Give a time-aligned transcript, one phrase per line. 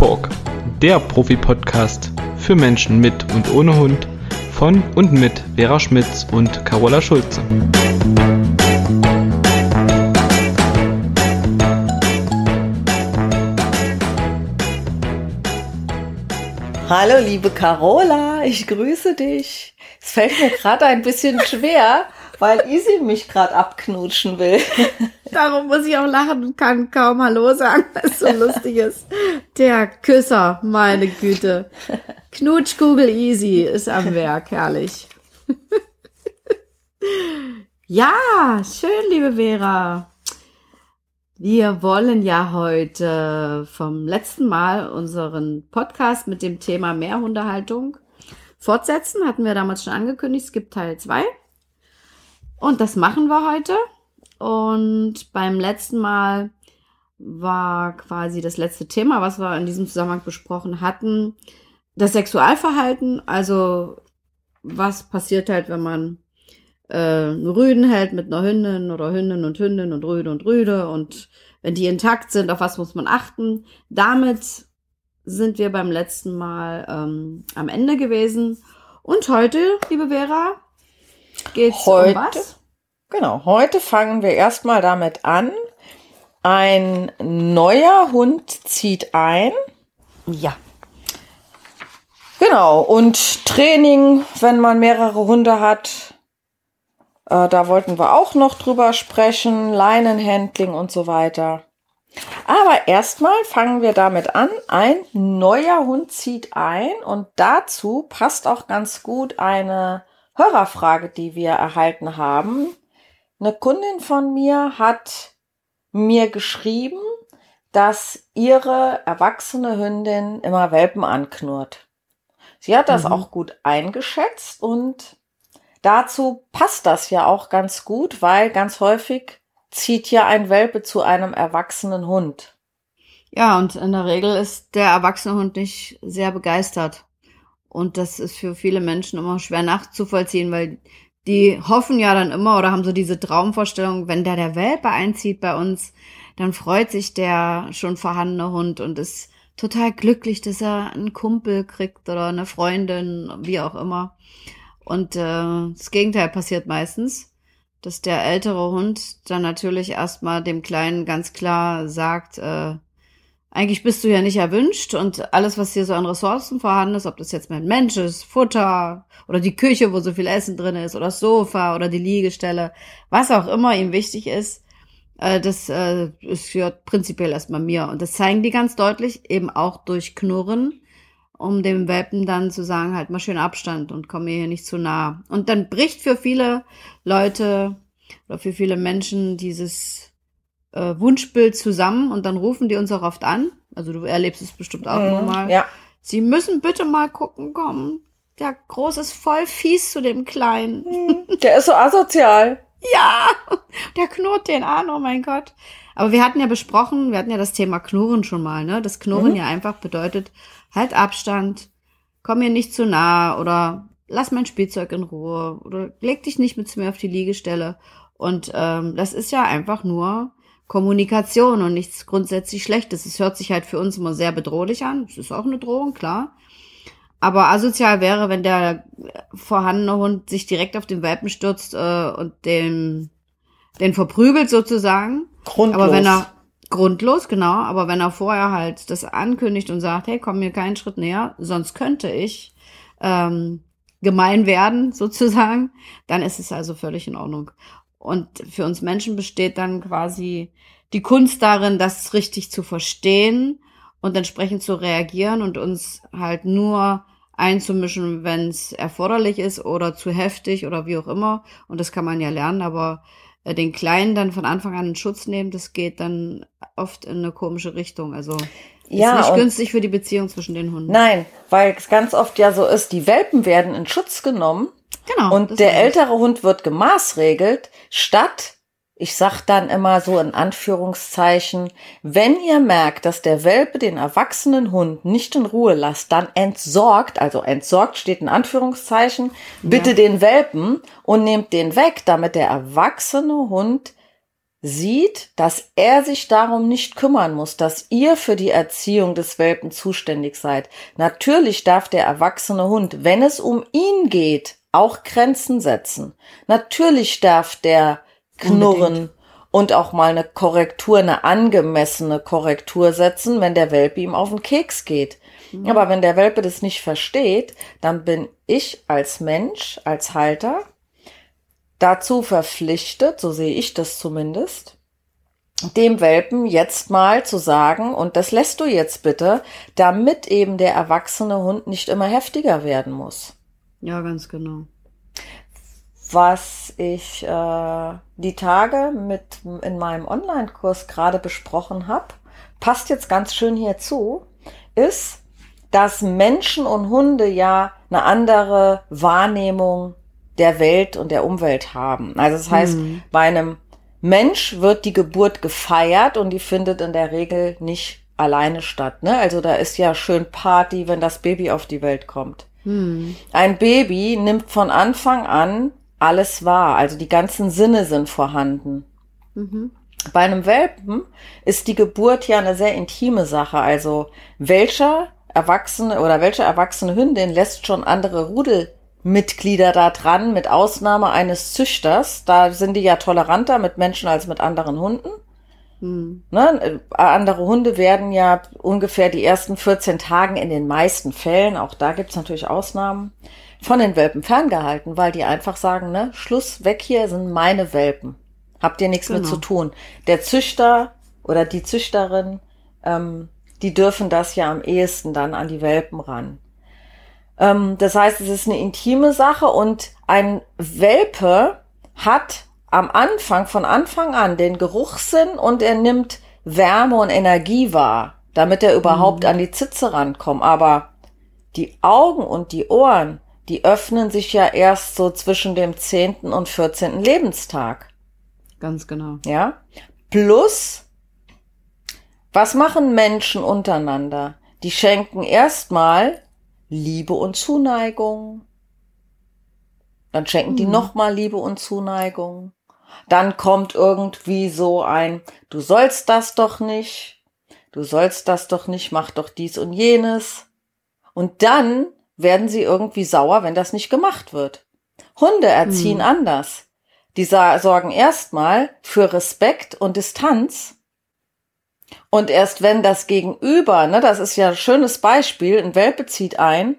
[0.00, 0.30] Talk,
[0.80, 4.08] der Profi-Podcast für Menschen mit und ohne Hund
[4.50, 7.42] von und mit Vera Schmitz und Carola Schulze.
[16.88, 19.74] Hallo liebe Carola, ich grüße dich.
[20.00, 22.06] Es fällt mir gerade ein bisschen schwer,
[22.40, 24.58] weil Isi mich gerade abknutschen will.
[25.30, 29.06] Darum muss ich auch lachen und kann kaum Hallo sagen, weil es so lustig ist.
[29.56, 31.70] Der Küsser, meine Güte.
[32.32, 35.08] Knutschkugel Easy ist am Werk, herrlich.
[37.86, 38.12] ja,
[38.64, 40.10] schön, liebe Vera.
[41.36, 47.96] Wir wollen ja heute vom letzten Mal unseren Podcast mit dem Thema Mehrhundehaltung
[48.58, 49.26] fortsetzen.
[49.26, 50.46] Hatten wir damals schon angekündigt.
[50.46, 51.24] Es gibt Teil zwei.
[52.60, 53.76] Und das machen wir heute.
[54.38, 56.50] Und beim letzten Mal
[57.18, 61.36] war quasi das letzte Thema, was wir in diesem Zusammenhang besprochen hatten,
[61.96, 63.26] das Sexualverhalten.
[63.26, 63.96] Also
[64.62, 66.18] was passiert halt, wenn man
[66.88, 71.28] äh, Rüden hält mit einer Hündin oder Hündin und Hündin und Rüde und Rüde und
[71.62, 73.66] wenn die intakt sind, auf was muss man achten.
[73.90, 74.66] Damit
[75.24, 78.58] sind wir beim letzten Mal ähm, am Ende gewesen.
[79.02, 79.58] Und heute,
[79.90, 80.56] liebe Vera,
[81.54, 82.56] geht's heute, um was?
[83.10, 85.52] Genau, heute fangen wir erstmal damit an.
[86.42, 89.52] Ein neuer Hund zieht ein.
[90.26, 90.56] Ja.
[92.38, 96.14] Genau, und Training, wenn man mehrere Hunde hat.
[97.28, 99.72] Äh, da wollten wir auch noch drüber sprechen.
[99.72, 101.64] Leinenhandling und so weiter.
[102.46, 104.48] Aber erstmal fangen wir damit an.
[104.68, 110.04] Ein neuer Hund zieht ein und dazu passt auch ganz gut eine
[110.40, 112.74] Hörerfrage, die wir erhalten haben.
[113.38, 115.32] Eine Kundin von mir hat
[115.92, 117.00] mir geschrieben,
[117.72, 121.88] dass ihre erwachsene Hündin immer Welpen anknurrt.
[122.58, 123.12] Sie hat das mhm.
[123.12, 125.16] auch gut eingeschätzt und
[125.82, 131.02] dazu passt das ja auch ganz gut, weil ganz häufig zieht ja ein Welpe zu
[131.02, 132.56] einem erwachsenen Hund.
[133.30, 137.04] Ja, und in der Regel ist der erwachsene Hund nicht sehr begeistert.
[137.70, 140.78] Und das ist für viele Menschen immer schwer nachzuvollziehen, weil
[141.26, 145.40] die hoffen ja dann immer oder haben so diese Traumvorstellung, wenn da der Welpe einzieht
[145.40, 145.94] bei uns,
[146.36, 151.64] dann freut sich der schon vorhandene Hund und ist total glücklich, dass er einen Kumpel
[151.64, 154.16] kriegt oder eine Freundin, wie auch immer.
[154.84, 157.30] Und äh, das Gegenteil passiert meistens
[157.82, 162.74] dass der ältere Hund dann natürlich erstmal dem Kleinen ganz klar sagt, äh,
[163.50, 167.06] eigentlich bist du ja nicht erwünscht und alles, was hier so an Ressourcen vorhanden ist,
[167.06, 170.76] ob das jetzt mein Mensch ist, Futter oder die Küche, wo so viel Essen drin
[170.76, 172.72] ist oder das Sofa oder die Liegestelle,
[173.10, 174.64] was auch immer ihm wichtig ist,
[175.18, 177.88] äh, das äh, ist ja prinzipiell erstmal mir.
[177.88, 180.80] Und das zeigen die ganz deutlich, eben auch durch Knurren
[181.40, 184.66] um dem Welpen dann zu sagen, halt mal schön Abstand und komm mir hier nicht
[184.66, 185.24] zu nah.
[185.30, 186.64] Und dann bricht für viele
[187.02, 187.76] Leute
[188.28, 190.09] oder für viele Menschen dieses
[190.72, 193.52] äh, Wunschbild zusammen und dann rufen die uns auch oft an.
[193.74, 195.50] Also du erlebst es bestimmt auch mhm, mal.
[195.50, 195.64] Ja.
[196.00, 198.00] Sie müssen bitte mal gucken, komm.
[198.38, 200.84] Der Große ist voll fies zu dem Kleinen.
[200.84, 201.38] Mhm.
[201.42, 202.64] Der ist so asozial.
[202.92, 203.26] ja,
[203.96, 205.54] der knurrt den an, oh mein Gott.
[205.94, 208.80] Aber wir hatten ja besprochen, wir hatten ja das Thema Knurren schon mal, ne?
[208.80, 209.36] Das Knurren mhm.
[209.36, 210.32] ja einfach bedeutet,
[210.74, 211.68] halt Abstand,
[212.22, 216.56] komm mir nicht zu nah oder lass mein Spielzeug in Ruhe oder leg dich nicht
[216.56, 217.78] mit zu mir auf die Liegestelle.
[218.14, 220.32] Und ähm, das ist ja einfach nur
[220.70, 223.04] Kommunikation und nichts grundsätzlich Schlechtes.
[223.04, 225.04] Es hört sich halt für uns immer sehr bedrohlich an.
[225.08, 226.36] Es ist auch eine Drohung, klar.
[227.18, 228.84] Aber asozial wäre, wenn der
[229.34, 233.10] vorhandene Hund sich direkt auf den Welpen stürzt äh, und den,
[233.80, 235.26] den verprügelt sozusagen.
[235.44, 235.82] Grundlos.
[235.82, 236.26] Aber wenn er
[236.68, 237.52] Grundlos, genau.
[237.52, 241.34] Aber wenn er vorher halt das ankündigt und sagt, hey, komm mir keinen Schritt näher,
[241.38, 242.54] sonst könnte ich
[243.00, 243.64] ähm,
[244.02, 245.72] gemein werden, sozusagen,
[246.06, 247.50] dann ist es also völlig in Ordnung.
[248.00, 250.50] Und für uns Menschen besteht dann quasi
[250.94, 253.60] die Kunst darin, das richtig zu verstehen
[254.00, 257.04] und entsprechend zu reagieren und uns halt nur
[257.36, 261.44] einzumischen, wenn es erforderlich ist oder zu heftig oder wie auch immer.
[261.68, 263.02] Und das kann man ja lernen, aber
[263.44, 266.46] äh, den Kleinen dann von Anfang an in Schutz nehmen, das geht dann
[266.76, 268.14] oft in eine komische Richtung.
[268.14, 268.38] Also
[268.88, 270.90] ja, ist nicht günstig für die Beziehung zwischen den Hunden.
[270.90, 274.68] Nein, weil es ganz oft ja so ist, die Welpen werden in Schutz genommen.
[275.06, 275.34] Genau.
[275.34, 278.54] Und der ältere Hund wird gemaßregelt, statt
[279.00, 284.72] ich sag dann immer so in Anführungszeichen, wenn ihr merkt, dass der Welpe den erwachsenen
[284.72, 289.30] Hund nicht in Ruhe lasst, dann entsorgt, also entsorgt steht in Anführungszeichen,
[289.62, 289.96] bitte ja.
[289.96, 293.94] den Welpen und nehmt den weg, damit der erwachsene Hund
[294.60, 299.70] sieht, dass er sich darum nicht kümmern muss, dass ihr für die Erziehung des Welpen
[299.70, 300.68] zuständig seid.
[300.98, 306.14] Natürlich darf der erwachsene Hund, wenn es um ihn geht, auch Grenzen setzen.
[306.46, 308.00] Natürlich darf der
[308.38, 309.10] knurren Unbedingt.
[309.50, 314.42] und auch mal eine Korrektur, eine angemessene Korrektur setzen, wenn der Welpe ihm auf den
[314.42, 315.18] Keks geht.
[315.52, 315.68] Mhm.
[315.68, 320.64] Aber wenn der Welpe das nicht versteht, dann bin ich als Mensch, als Halter
[321.78, 324.76] dazu verpflichtet, so sehe ich das zumindest,
[325.76, 329.42] dem Welpen jetzt mal zu sagen, und das lässt du jetzt bitte,
[329.74, 333.34] damit eben der erwachsene Hund nicht immer heftiger werden muss.
[333.80, 334.66] Ja, ganz genau.
[336.12, 342.06] Was ich äh, die Tage mit in meinem Online-Kurs gerade besprochen habe,
[342.58, 344.26] passt jetzt ganz schön hierzu,
[344.74, 345.20] ist,
[345.70, 349.94] dass Menschen und Hunde ja eine andere Wahrnehmung
[350.38, 352.18] der Welt und der Umwelt haben.
[352.18, 353.02] Also das heißt, mhm.
[353.12, 353.58] bei einem
[354.00, 359.02] Mensch wird die Geburt gefeiert und die findet in der Regel nicht alleine statt.
[359.02, 359.16] Ne?
[359.18, 362.46] Also da ist ja schön Party, wenn das Baby auf die Welt kommt.
[362.64, 363.16] Mhm.
[363.32, 368.84] Ein Baby nimmt von Anfang an alles wahr, also die ganzen Sinne sind vorhanden.
[369.34, 369.70] Mhm.
[370.12, 371.02] Bei einem Welpen
[371.44, 373.58] ist die Geburt ja eine sehr intime Sache.
[373.58, 374.06] Also
[374.38, 378.72] welcher Erwachsene oder welche erwachsene Hündin lässt schon andere Rudel
[379.02, 382.24] Mitglieder da dran, mit Ausnahme eines Züchters.
[382.24, 385.08] Da sind die ja toleranter mit Menschen als mit anderen Hunden.
[385.80, 386.22] Hm.
[386.30, 386.80] Ne?
[386.90, 391.92] Andere Hunde werden ja ungefähr die ersten 14 Tagen in den meisten Fällen, auch da
[391.92, 393.12] gibt's natürlich Ausnahmen,
[393.62, 398.16] von den Welpen ferngehalten, weil die einfach sagen, ne, Schluss, weg hier sind meine Welpen.
[398.60, 399.20] Habt ihr nichts genau.
[399.20, 399.72] mit zu tun.
[400.06, 400.92] Der Züchter
[401.22, 402.40] oder die Züchterin,
[402.84, 403.28] ähm,
[403.62, 406.38] die dürfen das ja am ehesten dann an die Welpen ran.
[407.38, 411.60] Ähm, das heißt, es ist eine intime Sache und ein Welpe
[411.94, 418.14] hat am Anfang, von Anfang an, den Geruchssinn und er nimmt Wärme und Energie wahr,
[418.34, 419.28] damit er überhaupt mhm.
[419.30, 420.42] an die Zitze rankommt.
[420.42, 420.94] Aber
[421.56, 426.48] die Augen und die Ohren, die öffnen sich ja erst so zwischen dem zehnten und
[426.48, 427.88] vierzehnten Lebenstag.
[428.60, 429.18] Ganz genau.
[429.26, 429.54] Ja.
[430.10, 430.84] Plus,
[432.32, 434.36] was machen Menschen untereinander?
[434.62, 436.22] Die schenken erstmal
[436.68, 438.42] Liebe und Zuneigung.
[440.12, 440.72] Dann schenken die mhm.
[440.72, 442.52] nochmal Liebe und Zuneigung.
[443.08, 447.22] Dann kommt irgendwie so ein, du sollst das doch nicht,
[447.72, 450.46] du sollst das doch nicht, mach doch dies und jenes.
[451.14, 454.64] Und dann werden sie irgendwie sauer, wenn das nicht gemacht wird.
[455.18, 456.04] Hunde erziehen mhm.
[456.04, 456.66] anders.
[457.16, 460.76] Die sorgen erstmal für Respekt und Distanz
[462.08, 466.38] und erst wenn das Gegenüber, ne, das ist ja ein schönes Beispiel, ein Welpe zieht
[466.38, 466.76] ein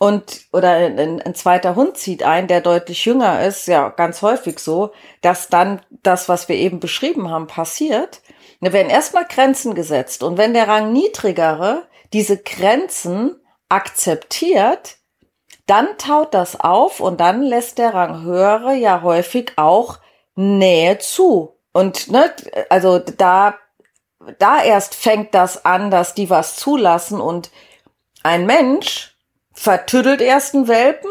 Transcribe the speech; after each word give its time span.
und 0.00 0.46
oder 0.50 0.70
ein, 0.70 1.20
ein, 1.20 1.34
zweiter 1.34 1.76
Hund 1.76 1.98
zieht 1.98 2.22
ein, 2.22 2.46
der 2.46 2.62
deutlich 2.62 3.04
jünger 3.04 3.44
ist, 3.44 3.68
ja 3.68 3.90
ganz 3.90 4.22
häufig 4.22 4.58
so, 4.58 4.92
dass 5.20 5.48
dann 5.48 5.82
das, 6.02 6.26
was 6.26 6.48
wir 6.48 6.56
eben 6.56 6.80
beschrieben 6.80 7.28
haben, 7.28 7.46
passiert. 7.46 8.22
Da 8.62 8.72
werden 8.72 8.88
erstmal 8.88 9.26
Grenzen 9.26 9.74
gesetzt 9.74 10.22
und 10.22 10.38
wenn 10.38 10.54
der 10.54 10.68
Rang 10.68 10.94
niedrigere 10.94 11.86
diese 12.14 12.38
Grenzen 12.38 13.36
akzeptiert, 13.68 14.96
dann 15.66 15.86
taut 15.98 16.32
das 16.32 16.58
auf 16.58 17.00
und 17.00 17.20
dann 17.20 17.42
lässt 17.42 17.76
der 17.76 17.92
Rang 17.92 18.22
höhere 18.22 18.72
ja 18.72 19.02
häufig 19.02 19.52
auch 19.56 19.98
Nähe 20.34 20.96
zu. 20.96 21.58
Und 21.74 22.10
ne, 22.10 22.32
also 22.70 23.00
da 23.00 23.58
da 24.38 24.62
erst 24.62 24.94
fängt 24.94 25.34
das 25.34 25.66
an, 25.66 25.90
dass 25.90 26.14
die 26.14 26.30
was 26.30 26.56
zulassen 26.56 27.20
und 27.20 27.50
ein 28.22 28.46
Mensch 28.46 29.09
vertüdelt 29.52 30.20
erst 30.20 30.54
einen 30.54 30.68
Welpen, 30.68 31.10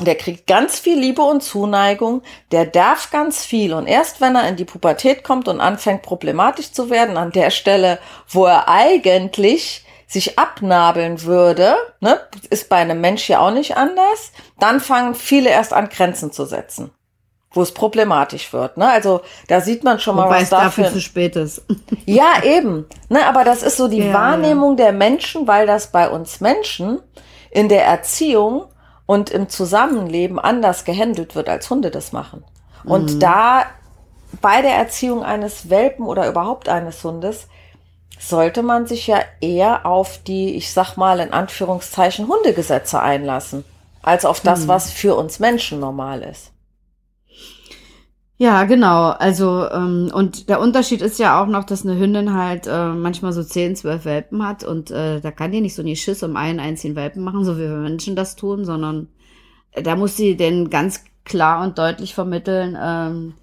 der 0.00 0.14
kriegt 0.14 0.46
ganz 0.46 0.78
viel 0.78 0.98
Liebe 0.98 1.22
und 1.22 1.42
Zuneigung, 1.42 2.22
der 2.52 2.66
darf 2.66 3.10
ganz 3.10 3.44
viel 3.44 3.72
und 3.72 3.86
erst 3.86 4.20
wenn 4.20 4.36
er 4.36 4.48
in 4.48 4.56
die 4.56 4.64
Pubertät 4.64 5.24
kommt 5.24 5.48
und 5.48 5.60
anfängt 5.60 6.02
problematisch 6.02 6.72
zu 6.72 6.90
werden, 6.90 7.16
an 7.16 7.32
der 7.32 7.50
Stelle, 7.50 7.98
wo 8.28 8.46
er 8.46 8.68
eigentlich 8.68 9.84
sich 10.06 10.38
abnabeln 10.38 11.22
würde, 11.22 11.76
ne, 12.00 12.20
ist 12.48 12.68
bei 12.68 12.76
einem 12.76 13.00
Mensch 13.00 13.28
ja 13.28 13.40
auch 13.40 13.50
nicht 13.50 13.76
anders, 13.76 14.32
dann 14.58 14.80
fangen 14.80 15.14
viele 15.14 15.50
erst 15.50 15.72
an 15.72 15.88
Grenzen 15.88 16.32
zu 16.32 16.46
setzen 16.46 16.92
wo 17.50 17.62
es 17.62 17.72
problematisch 17.72 18.52
wird. 18.52 18.76
Ne? 18.76 18.88
Also 18.88 19.22
da 19.48 19.60
sieht 19.60 19.82
man 19.82 19.98
schon 19.98 20.16
Wobei 20.16 20.28
mal, 20.28 20.34
was 20.36 20.42
es 20.44 20.50
dafür, 20.50 20.84
dafür 20.84 20.92
zu 20.92 21.00
spät 21.00 21.36
ist. 21.36 21.62
ja, 22.06 22.42
eben. 22.42 22.86
Ne? 23.08 23.26
Aber 23.26 23.44
das 23.44 23.62
ist 23.62 23.76
so 23.76 23.88
die 23.88 23.98
ja, 23.98 24.12
Wahrnehmung 24.12 24.76
ja. 24.76 24.84
der 24.84 24.92
Menschen, 24.92 25.46
weil 25.46 25.66
das 25.66 25.90
bei 25.90 26.08
uns 26.08 26.40
Menschen 26.40 27.00
in 27.50 27.68
der 27.68 27.84
Erziehung 27.84 28.66
und 29.06 29.30
im 29.30 29.48
Zusammenleben 29.48 30.38
anders 30.38 30.84
gehandelt 30.84 31.34
wird, 31.34 31.48
als 31.48 31.70
Hunde 31.70 31.90
das 31.90 32.12
machen. 32.12 32.44
Und 32.84 33.14
mhm. 33.14 33.20
da 33.20 33.64
bei 34.40 34.62
der 34.62 34.74
Erziehung 34.74 35.22
eines 35.22 35.70
Welpen 35.70 36.06
oder 36.06 36.28
überhaupt 36.28 36.68
eines 36.68 37.02
Hundes 37.02 37.48
sollte 38.18 38.62
man 38.62 38.86
sich 38.86 39.06
ja 39.06 39.20
eher 39.40 39.86
auf 39.86 40.18
die, 40.22 40.56
ich 40.56 40.72
sag 40.72 40.96
mal 40.96 41.20
in 41.20 41.32
Anführungszeichen, 41.32 42.28
Hundegesetze 42.28 43.00
einlassen, 43.00 43.64
als 44.02 44.24
auf 44.24 44.40
das, 44.40 44.64
mhm. 44.64 44.68
was 44.68 44.90
für 44.90 45.14
uns 45.16 45.38
Menschen 45.38 45.80
normal 45.80 46.22
ist. 46.22 46.50
Ja, 48.40 48.64
genau. 48.64 49.10
Also, 49.10 49.68
ähm, 49.68 50.10
und 50.14 50.48
der 50.48 50.60
Unterschied 50.60 51.02
ist 51.02 51.18
ja 51.18 51.42
auch 51.42 51.48
noch, 51.48 51.64
dass 51.64 51.84
eine 51.84 51.98
Hündin 51.98 52.34
halt 52.34 52.68
äh, 52.68 52.90
manchmal 52.90 53.32
so 53.32 53.42
10, 53.42 53.74
12 53.74 54.04
Welpen 54.04 54.46
hat 54.46 54.62
und 54.62 54.92
äh, 54.92 55.20
da 55.20 55.32
kann 55.32 55.50
die 55.50 55.60
nicht 55.60 55.74
so 55.74 55.82
nie 55.82 55.96
Schiss 55.96 56.22
um 56.22 56.36
einen 56.36 56.60
einzigen 56.60 56.94
Welpen 56.94 57.24
machen, 57.24 57.44
so 57.44 57.56
wie 57.56 57.62
wir 57.62 57.76
Menschen 57.76 58.14
das 58.14 58.36
tun, 58.36 58.64
sondern 58.64 59.08
äh, 59.72 59.82
da 59.82 59.96
muss 59.96 60.16
sie 60.16 60.36
denn 60.36 60.70
ganz 60.70 61.02
klar 61.24 61.64
und 61.64 61.78
deutlich 61.78 62.14
vermitteln, 62.14 62.76
ähm, 62.80 63.34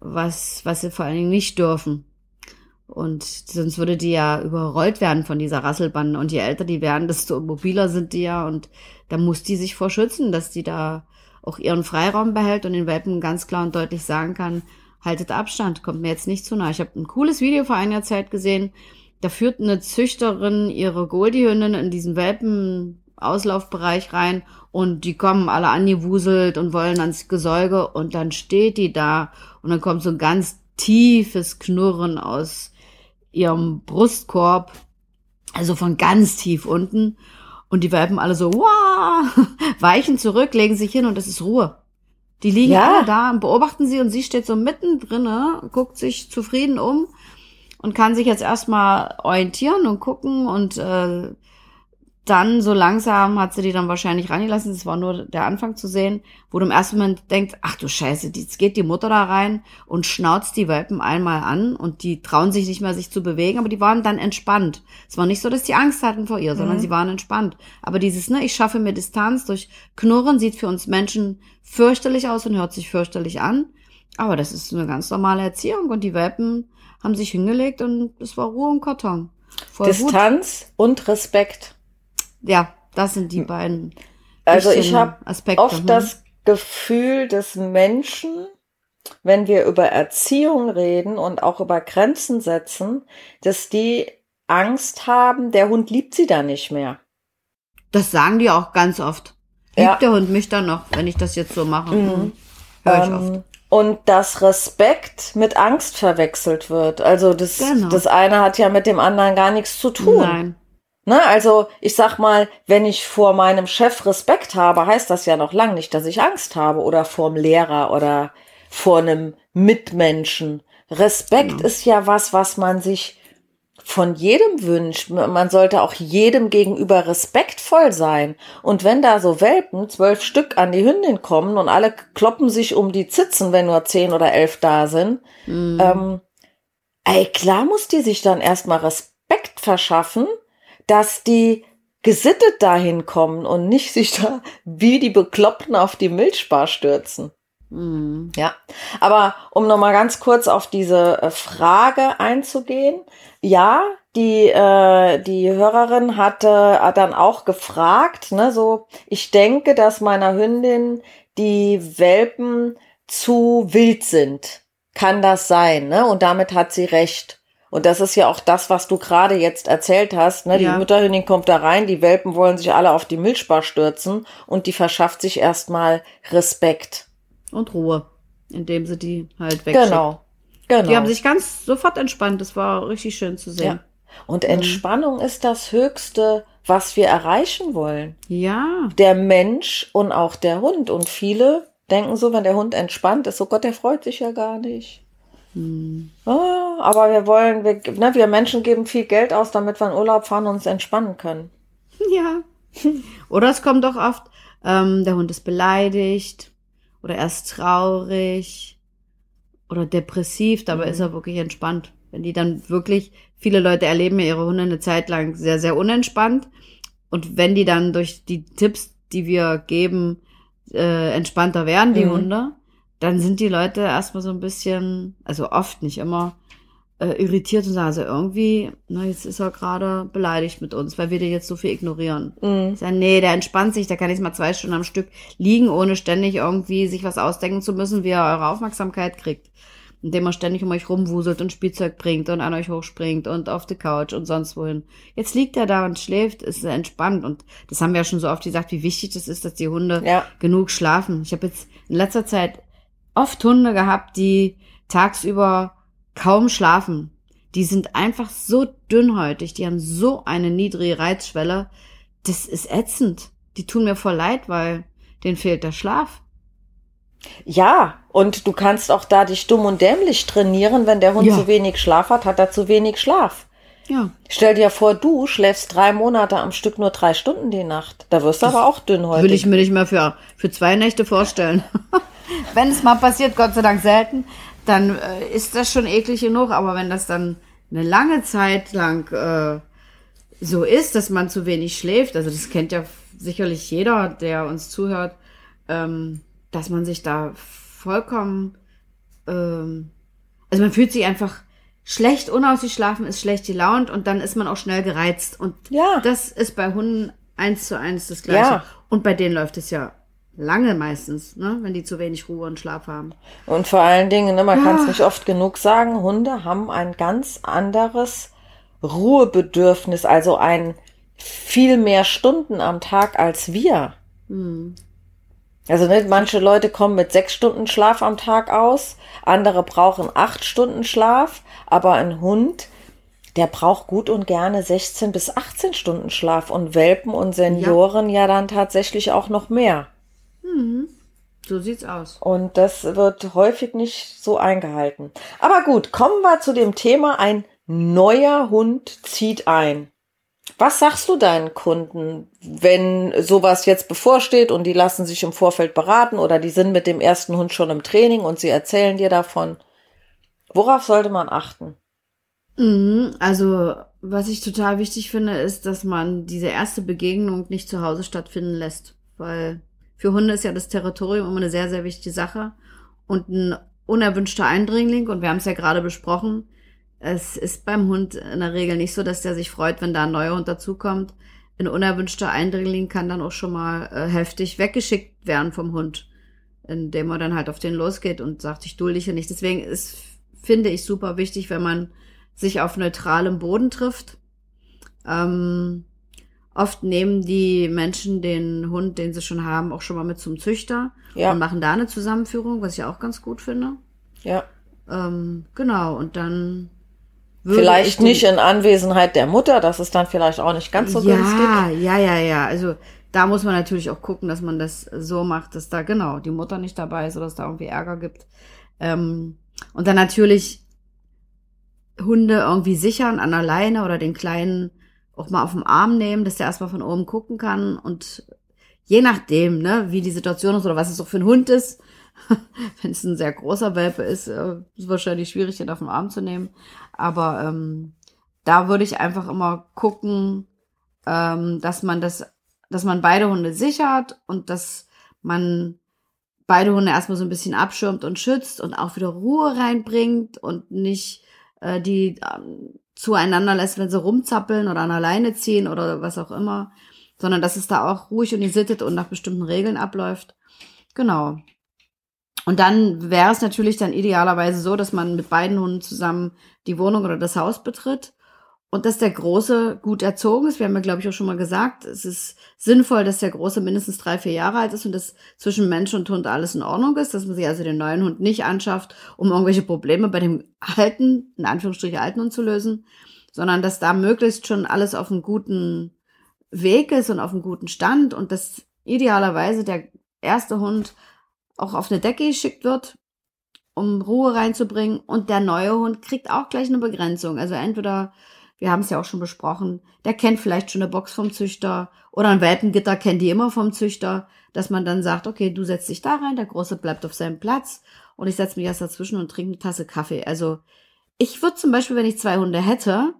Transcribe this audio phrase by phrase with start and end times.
[0.00, 2.04] was, was sie vor allen Dingen nicht dürfen.
[2.86, 6.18] Und sonst würde die ja überrollt werden von dieser Rasselbande.
[6.18, 8.46] Und je älter die werden, desto mobiler sind die ja.
[8.46, 8.70] Und
[9.10, 11.06] da muss die sich vor schützen, dass die da
[11.42, 14.62] auch ihren Freiraum behält und den Welpen ganz klar und deutlich sagen kann,
[15.00, 16.70] haltet Abstand, kommt mir jetzt nicht zu nah.
[16.70, 18.72] Ich habe ein cooles Video vor einiger Zeit gesehen,
[19.20, 26.56] da führt eine Züchterin ihre Goldie-Hündin in diesen Welpen-Auslaufbereich rein und die kommen alle angewuselt
[26.56, 30.60] und wollen ans Gesäuge und dann steht die da und dann kommt so ein ganz
[30.76, 32.72] tiefes Knurren aus
[33.32, 34.72] ihrem Brustkorb,
[35.52, 37.16] also von ganz tief unten.
[37.70, 39.46] Und die Welpen alle so, wow,
[39.80, 41.76] weichen zurück, legen sich hin und es ist Ruhe.
[42.42, 42.96] Die liegen Ja.
[42.98, 45.28] alle da und beobachten sie und sie steht so mittendrin,
[45.72, 47.08] guckt sich zufrieden um
[47.82, 51.30] und kann sich jetzt erstmal orientieren und gucken und äh,
[52.28, 54.72] dann so langsam hat sie die dann wahrscheinlich reingelassen.
[54.72, 57.88] Das war nur der Anfang zu sehen, wo du im ersten Moment denkst, ach du
[57.88, 62.22] Scheiße, jetzt geht die Mutter da rein und schnauzt die Welpen einmal an und die
[62.22, 64.82] trauen sich nicht mehr, sich zu bewegen, aber die waren dann entspannt.
[65.08, 67.56] Es war nicht so, dass die Angst hatten vor ihr, sondern sie waren entspannt.
[67.82, 72.46] Aber dieses, ne, ich schaffe mir Distanz durch Knurren, sieht für uns Menschen fürchterlich aus
[72.46, 73.66] und hört sich fürchterlich an.
[74.16, 76.68] Aber das ist eine ganz normale Erziehung und die Welpen
[77.02, 79.30] haben sich hingelegt und es war Ruhe und Karton.
[79.72, 79.96] Voll gut.
[79.96, 81.76] Distanz und Respekt.
[82.42, 83.94] Ja, das sind die beiden.
[84.44, 85.16] Also ich habe
[85.56, 85.86] oft hm.
[85.86, 88.46] das Gefühl, dass Menschen,
[89.22, 93.02] wenn wir über Erziehung reden und auch über Grenzen setzen,
[93.42, 94.06] dass die
[94.46, 96.98] Angst haben, der Hund liebt sie da nicht mehr.
[97.92, 99.34] Das sagen die auch ganz oft.
[99.76, 99.96] Liebt Ja.
[99.96, 101.94] der Hund mich dann noch, wenn ich das jetzt so mache?
[101.94, 102.32] Mhm.
[102.84, 103.34] Hör ich oft.
[103.34, 107.02] Ähm, und dass Respekt mit Angst verwechselt wird.
[107.02, 107.88] Also das, Genau.
[107.88, 110.22] das eine hat ja mit dem anderen gar nichts zu tun.
[110.22, 110.54] Nein.
[111.08, 111.24] Ne?
[111.26, 115.54] Also ich sag mal, wenn ich vor meinem Chef Respekt habe, heißt das ja noch
[115.54, 118.32] lang nicht, dass ich Angst habe oder vorm Lehrer oder
[118.68, 120.62] vor einem Mitmenschen.
[120.90, 123.18] Respekt ist ja was, was man sich
[123.82, 125.08] von jedem wünscht.
[125.08, 128.36] Man sollte auch jedem gegenüber respektvoll sein.
[128.62, 132.74] Und wenn da so Welpen, zwölf Stück an die Hündin kommen und alle kloppen sich
[132.74, 135.22] um die Zitzen, wenn nur zehn oder elf da sind,
[135.80, 136.20] ähm,
[137.04, 140.26] ey, klar muss die sich dann erstmal Respekt verschaffen,
[140.88, 141.64] dass die
[142.02, 147.30] gesittet dahin kommen und nicht sich da wie die Bekloppten auf die Milchbar stürzen.
[147.70, 148.32] Mhm.
[148.34, 148.54] Ja,
[149.00, 153.02] aber um noch mal ganz kurz auf diese äh, Frage einzugehen.
[153.42, 153.82] Ja,
[154.16, 160.34] die, äh, die Hörerin hatte hat dann auch gefragt, ne, so, ich denke, dass meiner
[160.34, 161.02] Hündin
[161.36, 164.62] die Welpen zu wild sind.
[164.94, 166.06] Kann das sein, ne?
[166.06, 167.37] Und damit hat sie recht.
[167.70, 170.46] Und das ist ja auch das, was du gerade jetzt erzählt hast.
[170.46, 170.58] Ne?
[170.58, 170.78] Die Ja.
[170.78, 174.72] Mutterhündin kommt da rein, die Welpen wollen sich alle auf die Milchbar stürzen und die
[174.72, 177.08] verschafft sich erstmal Respekt.
[177.52, 178.06] Und Ruhe,
[178.50, 179.86] indem sie die halt wegschickt.
[179.86, 180.20] Genau.
[180.68, 180.88] Genau.
[180.88, 182.40] Die haben sich ganz sofort entspannt.
[182.40, 183.80] Das war richtig schön zu sehen.
[184.26, 188.16] Und Entspannung ist das Höchste, was wir erreichen wollen.
[188.28, 188.88] Ja.
[188.98, 190.90] Der Mensch und auch der Hund.
[190.90, 194.32] Und viele denken so, wenn der Hund entspannt ist, oh Gott, der freut sich ja
[194.32, 195.04] gar nicht.
[196.24, 199.96] Ah, aber wir wollen, wir, ne, wir Menschen geben viel Geld aus, damit wir in
[199.96, 201.50] Urlaub fahren und uns entspannen können.
[202.12, 202.42] Ja.
[203.28, 204.22] Oder es kommt auch oft,
[204.64, 206.52] ähm, der Hund ist beleidigt
[207.02, 208.78] oder er ist traurig
[209.68, 210.90] oder depressiv, dabei Mhm.
[210.92, 211.92] ist er wirklich entspannt.
[212.12, 215.76] Wenn die dann wirklich, viele Leute erleben ja ihre Hunde eine Zeit lang sehr, sehr
[215.76, 216.48] unentspannt.
[217.10, 220.20] Und wenn die dann durch die Tipps, die wir geben,
[220.72, 222.10] äh, entspannter werden, die Mhm.
[222.10, 222.50] Hunde,
[223.00, 226.36] dann sind die Leute erstmal so ein bisschen, also oft nicht immer,
[227.00, 231.10] äh, irritiert und sagen, also irgendwie, na, jetzt ist er gerade beleidigt mit uns, weil
[231.10, 232.32] wir den jetzt so viel ignorieren.
[232.42, 232.72] Mhm.
[232.72, 235.68] Ich sag, nee, der entspannt sich, da kann ich mal zwei Stunden am Stück liegen,
[235.68, 239.48] ohne ständig irgendwie sich was ausdenken zu müssen, wie er eure Aufmerksamkeit kriegt.
[240.00, 243.66] Indem er ständig um euch rumwuselt und Spielzeug bringt und an euch hochspringt und auf
[243.66, 244.84] die Couch und sonst wohin.
[245.16, 247.24] Jetzt liegt er da und schläft, ist er entspannt.
[247.24, 249.66] Und das haben wir ja schon so oft gesagt, wie wichtig das ist, dass die
[249.66, 250.24] Hunde Ja.
[250.38, 251.22] genug schlafen.
[251.22, 252.60] Ich habe jetzt in letzter Zeit
[253.18, 254.56] oft Hunde gehabt, die
[254.88, 255.74] tagsüber
[256.14, 257.10] kaum schlafen.
[257.54, 261.70] Die sind einfach so dünnhäutig, die haben so eine niedrige Reizschwelle.
[262.24, 263.30] Das ist ätzend.
[263.56, 264.84] Die tun mir voll leid, weil
[265.24, 266.20] denen fehlt der Schlaf.
[267.44, 270.86] Ja, und du kannst auch da dich dumm und dämlich trainieren.
[270.86, 271.34] Wenn der Hund Ja.
[271.34, 273.46] zu wenig Schlaf hat, hat er zu wenig Schlaf.
[273.88, 274.10] Ja.
[274.28, 278.06] Stell dir vor, du schläfst drei Monate am Stück nur drei Stunden die Nacht.
[278.10, 279.24] Da wirst du aber auch dünnhäutig.
[279.24, 281.64] Will ich mir nicht mehr für, für zwei Nächte vorstellen.
[282.54, 284.24] wenn es mal passiert, Gott sei Dank selten,
[284.66, 286.50] dann äh, ist das schon eklig genug.
[286.50, 287.36] Aber wenn das dann
[287.70, 289.60] eine lange Zeit lang äh,
[290.40, 292.84] so ist, dass man zu wenig schläft, also das kennt ja
[293.18, 295.14] sicherlich jeder, der uns zuhört,
[295.68, 296.20] ähm,
[296.50, 298.56] dass man sich da vollkommen,
[299.26, 299.90] ähm,
[300.50, 301.40] also man fühlt sich einfach
[301.84, 305.40] schlecht unausgeschlafen, ist schlecht gelaunt und dann ist man auch schnell gereizt.
[305.40, 306.00] Und Ja.
[306.02, 308.40] das ist bei Hunden eins zu eins das Gleiche.
[308.50, 308.64] Ja.
[308.88, 309.92] Und bei denen läuft es ja
[310.38, 313.12] lange meistens, ne, wenn die zu wenig Ruhe und Schlaf haben.
[313.44, 314.86] Und vor allen Dingen, ne, man kann es Ah.
[314.86, 318.30] nicht oft genug sagen, Hunde haben ein ganz anderes
[318.82, 320.74] Ruhebedürfnis, also ein
[321.16, 323.94] viel mehr Stunden am Tag als wir.
[324.28, 324.76] Hm.
[325.68, 330.44] Also nicht, manche Leute kommen mit sechs Stunden Schlaf am Tag aus, andere brauchen acht
[330.44, 332.68] Stunden Schlaf, aber ein Hund,
[333.36, 338.22] der braucht gut und gerne 16 bis 18 Stunden Schlaf und Welpen und Senioren ja,
[338.22, 339.88] ja dann tatsächlich auch noch mehr.
[340.58, 340.88] Mhm.
[341.46, 342.18] So sieht's aus.
[342.20, 345.12] Und das wird häufig nicht so eingehalten.
[345.38, 349.90] Aber gut, kommen wir zu dem Thema, ein neuer Hund zieht ein.
[350.58, 355.74] Was sagst du deinen Kunden, wenn sowas jetzt bevorsteht und die lassen sich im Vorfeld
[355.74, 359.08] beraten oder die sind mit dem ersten Hund schon im Training und sie erzählen dir
[359.08, 359.58] davon?
[360.52, 361.76] Worauf sollte man achten?
[362.56, 367.82] Mhm, also, was ich total wichtig finde, ist, dass man diese erste Begegnung nicht zu
[367.82, 369.60] Hause stattfinden lässt, weil
[369.98, 372.52] für Hunde ist ja das Territorium immer eine sehr, sehr wichtige Sache
[373.06, 376.48] und ein unerwünschter Eindringling, und wir haben es ja gerade besprochen,
[377.00, 380.04] es ist beim Hund in der Regel nicht so, dass der sich freut, wenn da
[380.04, 381.14] ein neuer Hund dazukommt.
[381.58, 386.08] Ein unerwünschter Eindringling kann dann auch schon mal äh, heftig weggeschickt werden vom Hund,
[386.66, 389.30] indem er dann halt auf den losgeht und sagt, ich dulde dich ja nicht.
[389.30, 389.96] Deswegen ist,
[390.42, 391.90] finde ich, super wichtig, wenn man
[392.34, 394.18] sich auf neutralem Boden trifft.
[395.06, 395.84] Ähm,
[396.58, 400.40] oft nehmen die Menschen den Hund, den sie schon haben, auch schon mal mit zum
[400.40, 401.30] Züchter ja.
[401.30, 403.74] und machen da eine Zusammenführung, was ich auch ganz gut finde.
[404.24, 404.42] Ja.
[404.90, 406.70] Ähm, genau, und dann
[407.44, 411.16] Vielleicht nicht in Anwesenheit der Mutter, das ist dann vielleicht auch nicht ganz so ja,
[411.16, 411.82] günstig.
[411.82, 412.46] Ja, ja, ja.
[412.46, 412.74] Also
[413.12, 416.32] da muss man natürlich auch gucken, dass man das so macht, dass da genau die
[416.32, 418.26] Mutter nicht dabei ist oder dass da irgendwie Ärger gibt.
[418.80, 419.38] Ähm,
[419.72, 420.62] und dann natürlich
[421.98, 424.72] Hunde irgendwie sichern an der Leine oder den Kleinen
[425.18, 428.24] auch mal auf den Arm nehmen, dass der erstmal von oben gucken kann und
[428.84, 431.80] je nachdem, ne, wie die Situation ist oder was es auch für ein Hund ist,
[432.82, 435.88] wenn es ein sehr großer Welpe ist, äh, ist es wahrscheinlich schwierig, den auf den
[435.88, 436.50] Arm zu nehmen.
[436.92, 437.92] Aber ähm,
[438.44, 440.48] da würde ich einfach immer gucken,
[441.06, 442.26] ähm, dass man das,
[442.70, 444.88] dass man beide Hunde sichert und dass
[445.22, 445.78] man
[446.46, 450.70] beide Hunde erstmal so ein bisschen abschirmt und schützt und auch wieder Ruhe reinbringt und
[450.70, 451.24] nicht
[451.60, 456.32] äh, die ähm, zueinander lässt, wenn sie rumzappeln oder an alleine ziehen oder was auch
[456.32, 456.72] immer,
[457.20, 460.34] sondern dass es da auch ruhig und gesittet und nach bestimmten Regeln abläuft.
[460.94, 461.38] Genau.
[462.44, 466.32] Und dann wäre es natürlich dann idealerweise so, dass man mit beiden Hunden zusammen
[466.66, 468.14] die Wohnung oder das Haus betritt
[468.70, 470.58] und dass der Große gut erzogen ist.
[470.58, 473.60] Wir haben ja, glaube ich, auch schon mal gesagt, es ist sinnvoll, dass der Große
[473.60, 476.96] mindestens drei, vier Jahre alt ist und dass zwischen Mensch und Hund alles in Ordnung
[476.96, 480.44] ist, dass man sich also den neuen Hund nicht anschafft, um irgendwelche Probleme bei dem
[480.60, 482.84] alten, in Anführungsstrichen alten Hund zu lösen,
[483.32, 485.94] sondern dass da möglichst schon alles auf einem guten
[486.50, 489.88] Weg ist und auf einem guten Stand und dass idealerweise der
[490.20, 490.94] erste Hund
[491.56, 492.94] auch auf eine Decke geschickt wird,
[493.74, 495.00] um Ruhe reinzubringen.
[495.00, 497.38] Und der neue Hund kriegt auch gleich eine Begrenzung.
[497.38, 498.12] Also entweder,
[498.58, 501.90] wir haben es ja auch schon besprochen, der kennt vielleicht schon eine Box vom Züchter
[502.10, 505.88] oder ein Welpengitter kennt die immer vom Züchter, dass man dann sagt, okay, du setzt
[505.88, 507.82] dich da rein, der Große bleibt auf seinem Platz
[508.16, 510.24] und ich setze mich erst dazwischen und trinke eine Tasse Kaffee.
[510.24, 510.58] Also
[511.18, 513.14] ich würde zum Beispiel, wenn ich zwei Hunde hätte,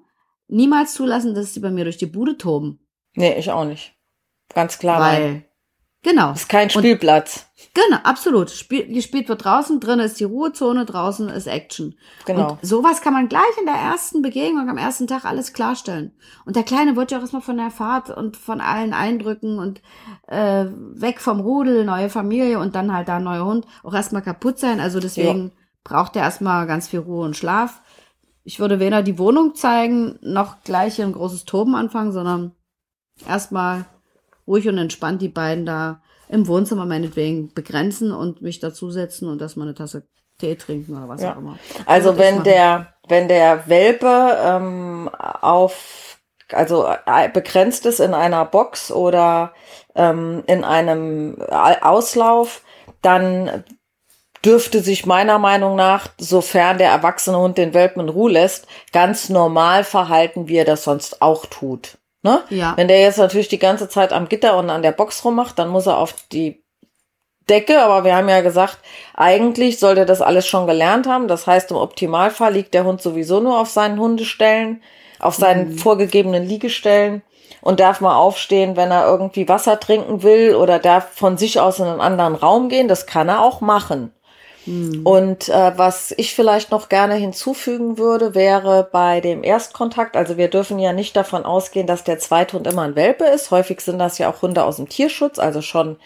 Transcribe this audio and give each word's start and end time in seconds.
niemals 0.48 0.94
zulassen, 0.94 1.34
dass 1.34 1.54
sie 1.54 1.60
bei 1.60 1.70
mir 1.70 1.84
durch 1.84 1.98
die 1.98 2.06
Bude 2.06 2.36
toben. 2.36 2.80
Nee, 3.14 3.38
ich 3.38 3.50
auch 3.50 3.64
nicht. 3.64 3.94
Ganz 4.54 4.78
klar. 4.78 5.00
Weil, 5.00 5.22
rein. 5.22 5.44
Genau. 6.08 6.32
Ist 6.32 6.48
kein 6.48 6.70
Spielplatz. 6.70 7.48
Genau, 7.74 7.98
absolut. 8.02 8.50
Spiel, 8.50 8.92
gespielt 8.92 9.28
wird 9.28 9.44
draußen, 9.44 9.78
drin 9.78 10.00
ist 10.00 10.18
die 10.18 10.24
Ruhezone, 10.24 10.84
draußen 10.84 11.28
ist 11.28 11.46
Action. 11.46 11.94
Genau. 12.26 12.52
Und 12.52 12.58
sowas 12.62 13.02
kann 13.02 13.12
man 13.12 13.28
gleich 13.28 13.42
in 13.58 13.66
der 13.66 13.74
ersten 13.74 14.22
Begegnung 14.22 14.68
am 14.68 14.78
ersten 14.78 15.06
Tag 15.06 15.24
alles 15.24 15.52
klarstellen. 15.52 16.12
Und 16.44 16.56
der 16.56 16.62
Kleine 16.62 16.96
wird 16.96 17.10
ja 17.10 17.18
auch 17.18 17.22
erstmal 17.22 17.42
von 17.42 17.56
der 17.56 17.70
Fahrt 17.70 18.10
und 18.10 18.36
von 18.36 18.60
allen 18.60 18.92
Eindrücken 18.92 19.58
und 19.58 19.80
äh, 20.26 20.66
weg 20.68 21.20
vom 21.20 21.40
Rudel, 21.40 21.84
neue 21.84 22.10
Familie 22.10 22.58
und 22.58 22.74
dann 22.74 22.92
halt 22.92 23.08
da 23.08 23.20
neuer 23.20 23.44
Hund 23.44 23.66
auch 23.82 23.94
erstmal 23.94 24.22
kaputt 24.22 24.58
sein. 24.58 24.80
Also 24.80 24.98
deswegen 24.98 25.48
ja. 25.48 25.50
braucht 25.84 26.16
er 26.16 26.22
erstmal 26.22 26.66
ganz 26.66 26.88
viel 26.88 27.00
Ruhe 27.00 27.24
und 27.24 27.36
Schlaf. 27.36 27.82
Ich 28.44 28.58
würde 28.58 28.80
weder 28.80 29.02
die 29.02 29.18
Wohnung 29.18 29.54
zeigen, 29.54 30.18
noch 30.22 30.62
gleich 30.64 30.96
hier 30.96 31.04
ein 31.04 31.12
großes 31.12 31.44
Toben 31.44 31.74
anfangen, 31.74 32.12
sondern 32.12 32.52
erstmal 33.26 33.84
ruhig 34.48 34.68
und 34.68 34.78
entspannt 34.78 35.22
die 35.22 35.28
beiden 35.28 35.66
da 35.66 36.00
im 36.28 36.46
Wohnzimmer 36.46 36.86
meinetwegen 36.86 37.52
begrenzen 37.54 38.12
und 38.12 38.42
mich 38.42 38.60
dazusetzen 38.60 39.28
und 39.28 39.40
dass 39.40 39.56
mal 39.56 39.64
eine 39.64 39.74
Tasse 39.74 40.08
Tee 40.38 40.56
trinken 40.56 40.96
oder 40.96 41.08
was 41.08 41.22
ja. 41.22 41.32
auch 41.32 41.38
immer. 41.38 41.58
Also 41.86 42.16
wenn 42.16 42.44
der, 42.44 42.94
wenn 43.08 43.28
der 43.28 43.68
Welpe 43.68 44.38
ähm, 44.40 45.10
auf, 45.40 46.18
also 46.52 46.86
äh, 47.06 47.28
begrenzt 47.28 47.86
ist 47.86 48.00
in 48.00 48.14
einer 48.14 48.44
Box 48.44 48.92
oder 48.92 49.52
ähm, 49.94 50.44
in 50.46 50.64
einem 50.64 51.42
Auslauf, 51.50 52.62
dann 53.02 53.64
dürfte 54.44 54.80
sich 54.80 55.06
meiner 55.06 55.38
Meinung 55.40 55.74
nach, 55.74 56.08
sofern 56.18 56.78
der 56.78 56.90
erwachsene 56.90 57.38
Hund 57.38 57.58
den 57.58 57.74
Welpen 57.74 58.02
in 58.02 58.08
Ruhe 58.08 58.30
lässt, 58.30 58.68
ganz 58.92 59.28
normal 59.28 59.82
verhalten, 59.82 60.46
wie 60.46 60.56
er 60.56 60.64
das 60.64 60.84
sonst 60.84 61.20
auch 61.20 61.46
tut. 61.46 61.98
Ne? 62.22 62.42
Ja. 62.50 62.72
Wenn 62.76 62.88
der 62.88 63.00
jetzt 63.00 63.18
natürlich 63.18 63.48
die 63.48 63.58
ganze 63.58 63.88
Zeit 63.88 64.12
am 64.12 64.28
Gitter 64.28 64.56
und 64.56 64.70
an 64.70 64.82
der 64.82 64.92
Box 64.92 65.24
rummacht, 65.24 65.58
dann 65.58 65.68
muss 65.68 65.86
er 65.86 65.98
auf 65.98 66.14
die 66.32 66.64
Decke, 67.48 67.80
aber 67.80 68.04
wir 68.04 68.14
haben 68.14 68.28
ja 68.28 68.40
gesagt, 68.40 68.78
eigentlich 69.14 69.78
sollte 69.78 70.04
das 70.04 70.20
alles 70.20 70.46
schon 70.46 70.66
gelernt 70.66 71.06
haben. 71.06 71.28
Das 71.28 71.46
heißt, 71.46 71.70
im 71.70 71.76
Optimalfall 71.76 72.52
liegt 72.52 72.74
der 72.74 72.84
Hund 72.84 73.00
sowieso 73.00 73.40
nur 73.40 73.58
auf 73.58 73.70
seinen 73.70 73.98
Hundestellen, 73.98 74.82
auf 75.18 75.34
seinen 75.34 75.70
mhm. 75.70 75.78
vorgegebenen 75.78 76.46
Liegestellen 76.46 77.22
und 77.60 77.80
darf 77.80 78.00
mal 78.00 78.16
aufstehen, 78.16 78.76
wenn 78.76 78.90
er 78.90 79.06
irgendwie 79.06 79.48
Wasser 79.48 79.80
trinken 79.80 80.22
will 80.22 80.54
oder 80.54 80.78
darf 80.78 81.08
von 81.14 81.38
sich 81.38 81.60
aus 81.60 81.78
in 81.78 81.86
einen 81.86 82.00
anderen 82.00 82.34
Raum 82.34 82.68
gehen. 82.68 82.88
Das 82.88 83.06
kann 83.06 83.28
er 83.28 83.42
auch 83.42 83.60
machen. 83.60 84.12
Mhm. 84.68 85.06
Und 85.06 85.48
äh, 85.48 85.72
was 85.76 86.12
ich 86.16 86.34
vielleicht 86.34 86.70
noch 86.70 86.90
gerne 86.90 87.14
hinzufügen 87.14 87.96
würde, 87.96 88.34
wäre 88.34 88.86
bei 88.92 89.20
dem 89.20 89.42
Erstkontakt, 89.42 90.16
also 90.16 90.36
wir 90.36 90.48
dürfen 90.48 90.78
ja 90.78 90.92
nicht 90.92 91.16
davon 91.16 91.44
ausgehen, 91.44 91.86
dass 91.86 92.04
der 92.04 92.18
Zweithund 92.18 92.66
immer 92.66 92.82
ein 92.82 92.94
Welpe 92.94 93.24
ist. 93.24 93.50
Häufig 93.50 93.80
sind 93.80 93.98
das 93.98 94.18
ja 94.18 94.30
auch 94.30 94.42
Hunde 94.42 94.64
aus 94.64 94.76
dem 94.76 94.88
Tierschutz, 94.88 95.38
also 95.38 95.62
schon 95.62 95.96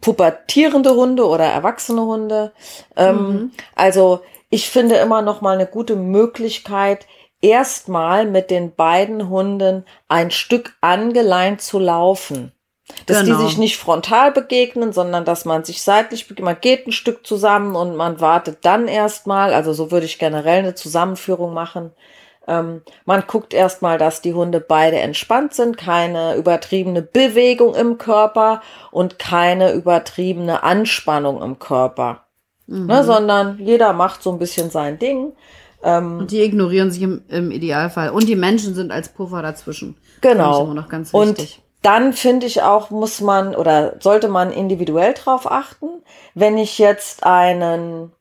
pubertierende 0.00 0.94
Hunde 0.94 1.26
oder 1.26 1.44
erwachsene 1.44 2.02
Hunde. 2.02 2.52
Ähm, 2.96 3.16
mhm. 3.16 3.50
Also 3.74 4.20
ich 4.48 4.70
finde 4.70 4.96
immer 4.96 5.22
noch 5.22 5.40
mal 5.40 5.54
eine 5.54 5.66
gute 5.66 5.96
Möglichkeit, 5.96 7.06
erstmal 7.40 8.26
mit 8.26 8.50
den 8.50 8.74
beiden 8.74 9.28
Hunden 9.28 9.84
ein 10.08 10.30
Stück 10.30 10.76
angeleint 10.80 11.60
zu 11.60 11.80
laufen. 11.80 12.52
Dass 13.06 13.24
Genau. 13.24 13.38
die 13.38 13.44
sich 13.46 13.58
nicht 13.58 13.76
frontal 13.76 14.32
begegnen, 14.32 14.92
sondern 14.92 15.24
dass 15.24 15.44
man 15.44 15.64
sich 15.64 15.82
seitlich 15.82 16.28
begegnet. 16.28 16.44
Man 16.54 16.60
geht 16.60 16.86
ein 16.86 16.92
Stück 16.92 17.26
zusammen 17.26 17.74
und 17.76 17.96
man 17.96 18.20
wartet 18.20 18.58
dann 18.62 18.88
erstmal. 18.88 19.52
Also 19.54 19.72
so 19.72 19.90
würde 19.90 20.06
ich 20.06 20.18
generell 20.18 20.60
eine 20.60 20.74
Zusammenführung 20.74 21.52
machen. 21.54 21.90
Ähm, 22.48 22.82
man 23.04 23.22
guckt 23.26 23.54
erstmal, 23.54 23.98
dass 23.98 24.20
die 24.20 24.34
Hunde 24.34 24.58
beide 24.60 24.98
entspannt 24.98 25.54
sind, 25.54 25.76
keine 25.76 26.34
übertriebene 26.34 27.00
Bewegung 27.00 27.74
im 27.76 27.98
Körper 27.98 28.62
und 28.90 29.18
keine 29.20 29.72
übertriebene 29.72 30.62
Anspannung 30.64 31.40
im 31.40 31.58
Körper. 31.60 32.24
Mhm. 32.66 32.86
Ne, 32.86 33.04
sondern 33.04 33.58
jeder 33.60 33.92
macht 33.92 34.22
so 34.24 34.32
ein 34.32 34.38
bisschen 34.40 34.70
sein 34.70 34.98
Ding. 34.98 35.32
Ähm, 35.84 36.18
Und 36.20 36.30
die 36.30 36.42
ignorieren 36.42 36.90
sich 36.90 37.02
im, 37.02 37.22
im 37.28 37.50
Idealfall. 37.52 38.10
Und 38.10 38.28
die 38.28 38.36
Menschen 38.36 38.74
sind 38.74 38.90
als 38.92 39.08
Puffer 39.08 39.42
dazwischen. 39.42 39.94
Finde 39.94 40.04
ich 40.16 40.20
Genau. 40.20 40.64
immer 40.64 40.74
noch 40.74 40.88
ganz 40.88 41.12
Und 41.12 41.38
wichtig. 41.38 41.61
Dann 41.82 42.12
finde 42.12 42.46
ich 42.46 42.62
auch, 42.62 42.90
muss 42.90 43.20
man 43.20 43.54
oder 43.54 43.94
sollte 44.00 44.28
man 44.28 44.52
individuell 44.52 45.14
drauf 45.14 45.50
achten, 45.50 45.88
wenn 46.34 46.56
ich 46.56 46.78
jetzt 46.78 47.24
einen 47.24 48.12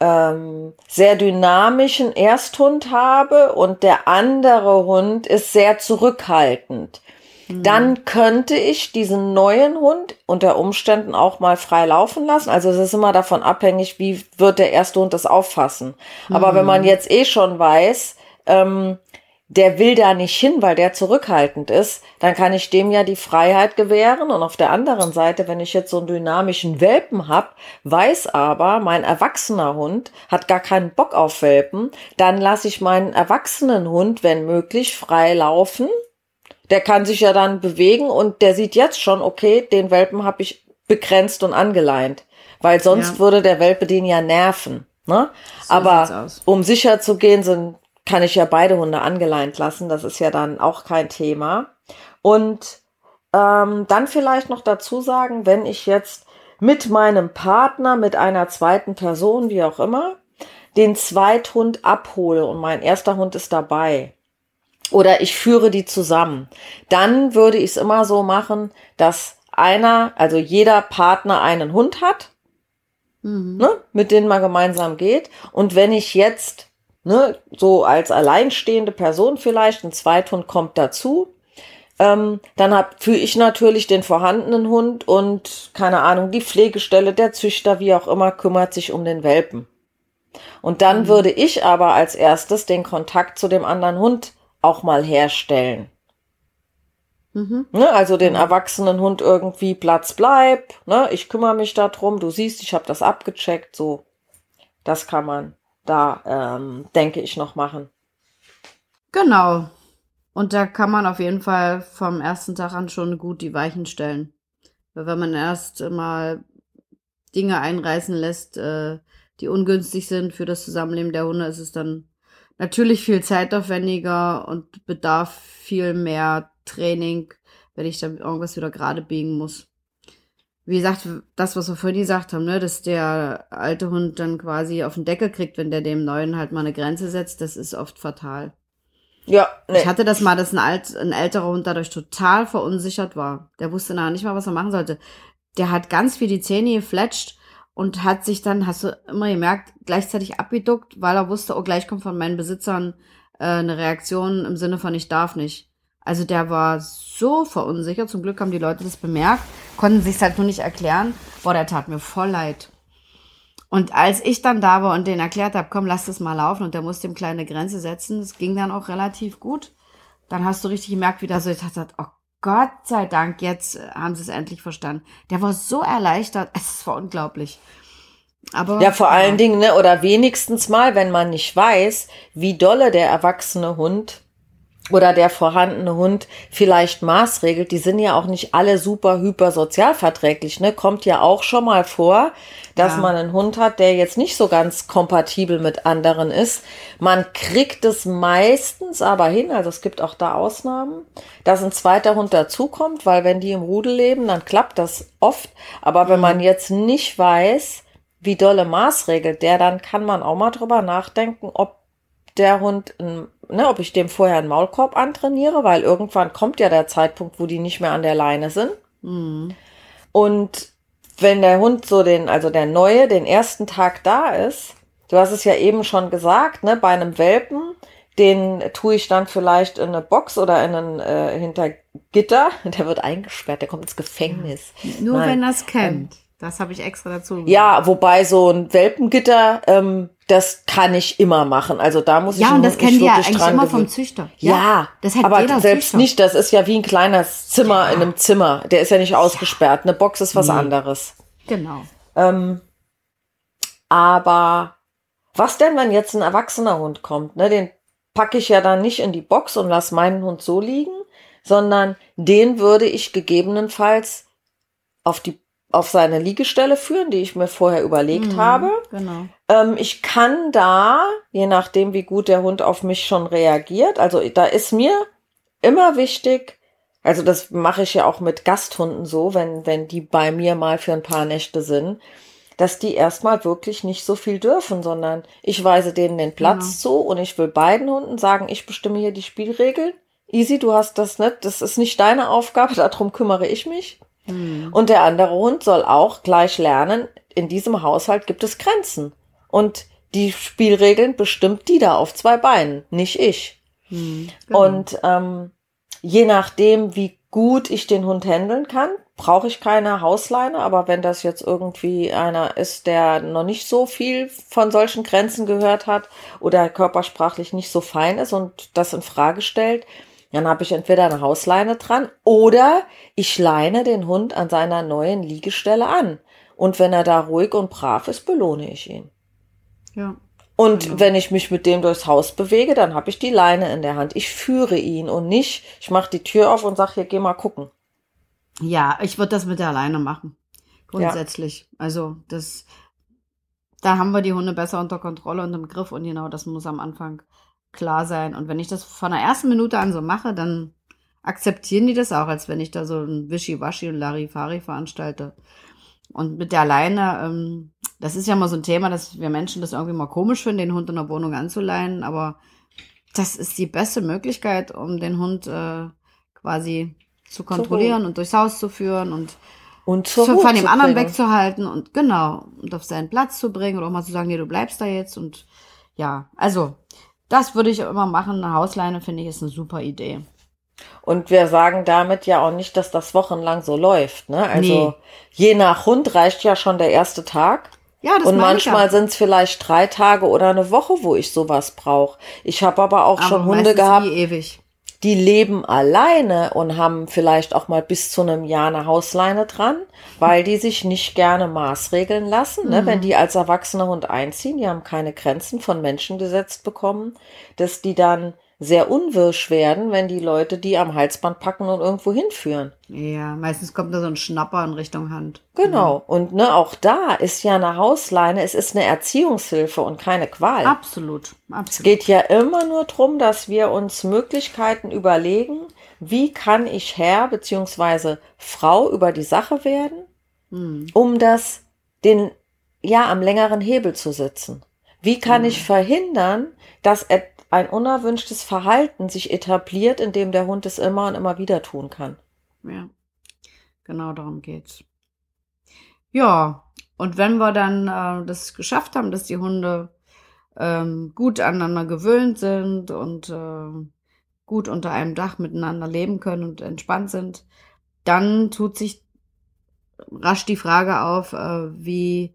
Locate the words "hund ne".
212.60-213.68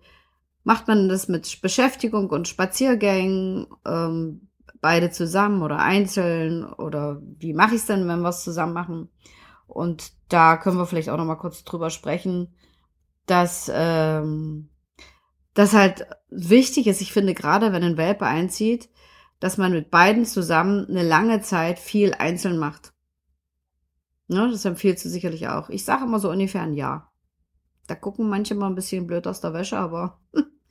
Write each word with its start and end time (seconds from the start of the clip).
macht 0.64 0.88
man 0.88 1.10
das 1.10 1.28
mit 1.28 1.62
Beschäftigung 1.62 2.30
und 2.30 2.48
Spaziergängen, 2.48 3.68
ähm, 3.86 4.48
beide 4.84 5.12
zusammen 5.12 5.64
oder 5.64 5.80
einzeln 5.80 6.66
oder 6.66 7.22
wie 7.40 7.54
mache 7.54 7.74
ich 7.74 7.82
es 7.82 7.88
denn, 7.88 8.06
wenn 8.08 8.20
wir 8.20 8.30
es 8.30 8.44
zusammen 8.44 8.74
machen? 8.74 9.10
Und 9.66 10.12
da 10.28 10.58
können 10.58 10.78
wir 10.78 10.86
vielleicht 10.86 11.10
auch 11.10 11.18
noch 11.18 11.26
mal 11.26 11.38
kurz 11.38 11.64
drüber 11.64 11.90
sprechen, 11.90 12.54
dass 13.26 13.72
ähm, 13.74 14.70
das 15.54 15.74
halt 15.74 16.06
wichtig 16.30 16.88
ist. 16.88 17.00
Ich 17.00 17.14
finde 17.14 17.34
gerade, 17.34 17.72
wenn 17.72 17.82
ein 17.82 17.98
Welpe 17.98 18.26
einzieht, 18.26 18.90
dass 19.40 19.58
man 19.58 19.72
mit 19.72 19.90
beiden 19.90 20.26
zusammen 20.26 20.86
eine 20.90 21.04
lange 21.04 21.40
Zeit 21.40 21.80
viel 21.80 22.14
einzeln 22.14 22.58
macht. 22.58 22.94
Ne, 24.28 24.50
das 24.52 24.66
empfiehlst 24.66 25.06
du 25.06 25.10
sicherlich 25.10 25.48
auch. 25.48 25.70
Ich 25.70 25.86
sage 25.86 26.04
immer 26.04 26.20
so 26.20 26.30
ungefähr 26.30 26.62
ein 26.62 26.74
Jahr. 26.74 27.14
Da 27.88 27.96
gucken 27.96 28.30
manche 28.30 28.54
mal 28.54 28.68
ein 28.68 28.76
bisschen 28.76 29.08
blöd 29.08 29.28
aus 29.28 29.40
der 29.40 29.54
Wäsche, 29.54 29.78
aber 29.78 30.20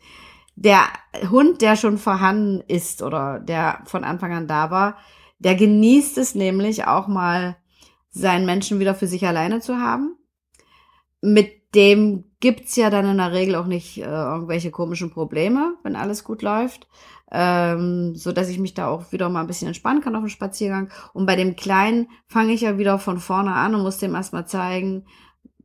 der 0.54 0.82
Hund, 1.30 1.62
der 1.62 1.76
schon 1.76 1.98
vorhanden 1.98 2.62
ist 2.68 3.02
oder 3.02 3.40
der 3.40 3.80
von 3.84 4.04
Anfang 4.04 4.32
an 4.32 4.46
da 4.46 4.70
war, 4.70 4.96
der 5.38 5.54
genießt 5.54 6.18
es 6.18 6.34
nämlich 6.34 6.86
auch 6.86 7.08
mal, 7.08 7.56
seinen 8.10 8.44
Menschen 8.44 8.78
wieder 8.78 8.94
für 8.94 9.06
sich 9.06 9.26
alleine 9.26 9.60
zu 9.60 9.78
haben. 9.78 10.16
Mit 11.22 11.74
dem 11.74 12.24
gibt's 12.40 12.76
ja 12.76 12.90
dann 12.90 13.06
in 13.06 13.16
der 13.16 13.32
Regel 13.32 13.54
auch 13.54 13.66
nicht 13.66 13.98
äh, 13.98 14.04
irgendwelche 14.04 14.70
komischen 14.70 15.10
Probleme, 15.10 15.74
wenn 15.82 15.96
alles 15.96 16.22
gut 16.22 16.42
läuft. 16.42 16.86
Ähm, 17.30 18.14
so 18.14 18.30
dass 18.30 18.50
ich 18.50 18.58
mich 18.58 18.74
da 18.74 18.88
auch 18.88 19.10
wieder 19.10 19.30
mal 19.30 19.40
ein 19.40 19.46
bisschen 19.46 19.68
entspannen 19.68 20.02
kann 20.02 20.14
auf 20.14 20.22
dem 20.22 20.28
Spaziergang. 20.28 20.90
Und 21.14 21.24
bei 21.24 21.34
dem 21.34 21.56
Kleinen 21.56 22.08
fange 22.26 22.52
ich 22.52 22.60
ja 22.60 22.76
wieder 22.76 22.98
von 22.98 23.18
vorne 23.18 23.54
an 23.54 23.74
und 23.74 23.82
muss 23.82 23.96
dem 23.96 24.14
erstmal 24.14 24.46
zeigen, 24.46 25.06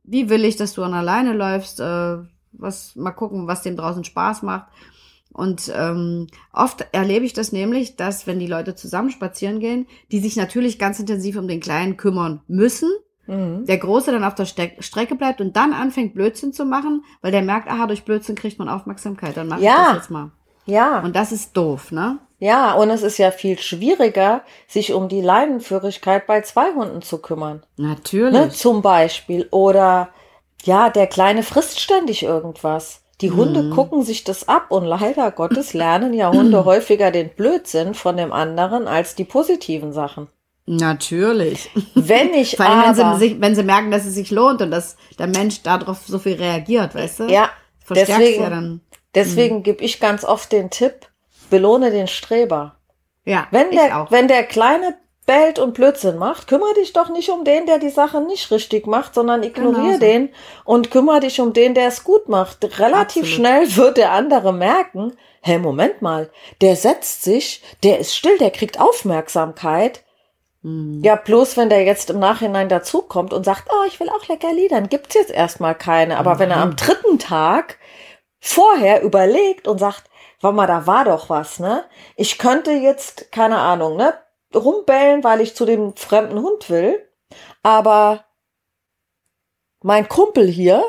wie 0.02 0.30
will 0.30 0.46
ich, 0.46 0.56
dass 0.56 0.72
du 0.72 0.82
an 0.82 0.94
alleine 0.94 1.34
läufst, 1.34 1.80
äh, 1.80 2.16
was, 2.52 2.94
mal 2.96 3.12
gucken, 3.12 3.46
was 3.46 3.62
dem 3.62 3.76
draußen 3.76 4.04
Spaß 4.04 4.42
macht. 4.42 4.66
Und 5.32 5.70
ähm, 5.76 6.26
oft 6.52 6.86
erlebe 6.92 7.24
ich 7.24 7.32
das 7.32 7.52
nämlich, 7.52 7.96
dass 7.96 8.26
wenn 8.26 8.38
die 8.40 8.46
Leute 8.46 8.74
zusammen 8.74 9.10
spazieren 9.10 9.60
gehen, 9.60 9.86
die 10.10 10.18
sich 10.20 10.36
natürlich 10.36 10.78
ganz 10.78 10.98
intensiv 10.98 11.36
um 11.36 11.46
den 11.48 11.60
Kleinen 11.60 11.96
kümmern 11.96 12.40
müssen, 12.48 12.90
Mhm. 13.30 13.66
der 13.66 13.76
Große 13.76 14.10
dann 14.10 14.24
auf 14.24 14.34
der 14.36 14.46
Ste 14.46 14.70
Strecke 14.78 15.14
bleibt 15.14 15.42
und 15.42 15.54
dann 15.54 15.74
anfängt 15.74 16.14
Blödsinn 16.14 16.54
zu 16.54 16.64
machen, 16.64 17.04
weil 17.20 17.30
der 17.30 17.42
merkt, 17.42 17.68
aha, 17.70 17.86
durch 17.86 18.04
Blödsinn 18.06 18.36
kriegt 18.36 18.58
man 18.58 18.70
Aufmerksamkeit, 18.70 19.36
dann 19.36 19.48
mach 19.48 19.58
ich 19.58 19.64
Ja. 19.64 19.88
das 19.88 19.96
jetzt 19.96 20.10
mal. 20.10 20.30
Ja. 20.64 21.00
Und 21.00 21.14
das 21.14 21.30
ist 21.30 21.54
doof, 21.54 21.92
ne? 21.92 22.20
Ja, 22.38 22.72
und 22.72 22.88
es 22.88 23.02
ist 23.02 23.18
ja 23.18 23.30
viel 23.30 23.58
schwieriger, 23.58 24.42
sich 24.66 24.94
um 24.94 25.10
die 25.10 25.20
Leinenführigkeit 25.20 26.26
bei 26.26 26.40
zwei 26.40 26.72
Hunden 26.72 27.02
zu 27.02 27.18
kümmern. 27.18 27.64
Natürlich. 27.76 28.32
Ne, 28.32 28.48
zum 28.48 28.80
Beispiel. 28.80 29.46
Oder 29.50 30.08
ja, 30.64 30.90
der 30.90 31.06
Kleine 31.06 31.42
frisst 31.42 31.80
ständig 31.80 32.22
irgendwas. 32.22 33.02
Die 33.20 33.32
Hunde 33.32 33.62
Mhm. 33.64 33.70
gucken 33.70 34.02
sich 34.04 34.22
das 34.24 34.46
ab 34.48 34.66
und 34.70 34.84
leider 34.84 35.30
Gottes 35.32 35.74
lernen 35.74 36.14
ja 36.14 36.30
Hunde 36.30 36.64
häufiger 36.64 37.10
den 37.10 37.30
Blödsinn 37.30 37.94
von 37.94 38.16
dem 38.16 38.32
anderen 38.32 38.86
als 38.86 39.14
die 39.14 39.24
positiven 39.24 39.92
Sachen. 39.92 40.28
Natürlich. 40.66 41.70
Wenn 41.94 42.34
ich 42.34 42.56
Vor 42.56 42.66
allem, 42.66 42.96
wenn 42.96 43.04
aber, 43.04 43.18
sie, 43.18 43.28
sich, 43.30 43.40
wenn 43.40 43.54
sie 43.54 43.62
merken, 43.62 43.90
dass 43.90 44.04
es 44.04 44.14
sich 44.14 44.30
lohnt 44.30 44.60
und 44.62 44.70
dass 44.70 44.96
der 45.18 45.26
Mensch 45.26 45.62
darauf 45.62 45.98
so 46.06 46.18
viel 46.18 46.34
reagiert, 46.34 46.94
weißt 46.94 47.20
du? 47.20 47.24
ja, 47.24 47.50
Verstärkt 47.84 48.20
deswegen, 48.20 48.42
ja 48.42 48.50
dann. 48.50 48.80
deswegen 49.14 49.62
gebe 49.62 49.82
ich 49.82 49.98
ganz 49.98 50.24
oft 50.24 50.52
den 50.52 50.68
Tipp, 50.70 51.08
belohne 51.48 51.90
den 51.90 52.06
Streber. 52.06 52.76
Ja, 53.24 53.46
Wenn 53.50 53.70
der, 53.70 53.98
auch. 54.02 54.10
wenn 54.10 54.28
der 54.28 54.44
Kleine 54.44 54.94
bellt 55.28 55.58
und 55.58 55.74
Blödsinn 55.74 56.16
macht, 56.16 56.48
kümmere 56.48 56.72
dich 56.72 56.94
doch 56.94 57.10
nicht 57.10 57.28
um 57.28 57.44
den, 57.44 57.66
der 57.66 57.78
die 57.78 57.90
Sache 57.90 58.22
nicht 58.22 58.50
richtig 58.50 58.86
macht, 58.86 59.14
sondern 59.14 59.42
ignoriere 59.42 59.82
Genau 59.82 59.92
so. 59.92 59.98
den 59.98 60.28
und 60.64 60.90
kümmere 60.90 61.20
dich 61.20 61.38
um 61.40 61.52
den, 61.52 61.74
der 61.74 61.88
es 61.88 62.02
gut 62.02 62.30
macht. 62.30 62.64
Relativ 62.78 63.24
Absolut. 63.24 63.26
schnell 63.26 63.76
wird 63.76 63.98
der 63.98 64.12
andere 64.12 64.54
merken, 64.54 65.12
hey, 65.42 65.58
Moment 65.58 66.00
mal, 66.00 66.30
der 66.62 66.76
setzt 66.76 67.24
sich, 67.24 67.62
der 67.82 67.98
ist 67.98 68.16
still, 68.16 68.38
der 68.38 68.50
kriegt 68.50 68.80
Aufmerksamkeit. 68.80 70.02
Hm. 70.62 71.02
Ja, 71.04 71.14
bloß 71.14 71.58
wenn 71.58 71.68
der 71.68 71.84
jetzt 71.84 72.08
im 72.08 72.18
Nachhinein 72.18 72.70
dazukommt 72.70 73.34
und 73.34 73.44
sagt, 73.44 73.68
oh, 73.70 73.86
ich 73.86 74.00
will 74.00 74.08
auch 74.08 74.26
Leckerli, 74.28 74.68
dann 74.68 74.88
gibt's 74.88 75.14
jetzt 75.14 75.30
erstmal 75.30 75.74
keine. 75.74 76.16
Aber 76.16 76.38
wenn 76.38 76.50
er 76.50 76.62
am 76.62 76.74
dritten 76.74 77.18
Tag 77.18 77.76
vorher 78.40 79.02
überlegt 79.02 79.68
und 79.68 79.78
sagt, 79.78 80.04
warte 80.40 80.56
mal, 80.56 80.66
da 80.66 80.86
war 80.86 81.04
doch 81.04 81.28
was, 81.28 81.58
ne? 81.58 81.84
Ich 82.16 82.38
könnte 82.38 82.70
jetzt, 82.72 83.30
keine 83.30 83.58
Ahnung, 83.58 83.98
ne, 83.98 84.14
rumbellen, 84.54 85.24
weil 85.24 85.40
ich 85.40 85.54
zu 85.54 85.64
dem 85.64 85.94
fremden 85.96 86.40
Hund 86.40 86.70
will, 86.70 87.06
aber 87.62 88.24
mein 89.82 90.08
Kumpel 90.08 90.46
hier, 90.48 90.82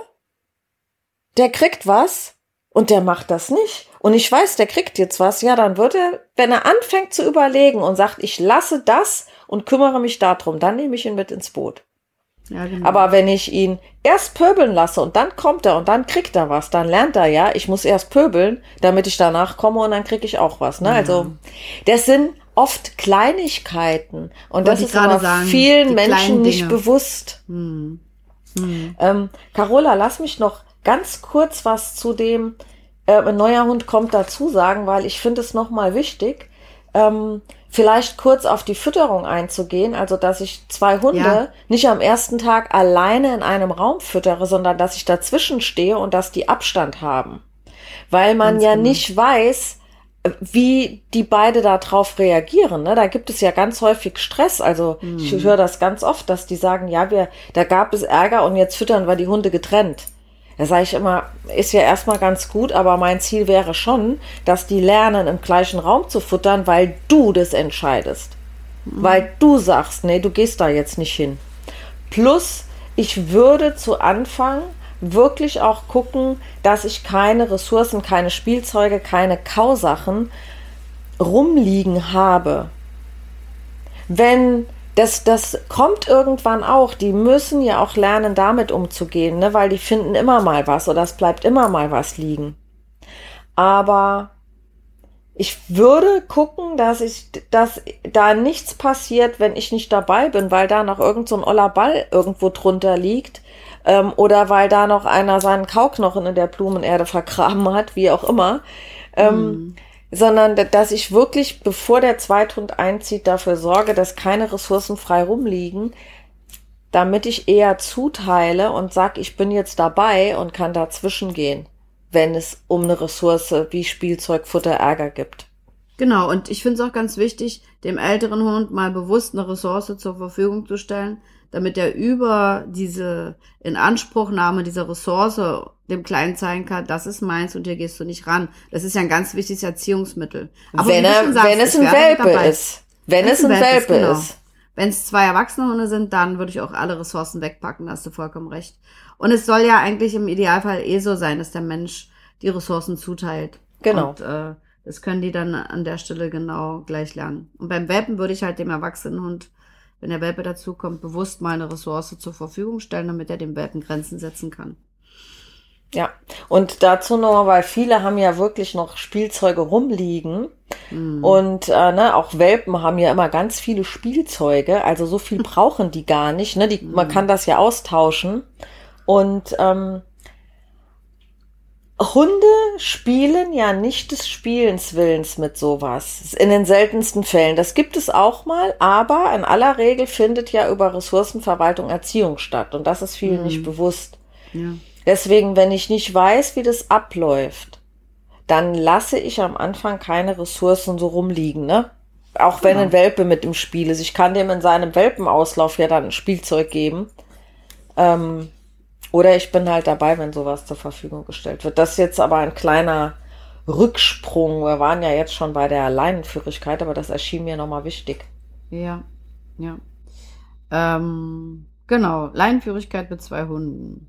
der 1.38 1.50
kriegt 1.50 1.86
was 1.86 2.36
und 2.70 2.90
der 2.90 3.02
macht 3.02 3.32
das 3.32 3.50
nicht. 3.50 3.90
Und 4.00 4.14
ich 4.14 4.32
weiß, 4.32 4.56
der 4.56 4.68
kriegt 4.68 4.98
jetzt 4.98 5.20
was, 5.20 5.42
ja, 5.42 5.56
dann 5.56 5.78
wird 5.78 5.96
er, 5.96 6.22
wenn 6.36 6.52
er 6.52 6.66
anfängt 6.66 7.14
zu 7.14 7.28
überlegen 7.28 7.82
und 7.82 7.96
sagt, 7.96 8.24
ich 8.24 8.40
lasse 8.40 8.82
das 8.84 9.28
und 9.48 9.66
kümmere 9.66 10.00
mich 10.00 10.20
darum, 10.20 10.60
dann 10.60 10.76
nehme 10.78 10.96
ich 10.96 11.06
ihn 11.06 11.16
mit 11.16 11.32
ins 11.32 11.50
Boot. 11.50 11.84
Ja, 12.50 12.66
genau. 12.66 12.88
Aber 12.88 13.12
wenn 13.12 13.28
ich 13.28 13.52
ihn 13.52 13.80
erst 14.02 14.34
pöbeln 14.34 14.74
lasse 14.74 15.02
und 15.02 15.16
dann 15.16 15.36
kommt 15.36 15.66
er 15.66 15.78
und 15.78 15.88
dann 15.88 16.08
kriegt 16.08 16.36
er 16.36 16.50
was, 16.50 16.70
dann 16.70 16.88
lernt 16.88 17.16
er 17.16 17.28
ja, 17.28 17.52
ich 17.54 17.68
muss 17.68 17.86
erst 17.86 18.10
pöbeln, 18.10 18.64
damit 18.82 19.06
ich 19.06 19.18
danach 19.18 19.58
komme 19.58 19.82
und 19.82 19.92
dann 19.92 20.04
kriege 20.04 20.26
ich 20.26 20.40
auch 20.40 20.60
was. 20.60 20.82
Ne? 20.82 20.92
Also 20.92 21.28
das 21.86 22.06
sind 22.06 22.34
oft 22.60 22.98
Kleinigkeiten 22.98 24.32
und 24.50 24.68
das 24.68 24.82
ist 24.82 24.96
aber 24.96 25.20
sagen, 25.20 25.46
vielen 25.46 25.96
Menschen 25.96 26.42
nicht 26.42 26.68
bewusst. 26.68 27.42
Hm. 27.48 28.00
Hm. 28.58 28.96
Ähm, 29.00 29.30
Carola, 29.54 29.94
lass 29.94 30.20
mich 30.20 30.40
noch 30.40 30.62
ganz 30.84 31.22
kurz 31.22 31.64
was 31.66 31.96
zu 31.96 32.14
dem 32.14 32.56
äh, 33.06 33.14
ein 33.14 33.38
neuer 33.38 33.66
Hund 33.66 33.88
kommt 33.88 34.14
dazu 34.14 34.50
sagen, 34.50 34.86
weil 34.86 35.06
ich 35.06 35.20
finde 35.20 35.42
es 35.42 35.54
nochmal 35.54 35.96
wichtig, 35.96 36.50
ähm, 36.94 37.42
vielleicht 37.70 38.18
kurz 38.18 38.46
auf 38.46 38.64
die 38.64 38.76
Fütterung 38.76 39.26
einzugehen, 39.26 39.96
also 39.96 40.18
dass 40.18 40.42
ich 40.42 40.64
zwei 40.68 41.00
Hunde 41.00 41.20
Ja. 41.20 41.48
nicht 41.70 41.88
am 41.88 42.02
ersten 42.02 42.38
Tag 42.38 42.74
alleine 42.74 43.34
in 43.34 43.42
einem 43.42 43.72
Raum 43.72 44.00
füttere, 44.00 44.46
sondern 44.46 44.78
dass 44.78 44.96
ich 44.96 45.06
dazwischen 45.06 45.62
stehe 45.62 45.98
und 45.98 46.14
dass 46.14 46.32
die 46.32 46.50
Abstand 46.50 47.02
haben. 47.02 47.42
Weil 48.10 48.36
man 48.36 48.56
Ganz 48.56 48.64
ja 48.64 48.72
genau. 48.72 48.84
nicht 48.84 49.16
weiß, 49.16 49.79
wie 50.42 51.02
die 51.14 51.24
beide 51.24 51.62
darauf 51.62 52.20
reagieren. 52.20 52.84
Ne? 52.84 52.94
Da 52.96 53.08
gibt 53.08 53.30
es 53.30 53.40
ja 53.42 53.52
ganz 53.52 53.82
häufig 53.82 54.18
Stress. 54.18 54.60
Also 54.62 54.98
ich 55.18 55.34
Mhm. 55.34 55.44
höre 55.44 55.58
das 55.58 55.80
ganz 55.80 56.04
oft, 56.04 56.30
dass 56.30 56.46
die 56.46 56.58
sagen, 56.58 56.88
ja, 56.90 57.10
wir, 57.10 57.30
da 57.54 57.64
gab 57.64 57.94
es 57.94 58.04
Ärger 58.04 58.44
und 58.46 58.56
jetzt 58.56 58.76
füttern 58.76 59.08
wir 59.08 59.16
die 59.16 59.28
Hunde 59.28 59.50
getrennt. 59.50 60.04
Da 60.58 60.66
sage 60.66 60.84
ich 60.84 60.94
immer, 60.94 61.24
ist 61.56 61.72
ja 61.72 61.80
erstmal 61.82 62.18
ganz 62.18 62.50
gut, 62.50 62.74
aber 62.74 62.98
mein 62.98 63.22
Ziel 63.22 63.48
wäre 63.48 63.74
schon, 63.74 64.20
dass 64.44 64.68
die 64.68 64.82
lernen, 64.82 65.28
im 65.28 65.40
gleichen 65.42 65.80
Raum 65.80 66.10
zu 66.10 66.20
futtern, 66.20 66.68
weil 66.68 66.96
du 67.08 67.32
das 67.32 67.54
entscheidest. 67.54 68.34
Weil 68.84 69.32
du 69.40 69.58
sagst, 69.58 70.04
nee, 70.04 70.20
du 70.20 70.30
gehst 70.32 70.60
da 70.60 70.68
jetzt 70.68 70.98
nicht 70.98 71.14
hin. 71.14 71.38
Plus, 72.10 72.66
ich 72.98 73.32
würde 73.32 73.76
zu 73.78 74.00
Anfang 74.02 74.64
wirklich 75.02 75.62
auch 75.62 75.88
gucken, 75.88 76.42
dass 76.64 76.86
ich 76.86 77.04
keine 77.04 77.50
Ressourcen, 77.50 78.02
keine 78.02 78.30
Spielzeuge, 78.30 79.00
keine 79.00 79.38
Kausachen 79.38 80.32
rumliegen 81.20 82.14
habe. 82.14 82.70
Wenn 84.08 84.66
das, 84.96 85.24
das 85.24 85.58
kommt 85.70 86.08
irgendwann 86.08 86.64
auch, 86.64 86.94
die 86.94 87.14
müssen 87.14 87.62
ja 87.62 87.82
auch 87.82 87.96
lernen, 87.96 88.36
damit 88.36 88.72
umzugehen, 88.72 89.40
ne? 89.40 89.54
weil 89.54 89.70
die 89.70 89.78
finden 89.78 90.16
immer 90.16 90.42
mal 90.42 90.68
was 90.68 90.90
oder 90.90 91.04
es 91.04 91.14
bleibt 91.14 91.46
immer 91.46 91.70
mal 91.70 91.92
was 91.92 92.18
liegen. 92.18 92.56
Aber 93.56 94.32
ich 95.36 95.58
würde 95.70 96.22
gucken, 96.28 96.76
dass 96.76 97.00
ich, 97.00 97.32
dass 97.50 97.82
da 98.04 98.34
nichts 98.34 98.74
passiert, 98.74 99.40
wenn 99.40 99.56
ich 99.56 99.72
nicht 99.72 99.90
dabei 99.94 100.28
bin, 100.28 100.52
weil 100.52 100.68
da 100.68 100.84
noch 100.84 101.00
irgend 101.00 101.30
so 101.30 101.38
ein 101.38 101.46
oller 101.46 101.70
Ball 101.70 102.08
irgendwo 102.12 102.50
drunter 102.50 102.98
liegt. 102.98 103.42
Ähm, 103.86 104.14
oder 104.16 104.50
weil 104.50 104.70
da 104.70 104.88
noch 104.88 105.06
einer 105.06 105.42
seinen 105.42 105.68
Kauknochen 105.68 106.26
in 106.26 106.36
der 106.36 106.48
Blumenerde 106.48 107.06
vergraben 107.06 107.74
hat, 107.74 107.96
wie 107.96 108.12
auch 108.12 108.24
immer. 108.24 108.62
Ähm, 109.16 109.76
Sondern, 110.12 110.56
da- 110.56 110.64
dass 110.64 110.92
ich 110.92 111.12
wirklich, 111.12 111.62
bevor 111.62 112.02
der 112.02 112.18
Zweithund 112.18 112.80
einzieht, 112.80 113.28
dafür 113.28 113.56
sorge, 113.58 113.94
dass 113.94 114.16
keine 114.16 114.52
Ressourcen 114.52 114.98
frei 114.98 115.24
rumliegen, 115.24 115.94
damit 116.92 117.28
ich 117.28 117.48
eher 117.48 117.78
zuteile 117.78 118.72
und 118.72 118.92
sag, 118.92 119.20
ich 119.20 119.38
bin 119.38 119.52
jetzt 119.52 119.78
dabei 119.78 120.36
und 120.36 120.54
kann 120.54 120.74
dazwischen 120.74 121.34
gehen, 121.34 121.68
wenn 122.12 122.34
es 122.34 122.64
um 122.68 122.84
eine 122.86 123.00
Ressource 123.00 123.54
wie 123.70 123.84
Spielzeug, 123.84 124.48
Futter, 124.48 124.72
Ärger 124.72 125.12
gibt. 125.12 125.46
Genau, 125.98 126.28
und 126.30 126.50
ich 126.50 126.64
finde 126.64 126.82
es 126.82 126.90
auch 126.90 126.94
ganz 126.94 127.18
wichtig, 127.18 127.62
dem 127.84 128.00
älteren 128.00 128.42
Hund 128.42 128.72
mal 128.72 128.90
bewusst 128.90 129.34
eine 129.36 129.48
Ressource 129.48 129.96
zur 129.98 130.18
Verfügung 130.18 130.66
zu 130.66 130.78
stellen, 130.78 131.22
damit 131.52 131.78
er 131.78 131.96
über 131.96 132.66
diese 132.68 133.36
Inanspruchnahme 133.62 134.64
dieser 134.64 134.88
Ressource 134.88 135.40
dem 135.90 136.04
Kleinen 136.04 136.36
zeigen 136.36 136.66
kann, 136.66 136.86
das 136.86 137.08
ist 137.08 137.22
meins 137.22 137.56
und 137.56 137.66
hier 137.66 137.76
gehst 137.76 138.00
du 138.00 138.06
nicht 138.06 138.28
ran. 138.28 138.50
Das 138.72 138.84
ist 138.84 138.96
ja 138.96 139.02
ein 139.02 139.10
ganz 139.10 139.34
wichtiges 139.34 139.64
Erziehungsmittel. 139.64 140.50
Aber 140.74 140.88
wenn, 140.88 141.04
er, 141.04 141.34
sagst, 141.34 141.50
wenn 141.50 141.60
es 141.60 141.76
ein 141.76 141.92
Welpe 141.92 142.24
dabei. 142.24 142.50
ist. 142.50 142.84
Wenn 143.08 143.28
es 143.28 143.44
ein 143.44 143.50
Welpe 143.50 143.94
genau. 143.94 144.12
ist. 144.12 144.38
Wenn 144.76 144.90
es 144.90 145.08
zwei 145.08 145.26
erwachsene 145.26 145.68
Hunde 145.68 145.88
sind, 145.88 146.14
dann 146.14 146.38
würde 146.38 146.52
ich 146.52 146.62
auch 146.62 146.72
alle 146.72 147.00
Ressourcen 147.00 147.42
wegpacken, 147.42 147.88
da 147.88 147.94
hast 147.94 148.06
du 148.06 148.12
vollkommen 148.12 148.48
recht. 148.48 148.78
Und 149.18 149.32
es 149.32 149.46
soll 149.46 149.62
ja 149.62 149.80
eigentlich 149.80 150.16
im 150.16 150.28
Idealfall 150.28 150.82
eh 150.86 151.00
so 151.00 151.16
sein, 151.16 151.40
dass 151.40 151.52
der 151.52 151.62
Mensch 151.62 152.10
die 152.42 152.50
Ressourcen 152.50 152.96
zuteilt. 152.96 153.60
Genau. 153.82 154.12
Und 154.12 154.22
äh, 154.22 154.54
das 154.86 155.02
können 155.02 155.22
die 155.22 155.32
dann 155.32 155.54
an 155.56 155.84
der 155.84 155.98
Stelle 155.98 156.30
genau 156.30 156.82
gleich 156.86 157.16
lernen. 157.16 157.52
Und 157.58 157.68
beim 157.68 157.90
Welpen 157.90 158.18
würde 158.18 158.34
ich 158.34 158.44
halt 158.44 158.60
dem 158.60 158.70
erwachsenen 158.70 159.22
Hund, 159.22 159.50
wenn 160.02 160.10
der 160.10 160.22
Welpe 160.22 160.44
dazukommt, 160.44 161.02
bewusst 161.02 161.42
mal 161.42 161.54
eine 161.54 161.72
Ressource 161.72 162.18
zur 162.18 162.34
Verfügung 162.34 162.80
stellen, 162.80 163.08
damit 163.08 163.30
er 163.30 163.38
dem 163.38 163.56
Welpen 163.56 163.82
Grenzen 163.82 164.20
setzen 164.20 164.50
kann. 164.52 164.78
Ja, 165.94 166.12
und 166.50 166.84
dazu 166.84 167.18
noch, 167.18 167.48
weil 167.48 167.64
viele 167.64 168.04
haben 168.04 168.18
ja 168.20 168.38
wirklich 168.38 168.76
noch 168.76 168.98
Spielzeuge 168.98 169.62
rumliegen 169.62 170.50
Mhm. 170.92 171.24
und 171.24 171.70
äh, 171.70 171.92
ne, 171.92 172.16
auch 172.16 172.38
Welpen 172.38 172.82
haben 172.82 172.98
ja 173.00 173.12
immer 173.12 173.30
ganz 173.30 173.60
viele 173.60 173.84
Spielzeuge, 173.84 174.84
also 174.84 175.06
so 175.06 175.18
viel 175.18 175.42
brauchen 175.44 175.92
die 175.92 176.06
gar 176.06 176.32
nicht. 176.32 176.56
Ne? 176.58 176.68
Die, 176.68 176.84
Man 176.86 177.08
kann 177.08 177.28
das 177.28 177.46
ja 177.46 177.58
austauschen 177.58 178.44
und 179.06 179.56
ähm, 179.60 180.02
Hunde 182.00 182.46
spielen 182.78 183.52
ja 183.52 183.74
nicht 183.74 184.12
des 184.12 184.30
Spielens 184.30 184.96
Willens 184.96 185.38
mit 185.38 185.58
sowas. 185.58 186.34
In 186.34 186.50
den 186.50 186.66
seltensten 186.66 187.24
Fällen. 187.24 187.58
Das 187.58 187.74
gibt 187.74 187.98
es 187.98 188.10
auch 188.10 188.46
mal, 188.46 188.74
aber 188.80 189.34
in 189.36 189.44
aller 189.44 189.78
Regel 189.78 190.08
findet 190.08 190.52
ja 190.54 190.70
über 190.70 190.94
Ressourcenverwaltung 190.94 191.90
Erziehung 191.90 192.38
statt. 192.38 192.74
Und 192.74 192.88
das 192.88 193.02
ist 193.02 193.18
vielen 193.18 193.44
nicht 193.44 193.64
bewusst. 193.64 194.18
Ja. 194.54 194.76
Deswegen, 195.06 195.58
wenn 195.58 195.72
ich 195.72 195.90
nicht 195.90 196.14
weiß, 196.14 196.56
wie 196.56 196.64
das 196.64 196.90
abläuft, 196.90 197.80
dann 198.48 198.74
lasse 198.74 199.20
ich 199.20 199.42
am 199.42 199.58
Anfang 199.58 200.00
keine 200.00 200.38
Ressourcen 200.38 200.98
so 200.98 201.08
rumliegen, 201.08 201.66
ne? 201.66 201.92
Auch 202.36 202.64
wenn 202.64 202.78
ein 202.78 202.92
Welpe 202.92 203.26
mit 203.26 203.44
im 203.44 203.54
Spiel 203.54 203.90
ist. 203.90 204.00
Ich 204.00 204.14
kann 204.14 204.34
dem 204.34 204.50
in 204.50 204.62
seinem 204.62 204.96
Welpenauslauf 204.96 205.78
ja 205.78 205.88
dann 205.88 206.06
ein 206.06 206.12
Spielzeug 206.12 206.72
geben. 206.72 207.10
Ähm, 207.98 208.50
oder 209.12 209.36
ich 209.36 209.52
bin 209.52 209.70
halt 209.70 209.88
dabei, 209.88 210.18
wenn 210.18 210.34
sowas 210.34 210.66
zur 210.66 210.78
Verfügung 210.78 211.26
gestellt 211.26 211.64
wird. 211.64 211.78
Das 211.78 211.92
ist 211.92 211.98
jetzt 211.98 212.20
aber 212.20 212.38
ein 212.38 212.54
kleiner 212.54 213.16
Rücksprung. 213.68 214.64
Wir 214.64 214.80
waren 214.80 215.02
ja 215.02 215.12
jetzt 215.12 215.34
schon 215.34 215.54
bei 215.54 215.68
der 215.68 215.90
Leinenführigkeit, 215.90 216.82
aber 216.82 216.94
das 216.94 217.10
erschien 217.10 217.44
mir 217.44 217.58
nochmal 217.58 217.84
wichtig. 217.84 218.26
Ja, 218.70 219.04
ja. 219.58 219.78
Ähm, 220.72 221.66
genau, 221.88 222.30
Leinenführigkeit 222.34 223.10
mit 223.10 223.22
zwei 223.22 223.46
Hunden. 223.46 224.08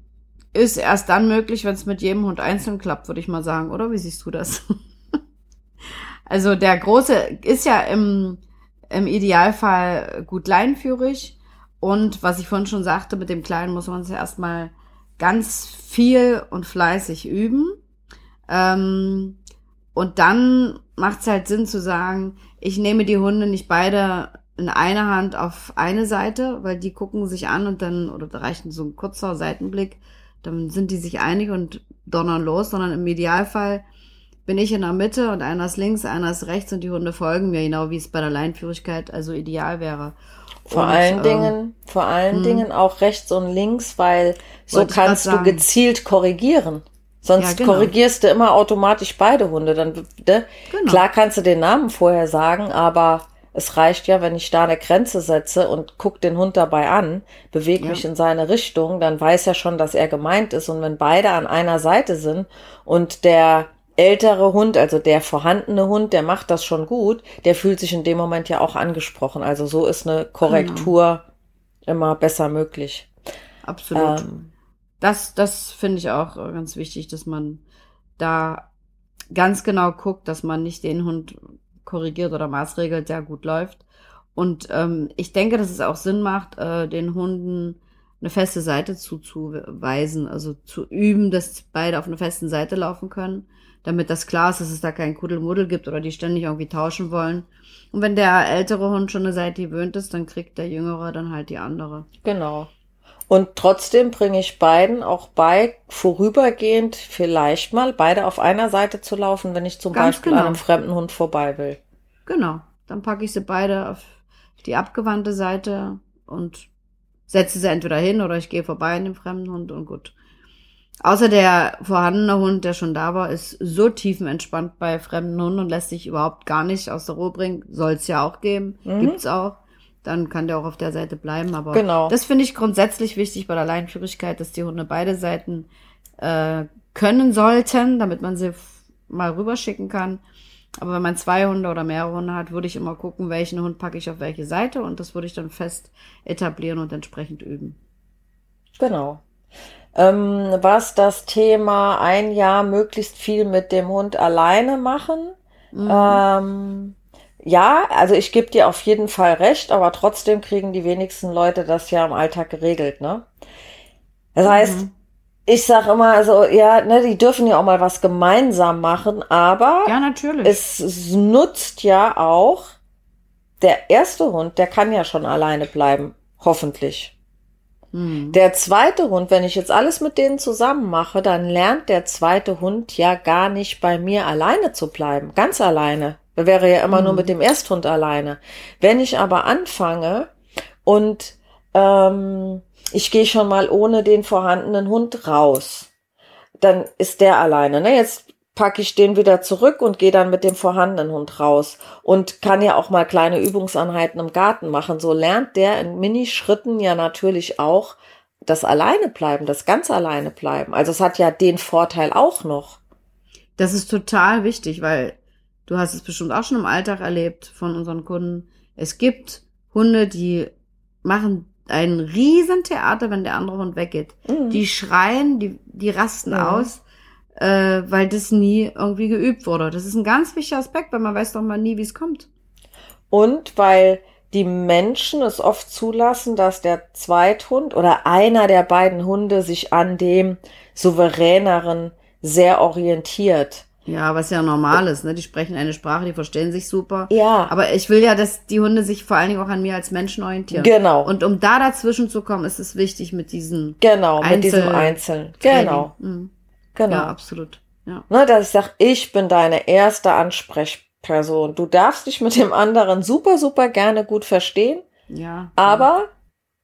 Ist 0.52 0.76
erst 0.76 1.08
dann 1.08 1.28
möglich, 1.28 1.64
wenn 1.64 1.74
es 1.74 1.86
mit 1.86 2.02
jedem 2.02 2.24
Hund 2.26 2.40
einzeln 2.40 2.78
klappt, 2.78 3.08
würde 3.08 3.20
ich 3.20 3.28
mal 3.28 3.42
sagen, 3.42 3.70
oder? 3.70 3.90
Wie 3.92 3.98
siehst 3.98 4.24
du 4.26 4.30
das? 4.30 4.64
also 6.24 6.56
der 6.56 6.76
Große 6.76 7.14
ist 7.42 7.64
ja 7.64 7.80
im, 7.82 8.38
im 8.88 9.06
Idealfall 9.06 10.24
gut 10.26 10.48
leinenführig. 10.48 11.38
Und 11.78 12.22
was 12.22 12.38
ich 12.38 12.48
vorhin 12.48 12.66
schon 12.66 12.84
sagte, 12.84 13.16
mit 13.16 13.30
dem 13.30 13.42
Kleinen 13.42 13.72
muss 13.72 13.86
man 13.86 14.02
es 14.02 14.10
ja 14.10 14.16
erstmal 14.16 14.70
ganz 15.20 15.66
viel 15.66 16.42
und 16.50 16.66
fleißig 16.66 17.28
üben. 17.28 17.66
Ähm, 18.48 19.36
und 19.94 20.18
dann 20.18 20.80
macht 20.96 21.20
es 21.20 21.26
halt 21.28 21.46
Sinn 21.46 21.66
zu 21.66 21.80
sagen, 21.80 22.36
ich 22.58 22.78
nehme 22.78 23.04
die 23.04 23.18
Hunde 23.18 23.46
nicht 23.46 23.68
beide 23.68 24.30
in 24.56 24.68
einer 24.68 25.14
Hand 25.14 25.36
auf 25.36 25.72
eine 25.76 26.06
Seite, 26.06 26.58
weil 26.62 26.78
die 26.78 26.92
gucken 26.92 27.26
sich 27.26 27.48
an 27.48 27.66
und 27.66 27.82
dann, 27.82 28.10
oder 28.10 28.26
da 28.26 28.38
reicht 28.38 28.64
so 28.72 28.84
ein 28.84 28.96
kurzer 28.96 29.36
Seitenblick, 29.36 29.98
dann 30.42 30.70
sind 30.70 30.90
die 30.90 30.96
sich 30.96 31.20
einig 31.20 31.50
und 31.50 31.84
donnern 32.06 32.42
los, 32.42 32.70
sondern 32.70 32.92
im 32.92 33.06
Idealfall 33.06 33.84
bin 34.46 34.58
ich 34.58 34.72
in 34.72 34.80
der 34.80 34.92
Mitte 34.92 35.30
und 35.30 35.42
einer 35.42 35.66
ist 35.66 35.76
links, 35.76 36.04
einer 36.04 36.30
ist 36.30 36.46
rechts 36.46 36.72
und 36.72 36.80
die 36.80 36.90
Hunde 36.90 37.12
folgen 37.12 37.50
mir, 37.50 37.62
genau 37.62 37.90
wie 37.90 37.96
es 37.96 38.08
bei 38.08 38.20
der 38.20 38.30
Leinführigkeit 38.30 39.12
also 39.12 39.32
ideal 39.32 39.80
wäre. 39.80 40.14
Vor 40.70 40.84
Und, 40.84 40.88
allen 40.88 41.16
ähm, 41.18 41.22
Dingen, 41.24 41.74
vor 41.84 42.04
allen 42.04 42.36
hm. 42.36 42.42
Dingen 42.44 42.72
auch 42.72 43.00
rechts 43.00 43.32
und 43.32 43.52
links, 43.52 43.98
weil 43.98 44.36
so 44.66 44.86
kannst 44.86 45.26
du 45.26 45.30
sagen. 45.32 45.44
gezielt 45.44 46.04
korrigieren. 46.04 46.82
Sonst 47.20 47.50
Ja, 47.50 47.54
genau. 47.56 47.72
korrigierst 47.72 48.22
du 48.22 48.28
immer 48.28 48.52
automatisch 48.52 49.16
beide 49.18 49.50
Hunde. 49.50 49.74
Dann, 49.74 50.06
ne? 50.26 50.44
Genau. 50.70 50.90
Klar 50.90 51.08
kannst 51.10 51.36
du 51.36 51.42
den 51.42 51.58
Namen 51.60 51.90
vorher 51.90 52.28
sagen, 52.28 52.70
aber 52.72 53.22
es 53.52 53.76
reicht 53.76 54.06
ja, 54.06 54.20
wenn 54.22 54.36
ich 54.36 54.52
da 54.52 54.62
eine 54.62 54.76
Grenze 54.76 55.20
setze 55.20 55.68
und 55.68 55.94
guck 55.98 56.20
den 56.20 56.38
Hund 56.38 56.56
dabei 56.56 56.88
an, 56.88 57.22
bewege 57.50 57.84
Ja. 57.84 57.90
mich 57.90 58.04
in 58.04 58.14
seine 58.14 58.48
Richtung, 58.48 59.00
dann 59.00 59.20
weiß 59.20 59.48
er 59.48 59.54
schon, 59.54 59.76
dass 59.76 59.94
er 59.96 60.06
gemeint 60.06 60.52
ist. 60.52 60.68
Und 60.68 60.80
wenn 60.82 60.96
beide 60.98 61.30
an 61.30 61.48
einer 61.48 61.80
Seite 61.80 62.14
sind 62.14 62.46
und 62.84 63.24
der 63.24 63.66
ältere 64.00 64.52
Hund, 64.52 64.76
also 64.76 64.98
der 64.98 65.20
vorhandene 65.20 65.86
Hund, 65.86 66.12
der 66.12 66.22
macht 66.22 66.50
das 66.50 66.64
schon 66.64 66.86
gut, 66.86 67.22
der 67.44 67.54
fühlt 67.54 67.80
sich 67.80 67.92
in 67.92 68.04
dem 68.04 68.16
Moment 68.16 68.48
ja 68.48 68.60
auch 68.60 68.74
angesprochen. 68.76 69.42
Also 69.42 69.66
so 69.66 69.86
ist 69.86 70.06
eine 70.06 70.24
Korrektur 70.24 71.22
immer 71.86 72.14
besser 72.14 72.48
möglich. 72.48 73.12
Absolut. 73.62 74.20
Ähm, 74.20 74.52
Das, 75.00 75.34
das 75.34 75.72
finde 75.72 75.98
ich 75.98 76.10
auch 76.10 76.36
ganz 76.36 76.76
wichtig, 76.76 77.08
dass 77.08 77.24
man 77.26 77.58
da 78.18 78.70
ganz 79.32 79.64
genau 79.64 79.92
guckt, 79.92 80.28
dass 80.28 80.42
man 80.42 80.62
nicht 80.62 80.82
den 80.82 81.04
Hund 81.04 81.36
korrigiert 81.84 82.32
oder 82.32 82.48
maßregelt, 82.48 83.08
der 83.08 83.22
gut 83.22 83.44
läuft. 83.44 83.78
Und 84.34 84.68
ähm, 84.70 85.08
ich 85.16 85.32
denke, 85.32 85.56
dass 85.58 85.70
es 85.70 85.80
auch 85.80 85.96
Sinn 85.96 86.22
macht, 86.22 86.58
äh, 86.58 86.88
den 86.88 87.14
Hunden 87.14 87.80
eine 88.20 88.30
feste 88.30 88.60
Seite 88.60 88.94
zuzuweisen, 88.96 90.28
also 90.28 90.54
zu 90.64 90.86
üben, 90.86 91.30
dass 91.30 91.62
beide 91.72 91.98
auf 91.98 92.06
einer 92.06 92.18
festen 92.18 92.48
Seite 92.48 92.76
laufen 92.76 93.08
können, 93.08 93.46
damit 93.82 94.10
das 94.10 94.26
klar 94.26 94.50
ist, 94.50 94.60
dass 94.60 94.70
es 94.70 94.80
da 94.80 94.92
kein 94.92 95.14
Kuddelmuddel 95.14 95.66
gibt 95.66 95.88
oder 95.88 96.00
die 96.00 96.12
ständig 96.12 96.44
irgendwie 96.44 96.68
tauschen 96.68 97.10
wollen. 97.10 97.44
Und 97.92 98.02
wenn 98.02 98.16
der 98.16 98.48
ältere 98.48 98.90
Hund 98.90 99.10
schon 99.10 99.22
eine 99.22 99.32
Seite 99.32 99.62
gewöhnt 99.62 99.96
ist, 99.96 100.14
dann 100.14 100.26
kriegt 100.26 100.58
der 100.58 100.68
jüngere 100.68 101.12
dann 101.12 101.32
halt 101.32 101.48
die 101.48 101.58
andere. 101.58 102.04
Genau. 102.24 102.68
Und 103.26 103.50
trotzdem 103.54 104.10
bringe 104.10 104.40
ich 104.40 104.58
beiden 104.58 105.02
auch 105.02 105.28
bei, 105.28 105.76
vorübergehend 105.88 106.96
vielleicht 106.96 107.72
mal 107.72 107.92
beide 107.92 108.26
auf 108.26 108.40
einer 108.40 108.70
Seite 108.70 109.00
zu 109.00 109.14
laufen, 109.14 109.54
wenn 109.54 109.66
ich 109.66 109.80
zum 109.80 109.92
Ganz 109.92 110.16
Beispiel 110.16 110.32
genau. 110.32 110.40
an 110.40 110.46
einem 110.48 110.56
fremden 110.56 110.94
Hund 110.94 111.12
vorbei 111.12 111.56
will. 111.56 111.78
Genau. 112.26 112.60
Dann 112.88 113.02
packe 113.02 113.24
ich 113.24 113.32
sie 113.32 113.40
beide 113.40 113.88
auf 113.88 114.02
die 114.66 114.74
abgewandte 114.74 115.32
Seite 115.32 116.00
und 116.26 116.68
setze 117.26 117.60
sie 117.60 117.68
entweder 117.68 117.98
hin 117.98 118.20
oder 118.20 118.36
ich 118.36 118.48
gehe 118.48 118.64
vorbei 118.64 118.96
an 118.96 119.04
dem 119.04 119.14
fremden 119.14 119.52
Hund 119.52 119.70
und 119.70 119.86
gut. 119.86 120.12
Außer 121.02 121.28
der 121.28 121.78
vorhandene 121.82 122.36
Hund, 122.38 122.64
der 122.64 122.74
schon 122.74 122.92
da 122.92 123.14
war, 123.14 123.30
ist 123.30 123.56
so 123.60 123.88
tiefenentspannt 123.88 124.78
bei 124.78 124.98
fremden 124.98 125.40
Hunden 125.40 125.58
und 125.60 125.70
lässt 125.70 125.88
sich 125.88 126.06
überhaupt 126.06 126.44
gar 126.44 126.62
nicht 126.62 126.90
aus 126.90 127.06
der 127.06 127.14
Ruhe 127.14 127.30
bringen. 127.32 127.64
Soll 127.70 127.92
es 127.92 128.06
ja 128.06 128.22
auch 128.22 128.40
geben. 128.40 128.78
Mhm. 128.84 129.00
Gibt's 129.00 129.26
auch. 129.26 129.56
Dann 130.02 130.28
kann 130.28 130.46
der 130.46 130.58
auch 130.58 130.64
auf 130.64 130.76
der 130.76 130.92
Seite 130.92 131.16
bleiben. 131.16 131.54
Aber 131.54 131.72
Genau. 131.72 132.08
das 132.08 132.24
finde 132.24 132.44
ich 132.44 132.54
grundsätzlich 132.54 133.16
wichtig 133.16 133.46
bei 133.46 133.54
der 133.54 133.64
Leinführigkeit, 133.64 134.40
dass 134.40 134.52
die 134.52 134.62
Hunde 134.64 134.84
beide 134.84 135.14
Seiten 135.16 135.66
äh, 136.18 136.64
können 136.92 137.32
sollten, 137.32 137.98
damit 137.98 138.20
man 138.20 138.36
sie 138.36 138.52
mal 139.08 139.30
rüberschicken 139.30 139.88
kann. 139.88 140.18
Aber 140.78 140.92
wenn 140.94 141.02
man 141.02 141.16
zwei 141.16 141.46
Hunde 141.46 141.68
oder 141.68 141.82
mehrere 141.82 142.14
Hunde 142.14 142.34
hat, 142.34 142.50
würde 142.52 142.66
ich 142.66 142.76
immer 142.76 142.94
gucken, 142.94 143.28
welchen 143.28 143.60
Hund 143.60 143.78
packe 143.78 143.98
ich 143.98 144.08
auf 144.08 144.20
welche 144.20 144.46
Seite 144.46 144.82
und 144.82 145.00
das 145.00 145.14
würde 145.14 145.26
ich 145.26 145.34
dann 145.34 145.50
fest 145.50 145.90
etablieren 146.24 146.78
und 146.78 146.92
entsprechend 146.92 147.42
üben. 147.42 147.74
Genau. 148.78 149.20
Ähm, 149.94 150.56
was 150.60 150.94
das 150.94 151.26
Thema 151.26 152.00
ein 152.00 152.32
Jahr 152.32 152.62
möglichst 152.62 153.16
viel 153.16 153.44
mit 153.44 153.72
dem 153.72 153.88
Hund 153.88 154.16
alleine 154.16 154.76
machen. 154.78 155.32
Ähm, 155.88 156.94
ja, 157.42 157.84
also 157.90 158.14
ich 158.14 158.32
gebe 158.32 158.50
dir 158.50 158.68
auf 158.68 158.82
jeden 158.82 159.08
Fall 159.08 159.34
recht, 159.34 159.72
aber 159.72 159.92
trotzdem 159.92 160.40
kriegen 160.42 160.72
die 160.72 160.84
wenigsten 160.84 161.32
Leute 161.32 161.64
das 161.64 161.90
ja 161.90 162.04
im 162.06 162.12
Alltag 162.12 162.50
geregelt, 162.50 163.00
ne? 163.00 163.26
Das 164.34 164.46
heißt, 164.46 164.86
Mhm. 164.86 164.92
ich 165.46 165.66
sag 165.66 165.86
immer, 165.88 166.14
also 166.14 166.44
ja, 166.44 166.82
ne, 166.82 167.02
die 167.02 167.18
dürfen 167.18 167.46
ja 167.46 167.58
auch 167.58 167.64
mal 167.64 167.80
was 167.80 168.00
gemeinsam 168.00 168.80
machen, 168.80 169.22
aber 169.30 169.84
Ja, 169.86 170.00
natürlich. 170.00 170.46
es 170.46 170.80
nutzt 171.12 171.82
ja 171.84 172.16
auch, 172.16 172.66
der 173.62 173.90
erste 173.90 174.32
Hund, 174.32 174.58
der 174.58 174.66
kann 174.68 174.92
ja 174.92 175.04
schon 175.04 175.26
alleine 175.26 175.66
bleiben, 175.66 176.14
hoffentlich. 176.40 177.19
Mhm. 177.92 178.32
Der 178.32 178.52
zweite 178.52 179.10
Hund, 179.10 179.30
wenn 179.30 179.44
ich 179.44 179.54
jetzt 179.54 179.70
alles 179.70 180.00
mit 180.00 180.18
denen 180.18 180.38
zusammen 180.38 180.88
mache, 180.88 181.22
dann 181.22 181.44
lernt 181.48 181.88
der 181.88 182.04
zweite 182.04 182.60
Hund 182.60 182.96
ja 182.96 183.14
gar 183.14 183.48
nicht 183.48 183.80
bei 183.80 183.98
mir 183.98 184.26
alleine 184.26 184.72
zu 184.72 184.90
bleiben, 184.90 185.32
ganz 185.34 185.60
alleine. 185.60 186.18
Er 186.36 186.46
wäre 186.46 186.70
ja 186.70 186.82
immer 186.84 187.02
nur 187.02 187.12
Mhm. 187.12 187.16
mit 187.18 187.28
dem 187.28 187.40
Ersthund 187.40 187.86
alleine. 187.86 188.38
Wenn 188.80 189.00
ich 189.00 189.18
aber 189.18 189.44
anfange 189.44 190.28
und 190.84 191.34
ähm, 191.74 192.62
ich 192.92 193.10
gehe 193.10 193.26
schon 193.26 193.48
mal 193.48 193.68
ohne 193.68 194.02
den 194.02 194.24
vorhandenen 194.24 194.88
Hund 194.88 195.26
raus, 195.26 195.86
dann 196.60 196.84
ist 196.98 197.20
der 197.20 197.38
alleine. 197.38 197.80
Ne? 197.80 197.96
Jetzt 197.96 198.29
packe 198.60 198.82
ich 198.82 198.94
den 198.94 199.16
wieder 199.16 199.40
zurück 199.40 199.80
und 199.80 199.98
gehe 199.98 200.10
dann 200.10 200.28
mit 200.28 200.44
dem 200.44 200.54
vorhandenen 200.54 201.10
Hund 201.10 201.40
raus 201.40 201.78
und 202.02 202.42
kann 202.42 202.60
ja 202.60 202.74
auch 202.74 202.90
mal 202.90 203.06
kleine 203.06 203.40
Übungseinheiten 203.40 204.20
im 204.20 204.34
Garten 204.34 204.68
machen. 204.68 205.00
So 205.00 205.14
lernt 205.14 205.56
der 205.56 205.80
in 205.80 205.98
Minischritten 205.98 206.78
ja 206.78 206.94
natürlich 206.94 207.58
auch 207.58 207.96
das 208.44 208.62
alleine 208.62 209.08
bleiben, 209.08 209.46
das 209.46 209.64
ganz 209.64 209.90
alleine 209.90 210.30
bleiben. 210.30 210.74
Also 210.74 210.90
es 210.90 211.00
hat 211.00 211.16
ja 211.16 211.30
den 211.30 211.56
Vorteil 211.56 212.12
auch 212.12 212.44
noch. 212.44 212.80
Das 213.56 213.72
ist 213.72 213.90
total 213.90 214.44
wichtig, 214.44 214.82
weil 214.82 215.14
du 215.64 215.78
hast 215.78 215.94
es 215.94 216.02
bestimmt 216.02 216.32
auch 216.32 216.44
schon 216.44 216.58
im 216.58 216.66
Alltag 216.66 217.00
erlebt 217.00 217.46
von 217.46 217.74
unseren 217.74 218.04
Kunden. 218.04 218.50
Es 218.76 218.98
gibt 218.98 219.40
Hunde, 219.72 220.06
die 220.06 220.48
machen 221.02 221.50
ein 221.66 221.98
Riesentheater, 221.98 223.08
wenn 223.08 223.24
der 223.24 223.36
andere 223.36 223.56
Hund 223.56 223.74
weggeht. 223.74 224.14
Mhm. 224.28 224.50
Die 224.50 224.66
schreien, 224.66 225.40
die, 225.40 225.58
die 225.64 225.88
rasten 225.88 226.32
Mhm. 226.32 226.36
aus, 226.40 226.82
äh, 227.40 227.82
weil 227.90 228.08
das 228.08 228.30
nie 228.30 228.70
irgendwie 228.74 229.08
geübt 229.08 229.46
wurde. 229.46 229.70
Das 229.70 229.84
ist 229.84 229.94
ein 229.94 230.04
ganz 230.04 230.36
wichtiger 230.36 230.58
Aspekt, 230.60 230.92
weil 230.92 231.00
man 231.00 231.14
weiß 231.14 231.32
doch 231.32 231.42
mal 231.42 231.58
nie, 231.58 231.76
wie 231.76 231.82
es 231.82 231.94
kommt. 231.94 232.28
Und 233.10 233.58
weil 233.58 233.98
die 234.32 234.44
Menschen 234.44 235.22
es 235.22 235.40
oft 235.40 235.68
zulassen, 235.72 236.36
dass 236.36 236.60
der 236.60 236.82
Zweithund 236.92 237.74
oder 237.74 238.06
einer 238.06 238.46
der 238.46 238.62
beiden 238.62 239.04
Hunde 239.04 239.42
sich 239.42 239.72
an 239.72 239.98
dem 239.98 240.36
souveräneren 240.74 241.92
sehr 242.22 242.60
orientiert. 242.60 243.64
Ja, 243.86 244.14
was 244.14 244.30
ja 244.30 244.42
normal 244.42 244.86
ist, 244.88 245.04
ne? 245.04 245.14
Die 245.14 245.22
sprechen 245.22 245.56
eine 245.56 245.72
Sprache, 245.72 246.04
die 246.04 246.12
verstehen 246.12 246.52
sich 246.52 246.68
super. 246.68 247.08
Ja, 247.10 247.48
Aber 247.50 247.72
ich 247.72 247.88
will 247.88 248.00
ja, 248.02 248.14
dass 248.14 248.46
die 248.46 248.60
Hunde 248.60 248.84
sich 248.84 249.04
vor 249.04 249.16
allen 249.16 249.30
Dingen 249.30 249.40
auch 249.40 249.48
an 249.48 249.62
mir 249.62 249.74
als 249.74 249.90
Menschen 249.90 250.22
orientieren. 250.22 250.62
genau. 250.62 251.02
Und 251.04 251.24
um 251.24 251.40
da 251.40 251.58
dazwischen 251.58 252.08
zu 252.08 252.22
kommen, 252.22 252.44
ist 252.44 252.60
es 252.60 252.76
wichtig 252.76 253.12
mit 253.12 253.32
diesen 253.32 253.76
genau, 253.80 254.22
mit 254.22 254.44
diesem 254.44 254.68
Einzel- 254.68 254.74
Einzelnen. 254.74 255.32
Genau, 255.40 255.94
Mhm. 255.98 256.30
Genau. 256.74 256.96
Ja, 256.96 257.06
absolut. 257.08 257.60
Ja. 257.86 258.04
Ne, 258.08 258.26
dass 258.26 258.46
ich 258.46 258.52
sage, 258.52 258.70
ich 258.78 259.12
bin 259.12 259.28
deine 259.28 259.66
erste 259.68 260.12
Ansprechperson. 260.12 261.54
Du 261.54 261.66
darfst 261.66 262.06
dich 262.06 262.20
mit 262.20 262.36
dem 262.36 262.52
anderen 262.52 263.02
super, 263.02 263.38
super 263.38 263.68
gerne 263.68 264.04
gut 264.04 264.24
verstehen, 264.24 264.82
Ja. 265.08 265.50
aber 265.56 266.08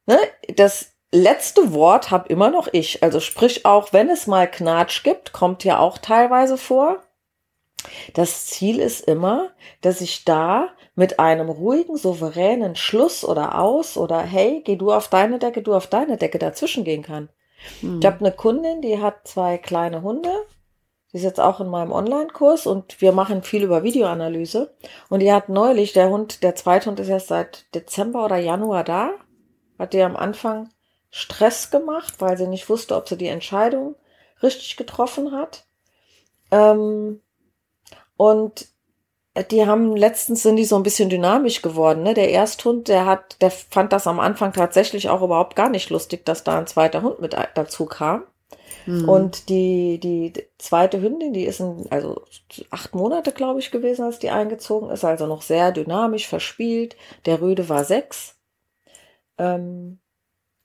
ne, 0.07 0.18
das 0.54 0.92
letzte 1.12 1.72
Wort 1.72 2.11
hab 2.11 2.28
immer 2.30 2.50
noch 2.50 2.68
ich. 2.72 3.02
Also 3.02 3.20
sprich 3.20 3.64
auch, 3.64 3.92
wenn 3.92 4.11
es 4.11 4.26
mal 4.26 4.50
Knatsch 4.50 5.02
gibt, 5.02 5.32
kommt 5.32 5.64
ja 5.64 5.78
auch 5.78 5.98
teilweise 5.98 6.59
vor. 6.59 7.02
Das 8.14 8.46
Ziel 8.46 8.78
ist 8.80 9.07
immer, 9.07 9.50
dass 9.80 10.00
ich 10.00 10.24
da 10.24 10.68
mit 10.94 11.20
einem 11.20 11.48
ruhigen, 11.48 11.96
souveränen 11.96 12.74
Schluss 12.74 13.24
oder 13.24 13.59
aus 13.61 13.96
oder 13.96 14.20
hey, 14.20 14.62
geh 14.64 14.76
du 14.76 14.92
auf 14.92 15.09
deine 15.09 15.38
Decke, 15.38 15.62
du 15.62 15.74
auf 15.74 15.86
deine 15.86 16.16
Decke 16.16 16.38
dazwischen 16.38 16.84
gehen 16.84 17.02
kann. 17.02 17.28
Mhm. 17.82 18.00
Ich 18.00 18.06
habe 18.06 18.20
eine 18.20 18.32
Kundin, 18.32 18.82
die 18.82 19.00
hat 19.00 19.26
zwei 19.26 19.58
kleine 19.58 20.02
Hunde. 20.02 20.30
Die 21.12 21.18
ist 21.18 21.22
jetzt 21.22 21.40
auch 21.40 21.60
in 21.60 21.68
meinem 21.68 21.92
Online-Kurs 21.92 22.66
und 22.66 23.00
wir 23.00 23.12
machen 23.12 23.42
viel 23.42 23.62
über 23.62 23.82
Videoanalyse. 23.82 24.74
Und 25.08 25.20
die 25.20 25.32
hat 25.32 25.48
neulich, 25.48 25.92
der 25.92 26.10
Hund, 26.10 26.42
der 26.42 26.54
zweite 26.56 26.90
Hund 26.90 27.00
ist 27.00 27.08
erst 27.08 27.28
seit 27.28 27.74
Dezember 27.74 28.24
oder 28.24 28.36
Januar 28.36 28.84
da, 28.84 29.12
hat 29.78 29.92
die 29.92 30.02
am 30.02 30.16
Anfang 30.16 30.68
Stress 31.10 31.70
gemacht, 31.70 32.14
weil 32.18 32.36
sie 32.36 32.46
nicht 32.46 32.68
wusste, 32.68 32.96
ob 32.96 33.08
sie 33.08 33.16
die 33.16 33.28
Entscheidung 33.28 33.94
richtig 34.42 34.76
getroffen 34.76 35.32
hat. 35.32 35.66
Ähm, 36.50 37.22
und 38.16 38.68
die 39.43 39.66
haben 39.66 39.97
letztens 39.97 40.43
sind 40.43 40.57
die 40.57 40.64
so 40.64 40.76
ein 40.76 40.82
bisschen 40.82 41.09
dynamisch 41.09 41.62
geworden. 41.62 42.03
Ne? 42.03 42.14
Der 42.14 42.30
Ersthund, 42.30 42.89
der 42.89 43.07
hat, 43.07 43.37
der 43.41 43.51
fand 43.51 43.93
das 43.93 44.07
am 44.07 44.20
Anfang 44.20 44.53
tatsächlich 44.53 45.09
auch 45.09 45.22
überhaupt 45.22 45.57
gar 45.57 45.68
nicht 45.68 45.91
lustig, 45.91 46.24
dass 46.24 46.45
da 46.45 46.59
ein 46.59 46.66
zweiter 46.66 47.03
Hund 47.03 47.20
mit 47.20 47.37
dazu 47.55 47.87
kam. 47.87 48.24
Mhm. 48.87 49.09
Und 49.09 49.49
die, 49.49 49.99
die 49.99 50.32
zweite 50.59 51.01
Hündin, 51.01 51.32
die 51.32 51.45
ist 51.45 51.61
in, 51.61 51.87
also 51.91 52.22
acht 52.70 52.95
Monate, 52.95 53.32
glaube 53.32 53.61
ich, 53.61 53.70
gewesen, 53.70 54.05
als 54.05 54.18
die 54.18 54.30
eingezogen 54.30 54.91
ist, 54.91 55.05
also 55.05 55.26
noch 55.26 55.43
sehr 55.43 55.72
dynamisch, 55.72 56.26
verspielt. 56.28 56.97
Der 57.26 57.41
Rüde 57.41 57.68
war 57.68 57.84
sechs. 57.84 58.37
Ähm, 59.39 59.99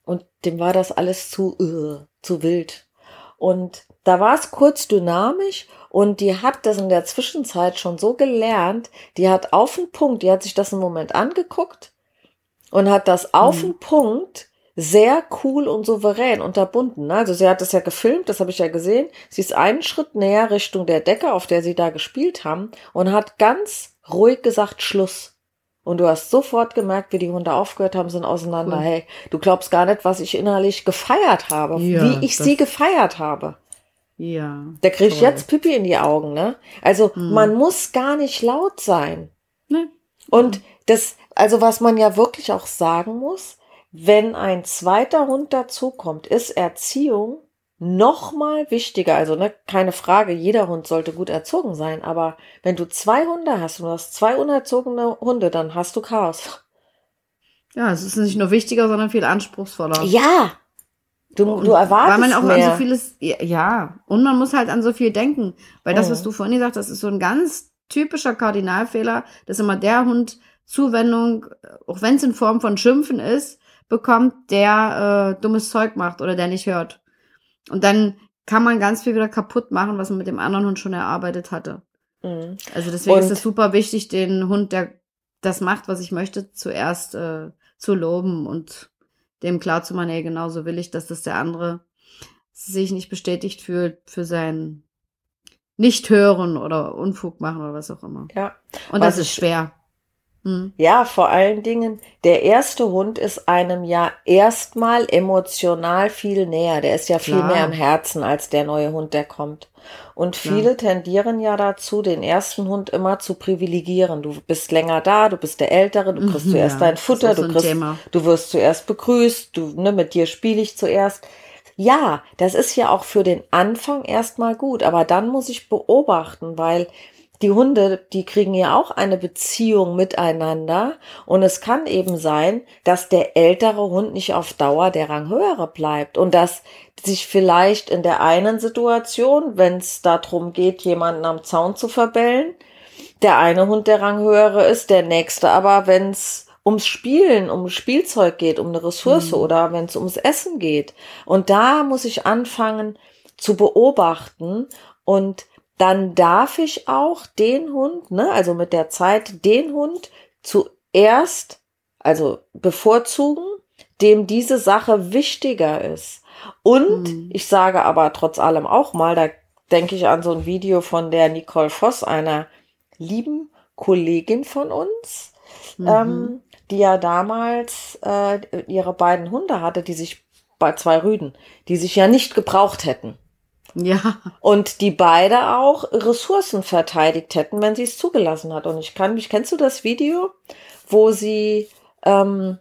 und 0.04 0.26
dem 0.46 0.60
war 0.60 0.74
das 0.74 0.92
alles 0.92 1.30
zu, 1.30 1.56
uh, 1.60 2.06
zu 2.22 2.44
wild. 2.44 2.88
Und 3.38 3.86
da 4.04 4.20
war 4.20 4.36
es 4.36 4.52
kurz 4.52 4.88
dynamisch 4.88 5.68
und 5.92 6.22
die 6.22 6.38
hat 6.38 6.66
das 6.66 6.78
in 6.78 6.88
der 6.88 7.04
Zwischenzeit 7.04 7.78
schon 7.78 7.98
so 7.98 8.14
gelernt, 8.14 8.90
die 9.18 9.30
hat 9.30 9.52
auf 9.52 9.76
den 9.76 9.92
Punkt, 9.92 10.24
die 10.24 10.32
hat 10.32 10.42
sich 10.42 10.54
das 10.54 10.72
einen 10.72 10.82
Moment 10.82 11.14
angeguckt 11.14 11.92
und 12.72 12.90
hat 12.90 13.10
das 13.10 13.34
auf 13.34 13.58
mhm. 13.58 13.62
den 13.62 13.80
Punkt 13.80 14.48
sehr 14.78 15.22
cool 15.44 15.68
und 15.68 15.86
souverän 15.86 16.40
unterbunden. 16.40 17.12
Also 17.12 17.34
sie 17.34 17.48
hat 17.48 17.60
das 17.60 17.74
ja 17.74 17.82
gefilmt, 17.82 18.30
das 18.30 18.40
habe 18.40 18.52
ich 18.52 18.60
ja 18.60 18.70
gesehen. 18.70 19.10
Sie 19.30 19.42
ist 19.42 19.54
einen 19.54 19.82
Schritt 19.82 20.16
näher 20.16 20.50
Richtung 20.50 20.86
der 20.86 21.02
Decke, 21.02 21.34
auf 21.34 21.46
der 21.46 21.62
sie 21.62 21.76
da 21.76 21.90
gespielt 21.90 22.46
haben 22.46 22.72
und 22.94 23.12
hat 23.12 23.38
ganz 23.38 23.98
ruhig 24.10 24.42
gesagt 24.42 24.82
Schluss. 24.82 25.36
Und 25.84 25.98
du 25.98 26.08
hast 26.08 26.30
sofort 26.30 26.74
gemerkt, 26.74 27.12
wie 27.12 27.18
die 27.18 27.32
Hunde 27.32 27.52
aufgehört 27.52 27.96
haben, 27.96 28.10
sind 28.10 28.24
auseinander. 28.24 28.78
Cool. 28.78 28.84
Hey, 28.84 29.08
du 29.30 29.40
glaubst 29.40 29.72
gar 29.72 29.86
nicht, 29.86 30.06
was 30.06 30.22
ich 30.22 30.38
innerlich 30.38 30.86
gefeiert 30.86 31.50
habe, 31.50 31.82
ja, 31.82 32.02
wie 32.02 32.26
ich 32.26 32.38
sie 32.38 32.56
gefeiert 32.56 33.20
habe. 33.20 33.58
Ja. 34.24 34.66
Da 34.82 34.92
kriege 34.92 35.16
ich 35.16 35.20
jetzt 35.20 35.48
Pipi 35.48 35.76
in 35.76 35.84
die 35.84 35.98
Augen, 35.98 36.34
ne? 36.34 36.56
Also 36.84 37.16
hm. 37.16 37.34
man 37.34 37.56
muss 37.56 37.92
gar 37.92 38.16
nicht 38.16 38.44
laut 38.44 38.80
sein. 38.80 39.32
Ne. 39.68 39.90
Und 40.30 40.62
das, 40.86 41.16
also 41.34 41.60
was 41.60 41.82
man 41.82 41.98
ja 41.98 42.16
wirklich 42.18 42.52
auch 42.52 42.68
sagen 42.68 43.18
muss, 43.18 43.58
wenn 43.92 44.36
ein 44.36 44.64
zweiter 44.64 45.26
Hund 45.26 45.54
dazukommt, 45.54 46.28
ist 46.28 46.52
Erziehung 46.52 47.40
noch 47.80 48.32
mal 48.32 48.70
wichtiger. 48.70 49.16
Also 49.16 49.36
ne, 49.36 49.56
keine 49.66 49.92
Frage, 49.92 50.34
jeder 50.34 50.68
Hund 50.68 50.86
sollte 50.86 51.14
gut 51.14 51.32
erzogen 51.32 51.74
sein. 51.74 52.04
Aber 52.04 52.38
wenn 52.62 52.76
du 52.76 52.88
zwei 52.88 53.26
Hunde 53.26 53.60
hast 53.60 53.80
und 53.80 53.88
du 53.88 53.92
hast 53.92 54.14
zwei 54.14 54.36
unerzogene 54.36 55.18
Hunde, 55.20 55.50
dann 55.50 55.74
hast 55.74 55.96
du 55.96 56.02
Chaos. 56.02 56.64
Ja, 57.74 57.92
es 57.92 58.04
ist 58.04 58.18
nicht 58.18 58.38
nur 58.38 58.52
wichtiger, 58.52 58.88
sondern 58.88 59.10
viel 59.10 59.24
anspruchsvoller. 59.24 60.04
Ja. 60.04 60.52
Du, 61.36 61.46
du 61.46 61.72
erwartest 61.72 62.22
Weil 62.22 62.30
man 62.30 62.34
auch 62.34 62.44
mehr. 62.44 62.56
an 62.66 62.72
so 62.72 62.78
vieles, 62.78 63.16
ja, 63.20 64.00
und 64.06 64.24
man 64.24 64.38
muss 64.38 64.54
halt 64.54 64.70
an 64.70 64.84
so 64.84 64.92
viel 64.92 65.12
denken. 65.12 65.54
Weil 65.84 65.96
das, 65.96 66.10
was 66.10 66.20
mhm. 66.20 66.26
du 66.26 66.32
vorhin 66.32 66.56
gesagt 66.56 66.76
hast, 66.76 66.90
ist 66.90 67.00
so 67.00 67.08
ein 67.08 67.20
ganz 67.20 67.72
typischer 67.88 68.36
Kardinalfehler, 68.36 69.24
dass 69.46 69.60
immer 69.60 69.78
der 69.78 70.06
Hund 70.06 70.40
Zuwendung, 70.66 71.46
auch 71.88 72.02
wenn 72.02 72.16
es 72.16 72.24
in 72.24 72.34
Form 72.34 72.62
von 72.62 72.78
Schimpfen 72.78 73.20
ist, 73.20 73.60
bekommt, 73.90 74.34
der 74.52 75.36
äh, 75.38 75.42
dummes 75.42 75.70
Zeug 75.70 75.98
macht 75.98 76.22
oder 76.22 76.36
der 76.36 76.48
nicht 76.48 76.66
hört. 76.66 77.02
Und 77.70 77.84
dann 77.84 78.16
kann 78.46 78.64
man 78.64 78.80
ganz 78.80 79.04
viel 79.04 79.14
wieder 79.14 79.28
kaputt 79.28 79.72
machen, 79.72 79.98
was 79.98 80.10
man 80.10 80.18
mit 80.18 80.28
dem 80.28 80.40
anderen 80.40 80.66
Hund 80.66 80.80
schon 80.80 80.94
erarbeitet 80.94 81.52
hatte. 81.52 81.82
Mhm. 82.24 82.58
Also 82.74 82.92
deswegen 82.92 83.18
und 83.18 83.24
ist 83.24 83.32
es 83.32 83.42
super 83.42 83.74
wichtig, 83.74 84.08
den 84.08 84.48
Hund, 84.48 84.72
der 84.72 84.94
das 85.42 85.60
macht, 85.60 85.88
was 85.88 86.00
ich 86.00 86.12
möchte, 86.12 86.54
zuerst 86.54 87.16
äh, 87.16 87.52
zu 87.78 87.96
loben 87.96 88.48
und 88.48 88.92
dem 89.44 89.60
klar 89.60 89.84
zu 89.84 89.94
machen, 89.94 90.10
ey, 90.10 90.24
genauso 90.24 90.66
will 90.66 90.78
ich, 90.78 90.92
dass 90.92 91.08
das 91.08 91.22
der 91.22 91.36
andere 91.36 91.82
sich 92.54 92.92
nicht 92.92 93.10
bestätigt 93.10 93.62
fühlt 93.62 93.98
für 94.06 94.26
sein 94.26 94.84
Nicht-Hören 95.78 96.58
oder 96.58 96.96
Unfug 96.96 97.42
machen 97.42 97.62
oder 97.62 97.74
was 97.74 97.90
auch 97.90 98.04
immer. 98.04 98.28
Ja. 98.36 98.56
Und 98.92 99.02
das 99.02 99.18
ist 99.18 99.32
schwer. 99.32 99.74
Mhm. 100.44 100.74
Ja, 100.78 101.06
vor 101.06 101.30
allen 101.30 101.62
Dingen, 101.62 102.00
der 102.24 102.42
erste 102.44 102.92
Hund 102.92 103.20
ist 103.20 103.48
einem 103.48 103.84
ja 103.84 104.12
erstmal 104.26 105.06
emotional 105.10 106.10
viel 106.10 106.48
näher. 106.48 106.82
Der 106.82 106.96
ist 106.96 107.10
ja 107.10 107.20
viel 107.20 107.36
Klar. 107.36 107.48
mehr 107.48 107.66
im 107.66 107.72
Herzen 107.72 108.24
als 108.24 108.50
der 108.50 108.64
neue 108.64 108.92
Hund, 108.92 109.14
der 109.14 109.26
kommt. 109.26 109.70
Und 110.16 110.36
viele 110.36 110.72
ja. 110.72 110.76
tendieren 110.76 111.40
ja 111.40 111.58
dazu, 111.58 112.02
den 112.02 112.22
ersten 112.24 112.68
Hund 112.68 112.90
immer 112.90 113.20
zu 113.20 113.36
privilegieren. 113.36 114.22
Du 114.22 114.36
bist 114.46 114.72
länger 114.72 115.02
da, 115.02 115.30
du 115.30 115.38
bist 115.38 115.60
der 115.60 115.72
Ältere, 115.72 116.14
du 116.14 116.30
kriegst 116.30 116.48
mhm, 116.48 116.52
zuerst 116.52 116.80
ja, 116.80 116.88
dein 116.88 116.98
Futter, 116.98 117.34
du, 117.34 117.48
kriegst, 117.48 117.76
du 118.12 118.26
wirst 118.26 118.52
zuerst 118.52 118.88
begrüßt, 118.88 119.56
du, 119.56 119.74
ne, 119.82 119.92
mit 119.92 120.14
dir 120.14 120.26
spiele 120.26 120.62
ich 120.62 120.78
zuerst. 120.78 121.28
Ja, 121.76 122.22
das 122.38 122.54
ist 122.54 122.76
ja 122.76 122.90
auch 122.90 123.04
für 123.04 123.24
den 123.24 123.42
Anfang 123.50 124.04
erstmal 124.04 124.56
gut, 124.56 124.84
aber 124.84 125.06
dann 125.06 125.30
muss 125.30 125.50
ich 125.50 125.70
beobachten, 125.70 126.58
weil 126.58 126.88
die 127.42 127.52
Hunde, 127.52 128.06
die 128.14 128.26
kriegen 128.26 128.54
ja 128.54 128.76
auch 128.76 128.92
eine 128.92 129.18
Beziehung 129.18 129.96
miteinander. 129.96 130.94
Und 131.26 131.44
es 131.44 131.62
kann 131.62 131.88
eben 131.88 132.18
sein, 132.18 132.62
dass 132.84 133.10
der 133.10 133.36
ältere 133.38 133.90
Hund 133.90 134.14
nicht 134.14 134.34
auf 134.34 134.54
Dauer 134.54 134.92
der 134.92 135.10
Ranghöhere 135.10 135.68
bleibt 135.68 136.18
und 136.18 136.34
dass 136.34 136.64
sich 137.04 137.28
vielleicht 137.28 137.90
in 137.90 138.04
der 138.04 138.22
einen 138.22 138.60
Situation, 138.60 139.58
wenn 139.58 139.78
es 139.78 140.02
darum 140.02 140.54
geht, 140.54 140.82
jemanden 140.84 141.26
am 141.26 141.44
Zaun 141.44 141.76
zu 141.76 141.88
verbellen, 141.88 142.54
der 143.22 143.38
eine 143.38 143.68
Hund 143.68 143.88
der 143.88 144.02
Ranghöhere 144.02 144.66
ist, 144.68 144.90
der 144.90 145.04
nächste 145.04 145.50
aber, 145.50 145.88
wenn 145.88 146.12
es 146.12 146.48
ums 146.66 146.86
Spielen, 146.86 147.50
um 147.50 147.70
Spielzeug 147.70 148.38
geht, 148.38 148.60
um 148.60 148.68
eine 148.68 148.84
Ressource 148.84 149.32
mhm. 149.32 149.38
oder 149.38 149.72
wenn 149.74 149.86
es 149.86 149.96
ums 149.96 150.18
Essen 150.18 150.60
geht. 150.60 150.94
Und 151.26 151.50
da 151.50 151.84
muss 151.84 152.06
ich 152.06 152.26
anfangen 152.26 152.98
zu 153.38 153.56
beobachten 153.56 154.68
und 155.06 155.46
dann 155.82 156.14
darf 156.14 156.60
ich 156.60 156.88
auch 156.88 157.26
den 157.26 157.74
Hund, 157.74 158.12
ne, 158.12 158.32
also 158.32 158.54
mit 158.54 158.72
der 158.72 158.90
Zeit 158.90 159.44
den 159.44 159.74
Hund 159.74 160.12
zuerst, 160.44 161.60
also 161.98 162.38
bevorzugen, 162.54 163.44
dem 164.00 164.28
diese 164.28 164.60
Sache 164.60 165.12
wichtiger 165.12 165.84
ist. 165.84 166.22
Und 166.62 167.08
mhm. 167.08 167.30
ich 167.34 167.48
sage 167.48 167.82
aber 167.82 168.14
trotz 168.14 168.38
allem 168.38 168.68
auch 168.68 168.94
mal, 168.94 169.16
da 169.16 169.30
denke 169.72 169.96
ich 169.96 170.08
an 170.08 170.22
so 170.22 170.32
ein 170.32 170.46
Video 170.46 170.82
von 170.82 171.10
der 171.10 171.30
Nicole 171.30 171.72
Voss, 171.72 172.04
einer 172.04 172.46
lieben 173.00 173.50
Kollegin 173.76 174.44
von 174.44 174.72
uns, 174.72 175.34
mhm. 175.78 175.88
ähm, 175.88 176.42
die 176.70 176.78
ja 176.78 177.00
damals 177.00 177.98
äh, 178.04 178.40
ihre 178.68 178.94
beiden 178.94 179.32
Hunde 179.32 179.62
hatte, 179.62 179.82
die 179.82 179.94
sich 179.94 180.24
bei 180.60 180.74
zwei 180.74 181.02
Rüden, 181.02 181.34
die 181.70 181.78
sich 181.78 181.96
ja 181.96 182.08
nicht 182.08 182.36
gebraucht 182.36 182.86
hätten. 182.86 183.18
Ja. 183.76 184.18
Und 184.40 184.82
die 184.82 184.92
beide 184.92 185.56
auch 185.58 185.92
Ressourcen 185.92 186.64
verteidigt 186.64 187.36
hätten, 187.36 187.62
wenn 187.62 187.76
sie 187.76 187.84
es 187.84 187.98
zugelassen 187.98 188.54
hat. 188.54 188.68
Und 188.68 188.78
ich 188.78 188.96
kann 188.96 189.14
mich, 189.14 189.30
kennst 189.30 189.52
du 189.52 189.58
das 189.58 189.84
Video, 189.84 190.32
wo 190.88 191.12
sie 191.12 191.70
ähm, 192.06 192.58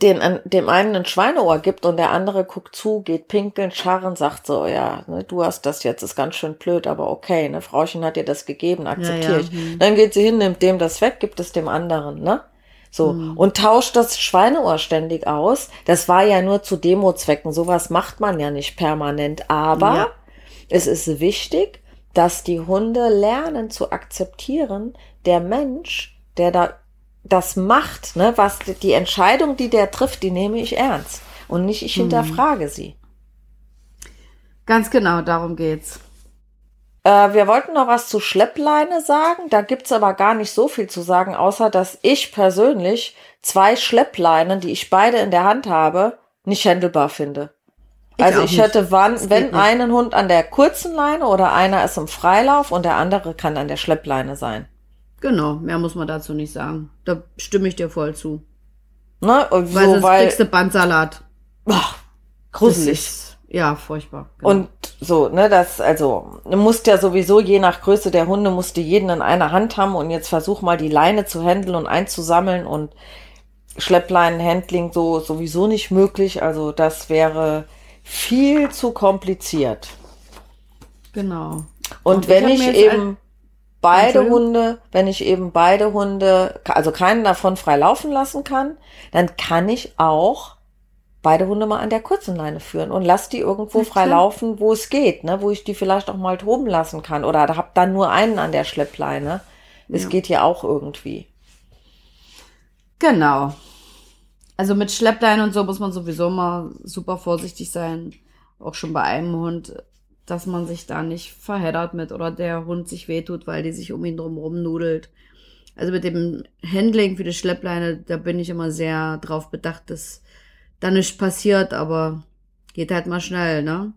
den, 0.00 0.40
dem 0.44 0.68
einen 0.68 0.96
ein 0.96 1.04
Schweineohr 1.04 1.58
gibt 1.58 1.84
und 1.84 1.98
der 1.98 2.10
andere 2.10 2.44
guckt 2.44 2.74
zu, 2.74 3.02
geht 3.02 3.28
pinkeln, 3.28 3.70
scharren, 3.70 4.16
sagt 4.16 4.46
so, 4.46 4.66
ja, 4.66 5.02
ne, 5.06 5.24
du 5.24 5.44
hast 5.44 5.66
das 5.66 5.82
jetzt, 5.82 6.02
ist 6.02 6.16
ganz 6.16 6.36
schön 6.36 6.54
blöd, 6.54 6.86
aber 6.86 7.10
okay, 7.10 7.48
ne, 7.48 7.60
Frauchen 7.60 8.04
hat 8.04 8.16
dir 8.16 8.24
das 8.24 8.46
gegeben, 8.46 8.86
akzeptiere 8.86 9.32
ja, 9.32 9.38
ja. 9.38 9.40
ich. 9.40 9.50
Hm. 9.50 9.78
Dann 9.78 9.94
geht 9.94 10.14
sie 10.14 10.22
hin, 10.22 10.38
nimmt 10.38 10.62
dem 10.62 10.78
das 10.78 11.00
weg, 11.02 11.20
gibt 11.20 11.38
es 11.38 11.52
dem 11.52 11.68
anderen, 11.68 12.22
ne? 12.22 12.42
So, 12.90 13.10
hm. 13.10 13.36
und 13.36 13.56
tauscht 13.56 13.96
das 13.96 14.18
Schweineohr 14.18 14.78
ständig 14.78 15.26
aus. 15.26 15.68
Das 15.84 16.08
war 16.08 16.24
ja 16.24 16.42
nur 16.42 16.62
zu 16.62 16.76
Demozwecken. 16.76 17.52
Sowas 17.52 17.90
macht 17.90 18.20
man 18.20 18.40
ja 18.40 18.50
nicht 18.50 18.76
permanent. 18.76 19.50
Aber 19.50 19.94
ja. 19.94 20.06
es 20.68 20.86
ist 20.86 21.20
wichtig, 21.20 21.82
dass 22.14 22.42
die 22.42 22.60
Hunde 22.60 23.08
lernen 23.08 23.70
zu 23.70 23.92
akzeptieren, 23.92 24.94
der 25.24 25.40
Mensch, 25.40 26.18
der 26.36 26.50
da 26.50 26.74
das 27.24 27.56
macht, 27.56 28.16
ne, 28.16 28.32
was 28.36 28.58
die 28.82 28.92
Entscheidung, 28.92 29.56
die 29.56 29.68
der 29.68 29.90
trifft, 29.90 30.22
die 30.22 30.30
nehme 30.30 30.58
ich 30.58 30.76
ernst. 30.76 31.20
Und 31.46 31.66
nicht 31.66 31.82
ich 31.82 31.94
hm. 31.94 32.04
hinterfrage 32.04 32.68
sie. 32.68 32.96
Ganz 34.66 34.90
genau, 34.90 35.22
darum 35.22 35.56
geht's. 35.56 36.00
Äh, 37.08 37.32
wir 37.32 37.46
wollten 37.46 37.72
noch 37.72 37.86
was 37.86 38.08
zu 38.08 38.20
Schleppleine 38.20 39.00
sagen. 39.00 39.48
Da 39.48 39.62
gibt's 39.62 39.92
aber 39.92 40.12
gar 40.12 40.34
nicht 40.34 40.52
so 40.52 40.68
viel 40.68 40.88
zu 40.88 41.00
sagen, 41.00 41.34
außer 41.34 41.70
dass 41.70 41.98
ich 42.02 42.32
persönlich 42.32 43.16
zwei 43.40 43.76
Schleppleinen, 43.76 44.60
die 44.60 44.72
ich 44.72 44.90
beide 44.90 45.16
in 45.16 45.30
der 45.30 45.44
Hand 45.44 45.68
habe, 45.68 46.18
nicht 46.44 46.66
händelbar 46.66 47.08
finde. 47.08 47.54
Ich 48.18 48.24
also 48.24 48.42
ich 48.42 48.52
nicht. 48.52 48.60
hätte 48.60 48.90
wann, 48.90 49.30
wenn 49.30 49.54
einen 49.54 49.90
Hund 49.92 50.12
an 50.12 50.28
der 50.28 50.42
kurzen 50.42 50.94
Leine 50.94 51.26
oder 51.26 51.54
einer 51.54 51.82
ist 51.82 51.96
im 51.96 52.08
Freilauf 52.08 52.72
und 52.72 52.84
der 52.84 52.96
andere 52.96 53.32
kann 53.32 53.56
an 53.56 53.68
der 53.68 53.76
Schleppleine 53.78 54.36
sein. 54.36 54.68
Genau, 55.20 55.54
mehr 55.54 55.78
muss 55.78 55.94
man 55.94 56.08
dazu 56.08 56.34
nicht 56.34 56.52
sagen. 56.52 56.90
Da 57.06 57.22
stimme 57.38 57.68
ich 57.68 57.76
dir 57.76 57.88
voll 57.88 58.14
zu. 58.14 58.42
Ne? 59.20 59.48
Und 59.48 59.74
weil 59.74 59.86
so, 59.86 59.92
sonst 59.92 60.02
weil, 60.02 60.24
kriegst 60.24 60.40
du 60.40 60.44
Bandsalat. 60.44 61.22
Ach, 61.70 61.96
gruselig. 62.52 63.37
Ja, 63.50 63.76
furchtbar. 63.76 64.28
Genau. 64.38 64.50
Und 64.50 64.68
so, 65.00 65.28
ne, 65.28 65.48
das, 65.48 65.80
also, 65.80 66.40
du 66.44 66.56
musst 66.56 66.86
ja 66.86 66.98
sowieso, 66.98 67.40
je 67.40 67.58
nach 67.58 67.80
Größe 67.80 68.10
der 68.10 68.26
Hunde, 68.26 68.50
musst 68.50 68.76
du 68.76 68.82
jeden 68.82 69.08
in 69.08 69.22
einer 69.22 69.52
Hand 69.52 69.76
haben 69.78 69.94
und 69.94 70.10
jetzt 70.10 70.28
versuch 70.28 70.60
mal 70.60 70.76
die 70.76 70.88
Leine 70.90 71.24
zu 71.24 71.42
handeln 71.42 71.74
und 71.74 71.86
einzusammeln 71.86 72.66
und 72.66 72.92
Schleppleinenhandling 73.78 74.92
so 74.92 75.20
sowieso 75.20 75.66
nicht 75.66 75.90
möglich. 75.90 76.42
Also, 76.42 76.72
das 76.72 77.08
wäre 77.08 77.64
viel 78.02 78.68
zu 78.70 78.92
kompliziert. 78.92 79.88
Genau. 81.14 81.64
Und, 82.02 82.16
und 82.16 82.28
wenn 82.28 82.48
ich, 82.48 82.68
ich 82.68 82.76
eben 82.76 83.16
beide 83.80 84.28
Hunde, 84.28 84.78
wenn 84.92 85.06
ich 85.06 85.24
eben 85.24 85.52
beide 85.52 85.94
Hunde, 85.94 86.60
also 86.68 86.92
keinen 86.92 87.24
davon 87.24 87.56
frei 87.56 87.76
laufen 87.76 88.12
lassen 88.12 88.44
kann, 88.44 88.76
dann 89.12 89.36
kann 89.36 89.70
ich 89.70 89.94
auch 89.96 90.57
beide 91.22 91.46
Hunde 91.48 91.66
mal 91.66 91.80
an 91.80 91.90
der 91.90 92.00
kurzen 92.00 92.36
Leine 92.36 92.60
führen 92.60 92.90
und 92.90 93.04
lass 93.04 93.28
die 93.28 93.38
irgendwo 93.40 93.82
frei 93.84 94.06
laufen, 94.06 94.60
wo 94.60 94.72
es 94.72 94.88
geht, 94.88 95.24
ne? 95.24 95.40
wo 95.40 95.50
ich 95.50 95.64
die 95.64 95.74
vielleicht 95.74 96.08
auch 96.10 96.16
mal 96.16 96.38
toben 96.38 96.66
lassen 96.66 97.02
kann. 97.02 97.24
Oder 97.24 97.56
hab 97.56 97.74
dann 97.74 97.92
nur 97.92 98.10
einen 98.10 98.38
an 98.38 98.52
der 98.52 98.64
Schleppleine. 98.64 99.40
Es 99.88 100.04
Ja. 100.04 100.08
geht 100.08 100.28
ja 100.28 100.42
auch 100.42 100.64
irgendwie. 100.64 101.26
Genau. 102.98 103.54
Also 104.56 104.74
mit 104.74 104.90
Schlepplein 104.90 105.40
und 105.40 105.52
so 105.54 105.64
muss 105.64 105.78
man 105.78 105.92
sowieso 105.92 106.30
mal 106.30 106.70
super 106.82 107.16
vorsichtig 107.18 107.70
sein. 107.70 108.12
Auch 108.58 108.74
schon 108.74 108.92
bei 108.92 109.02
einem 109.02 109.34
Hund, 109.36 109.72
dass 110.26 110.46
man 110.46 110.66
sich 110.66 110.86
da 110.86 111.02
nicht 111.02 111.32
verheddert 111.32 111.94
mit 111.94 112.10
oder 112.12 112.30
der 112.30 112.66
Hund 112.66 112.88
sich 112.88 113.06
wehtut, 113.08 113.46
weil 113.46 113.62
die 113.62 113.72
sich 113.72 113.92
um 113.92 114.04
ihn 114.04 114.16
drumherum 114.16 114.62
nudelt. 114.62 115.10
Also 115.76 115.92
mit 115.92 116.02
dem 116.02 116.42
Handling 116.64 117.16
für 117.16 117.22
die 117.24 117.32
Schleppleine, 117.32 117.98
da 117.98 118.16
bin 118.16 118.40
ich 118.40 118.50
immer 118.50 118.72
sehr 118.72 119.18
drauf 119.18 119.48
bedacht, 119.50 119.90
dass 119.90 120.22
da 120.80 120.90
nichts 120.90 121.16
passiert, 121.16 121.72
aber 121.74 122.22
geht 122.74 122.90
halt 122.92 123.06
mal 123.06 123.20
schnell, 123.20 123.62
ne? 123.62 123.92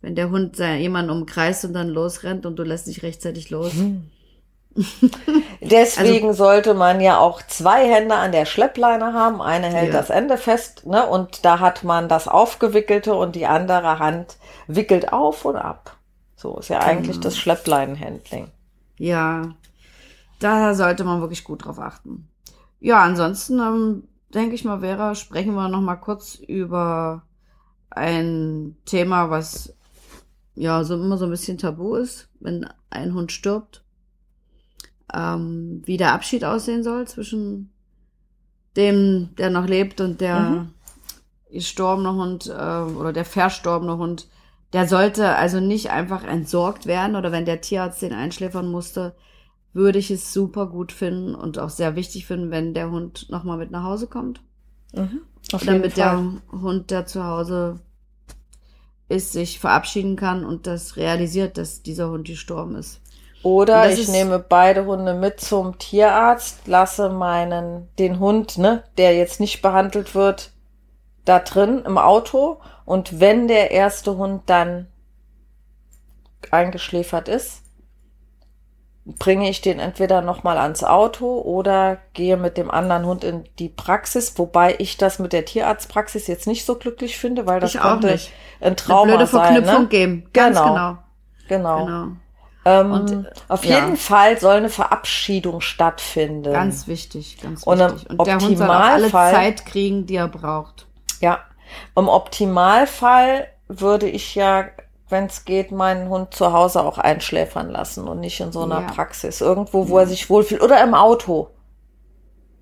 Wenn 0.00 0.14
der 0.16 0.30
Hund 0.30 0.56
sei- 0.56 0.80
jemanden 0.80 1.10
umkreist 1.10 1.64
und 1.64 1.72
dann 1.72 1.88
losrennt 1.88 2.44
und 2.46 2.56
du 2.56 2.62
lässt 2.62 2.86
nicht 2.86 3.02
rechtzeitig 3.02 3.50
los. 3.50 3.72
Deswegen 5.60 6.34
sollte 6.34 6.74
man 6.74 7.00
ja 7.00 7.18
auch 7.18 7.40
zwei 7.42 7.88
Hände 7.88 8.14
an 8.16 8.32
der 8.32 8.44
Schleppleine 8.44 9.12
haben. 9.12 9.40
Eine 9.40 9.68
hält 9.68 9.92
Ja. 9.92 10.00
das 10.00 10.10
Ende 10.10 10.36
fest, 10.36 10.84
ne? 10.86 11.06
Und 11.06 11.44
da 11.44 11.60
hat 11.60 11.84
man 11.84 12.08
das 12.08 12.28
Aufgewickelte 12.28 13.14
und 13.14 13.34
die 13.36 13.46
andere 13.46 13.98
Hand 13.98 14.36
wickelt 14.66 15.12
auf 15.12 15.44
und 15.44 15.56
ab. 15.56 15.96
So 16.36 16.58
ist 16.58 16.68
ja 16.68 16.80
eigentlich 16.80 17.20
das 17.20 17.38
Schleppleinenhandling. 17.38 18.48
Ja, 18.98 19.54
da 20.40 20.74
sollte 20.74 21.04
man 21.04 21.20
wirklich 21.20 21.44
gut 21.44 21.64
drauf 21.64 21.78
achten. 21.78 22.28
Ja, 22.80 23.00
ansonsten 23.02 23.58
ähm, 23.60 24.08
denke 24.34 24.54
ich 24.54 24.64
mal, 24.64 24.80
Vera, 24.80 25.14
sprechen 25.14 25.54
wir 25.54 25.68
noch 25.68 25.80
mal 25.80 25.96
kurz 25.96 26.36
über 26.36 27.22
ein 27.90 28.76
Thema, 28.84 29.30
was 29.30 29.74
ja 30.54 30.84
so 30.84 30.94
immer 30.94 31.18
so 31.18 31.26
ein 31.26 31.30
bisschen 31.30 31.58
tabu 31.58 31.96
ist, 31.96 32.28
wenn 32.40 32.68
ein 32.90 33.14
Hund 33.14 33.32
stirbt. 33.32 33.84
Ähm, 35.12 35.82
wie 35.84 35.96
der 35.96 36.12
Abschied 36.12 36.44
aussehen 36.44 36.82
soll 36.82 37.06
zwischen 37.06 37.70
dem, 38.76 39.30
der 39.38 39.50
noch 39.50 39.66
lebt 39.66 40.00
und 40.00 40.20
der 40.20 40.40
Mhm. 40.40 40.70
gestorbene 41.50 42.12
Hund 42.14 42.46
äh, 42.46 42.52
oder 42.52 43.12
der 43.12 43.24
verstorbene 43.24 43.96
Hund. 43.98 44.28
Der 44.72 44.88
sollte 44.88 45.36
also 45.36 45.60
nicht 45.60 45.90
einfach 45.90 46.24
entsorgt 46.24 46.86
werden 46.86 47.14
oder 47.14 47.30
wenn 47.30 47.44
der 47.44 47.60
Tierarzt 47.60 48.02
den 48.02 48.12
einschläfern 48.12 48.70
musste, 48.70 49.14
würde 49.74 49.98
ich 49.98 50.10
es 50.10 50.32
super 50.32 50.66
gut 50.66 50.92
finden 50.92 51.34
und 51.34 51.58
auch 51.58 51.68
sehr 51.68 51.96
wichtig 51.96 52.26
finden, 52.26 52.50
wenn 52.50 52.72
der 52.74 52.90
Hund 52.90 53.28
nochmal 53.28 53.58
mit 53.58 53.70
nach 53.70 53.82
Hause 53.84 54.06
kommt. 54.06 54.40
Mhm. 54.94 55.20
Damit 55.66 55.96
der. 55.96 56.32
Hund, 56.50 56.90
der 56.90 57.06
zu 57.06 57.24
Hause 57.24 57.80
ist, 59.08 59.32
sich 59.32 59.58
verabschieden 59.58 60.16
kann 60.16 60.44
und 60.44 60.66
das 60.66 60.96
realisiert, 60.96 61.58
dass 61.58 61.82
dieser 61.82 62.08
Hund 62.08 62.26
gestorben 62.26 62.76
ist. 62.76 63.00
Oder 63.42 63.90
ich 63.92 64.00
ist- 64.00 64.08
nehme 64.08 64.38
beide 64.38 64.86
Hunde 64.86 65.12
mit 65.12 65.38
zum 65.40 65.76
Tierarzt, 65.78 66.66
lasse 66.66 67.10
meinen, 67.10 67.88
den 67.98 68.18
Hund, 68.18 68.56
ne, 68.56 68.84
der 68.96 69.14
jetzt 69.14 69.38
nicht 69.40 69.60
behandelt 69.60 70.14
wird, 70.14 70.52
da 71.26 71.40
drin 71.40 71.82
im 71.84 71.98
Auto. 71.98 72.60
Und 72.86 73.20
wenn 73.20 73.46
der 73.48 73.70
erste 73.70 74.16
Hund 74.16 74.44
dann 74.46 74.86
eingeschläfert 76.50 77.28
ist, 77.28 77.63
bringe 79.06 79.50
ich 79.50 79.60
den 79.60 79.80
entweder 79.80 80.22
nochmal 80.22 80.56
ans 80.56 80.82
Auto 80.82 81.38
oder 81.40 81.98
gehe 82.14 82.36
mit 82.38 82.56
dem 82.56 82.70
anderen 82.70 83.04
Hund 83.04 83.22
in 83.22 83.44
die 83.58 83.68
Praxis, 83.68 84.38
wobei 84.38 84.76
ich 84.78 84.96
das 84.96 85.18
mit 85.18 85.32
der 85.34 85.44
Tierarztpraxis 85.44 86.26
jetzt 86.26 86.46
nicht 86.46 86.64
so 86.64 86.76
glücklich 86.76 87.18
finde, 87.18 87.46
weil 87.46 87.60
das 87.60 87.74
Ich 87.74 87.80
auch 87.80 87.90
könnte 87.92 88.12
nicht. 88.12 88.32
ein 88.60 88.66
Eine 88.68 88.76
Trauma 88.76 89.04
blöde 89.16 89.26
sein. 89.26 89.52
Verknüpfung 89.54 89.82
Ne? 89.82 89.88
geben. 89.88 90.26
Ganz 90.32 90.56
Genau. 90.58 90.74
genau. 90.74 90.98
Genau. 91.48 91.84
Genau. 91.86 92.06
Ähm, 92.66 92.92
Und, 92.92 93.26
auf 93.48 93.64
ja. 93.66 93.74
jeden 93.74 93.98
Fall 93.98 94.40
soll 94.40 94.56
eine 94.56 94.70
Verabschiedung 94.70 95.60
stattfinden. 95.60 96.50
Ganz 96.50 96.86
wichtig, 96.88 97.38
ganz 97.42 97.62
Und 97.64 97.80
im 97.80 97.92
wichtig. 97.92 98.10
Und 98.18 98.26
der 98.26 98.40
Hund 98.40 98.56
soll 98.56 98.70
alle 98.70 99.10
Zeit 99.10 99.66
kriegen, 99.66 100.06
die 100.06 100.16
er 100.16 100.28
braucht. 100.28 100.86
Ja. 101.20 101.40
Im 101.94 102.08
Optimalfall 102.08 103.48
würde 103.68 104.08
ich 104.08 104.34
ja, 104.34 104.64
wenn 105.14 105.24
es 105.26 105.46
geht, 105.46 105.70
meinen 105.72 106.10
Hund 106.10 106.34
zu 106.34 106.52
Hause 106.52 106.82
auch 106.82 106.98
einschläfern 106.98 107.70
lassen 107.70 108.06
und 108.06 108.20
nicht 108.20 108.38
in 108.40 108.52
so 108.52 108.64
einer 108.64 108.82
Ja. 108.82 108.86
Praxis. 108.88 109.40
Irgendwo, 109.40 109.88
wo 109.88 109.98
er 109.98 110.06
sich 110.06 110.28
wohlfühlt. 110.28 110.60
Oder 110.60 110.82
im 110.82 110.94
Auto. 110.94 111.48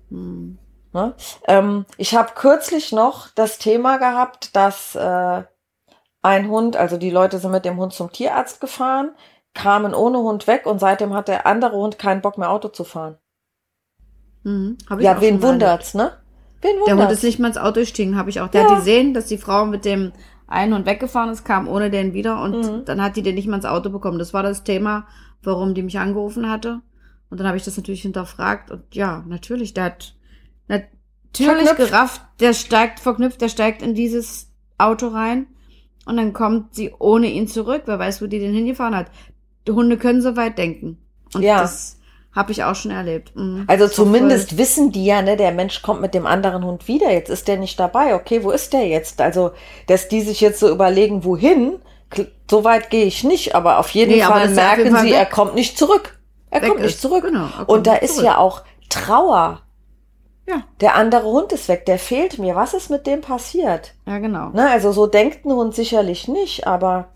Hm. 0.09 0.57
Ne? 0.93 1.15
Ähm, 1.47 1.85
ich 1.97 2.15
habe 2.15 2.31
kürzlich 2.35 2.91
noch 2.91 3.27
das 3.35 3.57
Thema 3.57 3.97
gehabt, 3.97 4.55
dass 4.55 4.95
äh, 4.95 5.41
ein 6.21 6.47
Hund, 6.49 6.77
also 6.77 6.97
die 6.97 7.09
Leute 7.09 7.39
sind 7.39 7.51
mit 7.51 7.65
dem 7.65 7.77
Hund 7.77 7.93
zum 7.93 8.11
Tierarzt 8.11 8.61
gefahren, 8.61 9.11
kamen 9.55 9.93
ohne 9.95 10.19
Hund 10.19 10.45
weg 10.47 10.65
und 10.67 10.79
seitdem 10.79 11.13
hat 11.13 11.27
der 11.27 11.45
andere 11.47 11.75
Hund 11.75 11.97
keinen 11.99 12.21
Bock 12.21 12.37
mehr 12.37 12.49
Auto 12.51 12.67
zu 12.69 12.83
fahren. 12.83 13.17
Mhm. 14.43 14.77
Ja, 14.99 15.19
wen 15.19 15.41
wundert's, 15.41 15.93
ne? 15.95 16.11
Wen 16.61 16.75
Der 16.75 16.81
Hund 16.93 17.01
wundert's? 17.01 17.13
ist 17.15 17.23
nicht 17.23 17.39
mal 17.39 17.47
ins 17.47 17.57
Auto 17.57 17.79
gestiegen, 17.79 18.15
habe 18.17 18.29
ich 18.29 18.39
auch. 18.39 18.47
Der 18.49 18.61
Ja. 18.63 18.69
hat 18.69 18.77
gesehen, 18.77 19.13
dass 19.13 19.25
die 19.25 19.37
Frau 19.37 19.65
mit 19.65 19.83
dem 19.85 20.13
einen 20.53 20.73
Hund 20.73 20.85
weggefahren 20.85 21.29
ist, 21.29 21.43
kam 21.43 21.67
ohne 21.67 21.89
den 21.89 22.13
wieder 22.13 22.41
und 22.41 22.55
Mhm. 22.61 22.85
dann 22.85 23.01
hat 23.01 23.15
die 23.17 23.21
den 23.23 23.35
nicht 23.35 23.47
mal 23.47 23.57
ins 23.57 23.65
Auto 23.65 23.89
bekommen. 23.89 24.19
Das 24.19 24.33
war 24.33 24.43
das 24.43 24.63
Thema, 24.63 25.05
warum 25.41 25.73
die 25.73 25.83
mich 25.83 25.99
angerufen 25.99 26.49
hatte. 26.49 26.81
Und 27.29 27.39
dann 27.39 27.47
habe 27.47 27.57
ich 27.57 27.63
das 27.63 27.75
natürlich 27.77 28.03
hinterfragt 28.03 28.69
und 28.71 28.83
ja, 28.93 29.23
natürlich, 29.27 29.73
der 29.73 29.85
hat 29.85 30.15
natürlich 30.67 31.65
Verknüpft. 31.67 31.77
gerafft, 31.91 32.21
der 32.39 32.53
steigt 32.53 32.99
verknüpft, 32.99 33.41
der 33.41 33.49
steigt 33.49 33.81
in 33.81 33.95
dieses 33.95 34.51
Auto 34.77 35.07
rein 35.07 35.47
und 36.05 36.17
dann 36.17 36.33
kommt 36.33 36.75
sie 36.75 36.93
ohne 36.99 37.27
ihn 37.27 37.47
zurück. 37.47 37.83
Wer 37.85 37.97
weiß, 37.97 38.21
wo 38.21 38.27
die 38.27 38.39
den 38.39 38.53
hingefahren 38.53 38.95
hat. 38.95 39.07
Die 39.67 39.71
Hunde 39.71 39.97
können 39.97 40.21
so 40.21 40.35
weit 40.35 40.57
denken. 40.57 40.97
Und 41.33 41.41
Ja. 41.41 41.61
das 41.61 41.97
habe 42.35 42.51
ich 42.51 42.63
auch 42.63 42.75
schon 42.75 42.91
erlebt. 42.91 43.35
Mhm. 43.35 43.65
Also 43.67 43.85
war 43.85 43.91
zumindest 43.91 44.57
wissen 44.57 44.91
die 44.91 45.05
ja, 45.05 45.21
ne, 45.21 45.37
der 45.37 45.51
Mensch 45.51 45.81
kommt 45.81 46.01
mit 46.01 46.13
dem 46.13 46.25
anderen 46.25 46.65
Hund 46.65 46.87
wieder. 46.87 47.11
Jetzt 47.11 47.29
ist 47.29 47.47
der 47.47 47.57
nicht 47.57 47.79
dabei. 47.79 48.15
Okay, 48.15 48.43
wo 48.43 48.51
ist 48.51 48.73
der 48.73 48.87
jetzt? 48.87 49.21
Also, 49.21 49.51
dass 49.87 50.07
die 50.07 50.21
sich 50.21 50.41
jetzt 50.41 50.59
so 50.59 50.69
überlegen, 50.69 51.23
wohin, 51.23 51.79
so 52.49 52.63
weit 52.63 52.89
gehe 52.89 53.05
ich 53.05 53.23
nicht. 53.23 53.55
Aber 53.55 53.79
auf 53.79 53.89
jeden 53.91 54.11
Nee, 54.13 54.21
Fall 54.21 54.31
er 54.41 54.41
jeden 54.43 54.55
merken 54.55 54.91
Fall 54.95 55.01
sie, 55.05 55.11
weg- 55.11 55.17
er 55.17 55.25
kommt 55.27 55.55
nicht 55.55 55.77
zurück. 55.77 56.17
Er 56.49 56.61
weg 56.61 56.69
kommt 56.69 56.81
nicht 56.81 56.95
ist. 56.95 57.01
zurück. 57.01 57.23
Genau, 57.23 57.47
Und 57.67 57.87
da 57.87 57.93
nicht 57.93 58.03
ist 58.03 58.13
zurück. 58.15 58.25
ja 58.25 58.37
auch 58.37 58.61
Trauer. 58.89 59.61
Ja. 60.47 60.63
Der 60.81 60.95
andere 60.95 61.23
Hund 61.25 61.53
ist 61.53 61.69
weg, 61.69 61.85
der 61.85 61.97
fehlt 61.97 62.37
mir. 62.37 62.53
Was 62.55 62.73
ist 62.73 62.89
mit 62.89 63.07
dem 63.07 63.21
passiert? 63.21 63.93
Ja, 64.05 64.19
genau. 64.19 64.49
Ne, 64.49 64.69
also 64.69 64.91
so 64.91 65.07
denkt 65.07 65.45
ein 65.45 65.53
Hund 65.53 65.73
sicherlich 65.73 66.27
nicht, 66.27 66.67
aber 66.67 67.07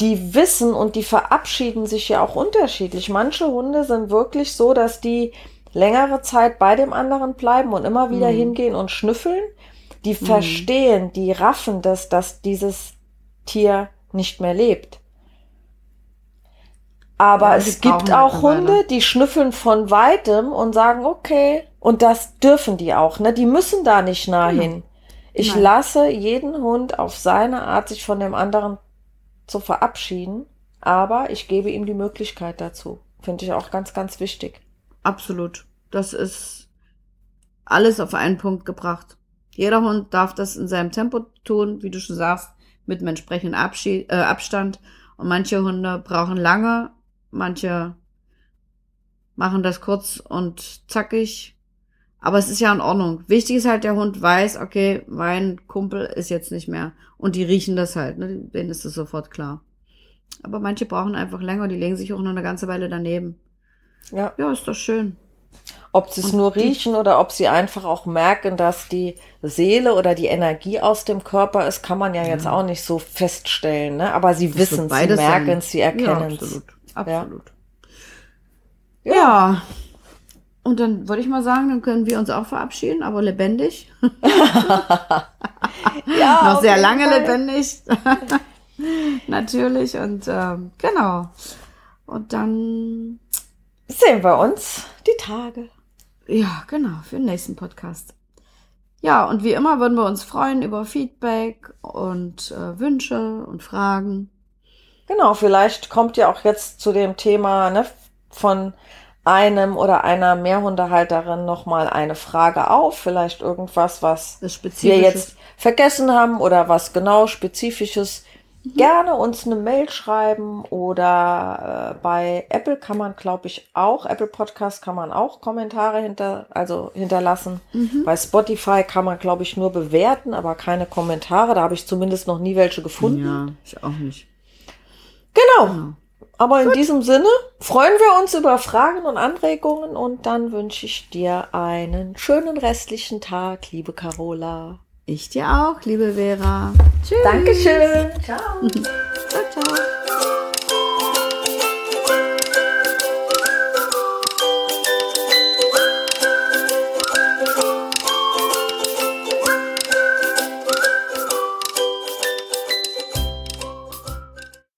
die 0.00 0.34
wissen 0.34 0.74
und 0.74 0.96
die 0.96 1.02
verabschieden 1.04 1.86
sich 1.86 2.08
ja 2.08 2.22
auch 2.22 2.34
unterschiedlich. 2.36 3.08
Manche 3.08 3.46
Hunde 3.46 3.84
sind 3.84 4.10
wirklich 4.10 4.54
so, 4.54 4.74
dass 4.74 5.00
die 5.00 5.32
längere 5.72 6.22
Zeit 6.22 6.58
bei 6.58 6.76
dem 6.76 6.92
anderen 6.92 7.34
bleiben 7.34 7.72
und 7.72 7.84
immer 7.84 8.10
wieder 8.10 8.30
Mhm. 8.30 8.36
hingehen 8.36 8.74
und 8.74 8.90
schnüffeln. 8.90 9.42
Die 10.04 10.14
verstehen, 10.14 11.12
die 11.12 11.32
raffen, 11.32 11.82
dass, 11.82 12.08
dass 12.08 12.40
dieses 12.42 12.94
Tier 13.46 13.90
nicht 14.12 14.40
mehr 14.40 14.54
lebt. 14.54 15.00
Aber 17.18 17.56
Ja, 17.56 17.56
es 17.56 17.80
gibt 17.80 18.10
halt 18.10 18.10
auch. 18.10 18.42
Hunde, 18.42 18.84
die 18.84 19.00
schnüffeln 19.02 19.52
von 19.52 19.90
weitem 19.90 20.52
und 20.52 20.72
sagen, 20.74 21.04
okay, 21.06 21.64
und 21.80 22.02
das 22.02 22.38
dürfen 22.38 22.76
die 22.76 22.94
auch, 22.94 23.18
ne? 23.18 23.32
Die 23.32 23.46
müssen 23.46 23.84
da 23.84 24.02
nicht 24.02 24.28
nah 24.28 24.50
Genau. 24.50 24.62
hin. 24.62 24.82
Ich 25.32 25.54
Nein. 25.54 25.62
lasse 25.62 26.08
jeden 26.08 26.54
Hund 26.62 26.98
auf 26.98 27.16
seine 27.16 27.62
Art 27.62 27.88
sich 27.88 28.04
von 28.04 28.20
dem 28.20 28.34
anderen 28.34 28.78
zu 29.46 29.60
verabschieden, 29.60 30.46
aber 30.80 31.30
ich 31.30 31.48
gebe 31.48 31.70
ihm 31.70 31.86
die 31.86 31.94
Möglichkeit 31.94 32.60
dazu. 32.60 33.00
Finde 33.20 33.44
ich 33.44 33.52
auch 33.52 33.70
ganz, 33.70 33.94
ganz 33.94 34.20
wichtig. 34.20 34.60
Absolut. 35.02 35.66
Das 35.90 36.12
ist 36.12 36.68
alles 37.64 38.00
auf 38.00 38.14
einen 38.14 38.38
Punkt 38.38 38.64
gebracht. 38.64 39.16
Jeder 39.50 39.82
Hund 39.82 40.12
darf 40.14 40.34
das 40.34 40.56
in 40.56 40.66
seinem 40.66 40.90
Tempo 40.90 41.20
tun, 41.44 41.82
wie 41.82 41.90
du 41.90 42.00
schon 42.00 42.16
sagst, 42.16 42.50
mit 42.86 43.00
dem 43.00 43.08
entsprechenden 43.08 43.54
Abschied, 43.54 44.10
äh, 44.10 44.16
Abstand. 44.16 44.80
Und 45.16 45.28
manche 45.28 45.62
Hunde 45.62 45.98
brauchen 45.98 46.36
lange, 46.36 46.90
manche 47.30 47.94
machen 49.36 49.62
das 49.62 49.80
kurz 49.80 50.18
und 50.18 50.90
zackig. 50.90 51.56
Aber 52.22 52.38
es 52.38 52.48
ist 52.48 52.60
ja 52.60 52.72
in 52.72 52.80
Ordnung. 52.80 53.24
Wichtig 53.26 53.56
ist 53.56 53.66
halt, 53.66 53.82
der 53.84 53.96
Hund 53.96 54.22
weiß, 54.22 54.58
okay, 54.58 55.02
mein 55.08 55.66
Kumpel 55.66 56.04
ist 56.04 56.30
jetzt 56.30 56.52
nicht 56.52 56.68
mehr. 56.68 56.92
Und 57.18 57.34
die 57.36 57.42
riechen 57.42 57.76
das 57.76 57.96
halt, 57.96 58.16
ne? 58.16 58.28
denen 58.36 58.70
ist 58.70 58.84
das 58.84 58.94
sofort 58.94 59.30
klar. 59.30 59.60
Aber 60.44 60.60
manche 60.60 60.86
brauchen 60.86 61.14
einfach 61.16 61.40
länger, 61.40 61.68
die 61.68 61.76
legen 61.76 61.96
sich 61.96 62.12
auch 62.12 62.20
noch 62.20 62.30
eine 62.30 62.42
ganze 62.42 62.68
Weile 62.68 62.88
daneben. 62.88 63.38
Ja. 64.12 64.32
Ja, 64.38 64.52
ist 64.52 64.66
doch 64.66 64.74
schön. 64.74 65.16
Ob 65.92 66.10
sie 66.10 66.22
es 66.22 66.32
nur 66.32 66.54
riechen 66.56 66.94
oder 66.94 67.20
ob 67.20 67.32
sie 67.32 67.48
einfach 67.48 67.84
auch 67.84 68.06
merken, 68.06 68.56
dass 68.56 68.88
die 68.88 69.16
Seele 69.42 69.94
oder 69.94 70.14
die 70.14 70.26
Energie 70.26 70.80
aus 70.80 71.04
dem 71.04 71.22
Körper 71.22 71.66
ist, 71.66 71.82
kann 71.82 71.98
man 71.98 72.14
ja 72.14 72.24
jetzt 72.24 72.46
auch 72.46 72.64
nicht 72.64 72.82
so 72.82 72.98
feststellen. 72.98 73.98
Ne? 73.98 74.14
Aber 74.14 74.34
sie 74.34 74.56
wissen 74.56 74.86
es, 74.90 74.98
sie 74.98 75.06
merken 75.16 75.58
es, 75.58 75.70
sie 75.70 75.80
Ja, 75.80 75.86
erkennen 75.86 76.32
es. 76.32 76.42
absolut. 76.42 76.64
Absolut. 76.94 77.52
Ja. 79.04 79.14
Ja. 79.14 79.62
Und 80.64 80.78
dann 80.78 81.08
würde 81.08 81.20
ich 81.22 81.28
mal 81.28 81.42
sagen, 81.42 81.68
dann 81.70 81.82
können 81.82 82.06
wir 82.06 82.18
uns 82.18 82.30
auch 82.30 82.46
verabschieden, 82.46 83.02
aber 83.02 83.22
lebendig. 83.22 83.90
Ja, 86.06 86.54
Noch 86.54 86.60
sehr 86.60 86.76
lange 86.76 87.04
Fall. 87.08 87.20
lebendig. 87.20 87.82
Natürlich. 89.26 89.96
Und 89.96 90.26
ähm, 90.28 90.72
genau. 90.78 91.28
Und 92.06 92.32
dann, 92.32 93.18
Sehen 93.88 94.22
wir 94.22 94.38
uns 94.38 94.84
die 95.06 95.16
Tage. 95.18 95.68
ja, 96.26 96.64
genau, 96.66 96.96
für 97.04 97.16
den 97.16 97.24
nächsten 97.26 97.56
Podcast. 97.56 98.14
Ja, 99.00 99.24
und 99.24 99.42
wie 99.44 99.52
immer 99.52 99.80
würden 99.80 99.96
wir 99.96 100.04
uns 100.04 100.22
freuen 100.22 100.62
über 100.62 100.84
Feedback 100.84 101.72
und 101.80 102.50
äh, 102.52 102.78
Wünsche 102.78 103.44
und 103.44 103.62
Fragen. 103.62 104.30
Genau, 105.08 105.34
vielleicht 105.34 105.90
kommt 105.90 106.16
ja 106.16 106.30
auch 106.30 106.44
jetzt 106.44 106.80
zu 106.80 106.92
dem 106.92 107.16
Thema 107.16 107.70
ne, 107.70 107.84
von 108.30 108.72
einem 109.24 109.76
oder 109.76 110.04
einer 110.04 110.34
Mehrhundehalterin 110.34 111.44
nochmal 111.44 111.88
eine 111.88 112.14
Frage 112.14 112.70
auf. 112.70 112.98
Vielleicht 112.98 113.40
irgendwas, 113.40 114.02
was 114.02 114.38
wir 114.40 114.98
jetzt 114.98 115.36
vergessen 115.56 116.12
haben 116.12 116.40
oder 116.40 116.68
was 116.68 116.92
genau 116.92 117.26
Spezifisches. 117.26 118.24
Gerne 118.76 119.16
uns 119.16 119.44
eine 119.44 119.56
Mail 119.56 119.90
schreiben 119.90 120.64
oder 120.66 121.96
äh, 121.96 122.00
bei 122.00 122.46
Apple 122.48 122.76
kann 122.76 122.96
man, 122.96 123.16
glaube 123.16 123.48
ich, 123.48 123.68
auch, 123.74 124.06
Apple 124.06 124.28
Podcast 124.28 124.82
kann 124.82 124.94
man 124.94 125.12
auch 125.12 125.40
Kommentare 125.40 126.00
hinter, 126.00 126.46
also 126.50 126.92
hinterlassen. 126.94 127.60
Bei 128.04 128.16
Spotify 128.16 128.84
kann 128.84 129.04
man, 129.04 129.18
glaube 129.18 129.42
ich, 129.42 129.56
nur 129.56 129.72
bewerten, 129.72 130.32
aber 130.32 130.54
keine 130.54 130.86
Kommentare. 130.86 131.56
Da 131.56 131.62
habe 131.62 131.74
ich 131.74 131.88
zumindest 131.88 132.28
noch 132.28 132.38
nie 132.38 132.54
welche 132.54 132.82
gefunden. 132.82 133.24
Ja, 133.24 133.46
ich 133.64 133.82
auch 133.82 133.98
nicht. 133.98 134.28
Genau. 135.34 135.94
Aber 136.42 136.60
in 136.60 136.72
diesem 136.72 137.02
Sinne 137.02 137.28
freuen 137.60 137.92
wir 138.00 138.20
uns 138.20 138.34
über 138.34 138.58
Fragen 138.58 139.06
und 139.06 139.16
Anregungen 139.16 139.94
und 139.94 140.26
dann 140.26 140.50
wünsche 140.50 140.86
ich 140.86 141.08
dir 141.08 141.54
einen 141.54 142.16
schönen 142.16 142.58
restlichen 142.58 143.20
Tag, 143.20 143.70
liebe 143.70 143.92
Carola. 143.92 144.80
Ich 145.06 145.28
dir 145.28 145.46
auch, 145.46 145.80
liebe 145.84 146.14
Vera. 146.14 146.72
Tschüss. 147.06 147.18
Dankeschön. 147.22 148.10
Ciao. 148.24 148.40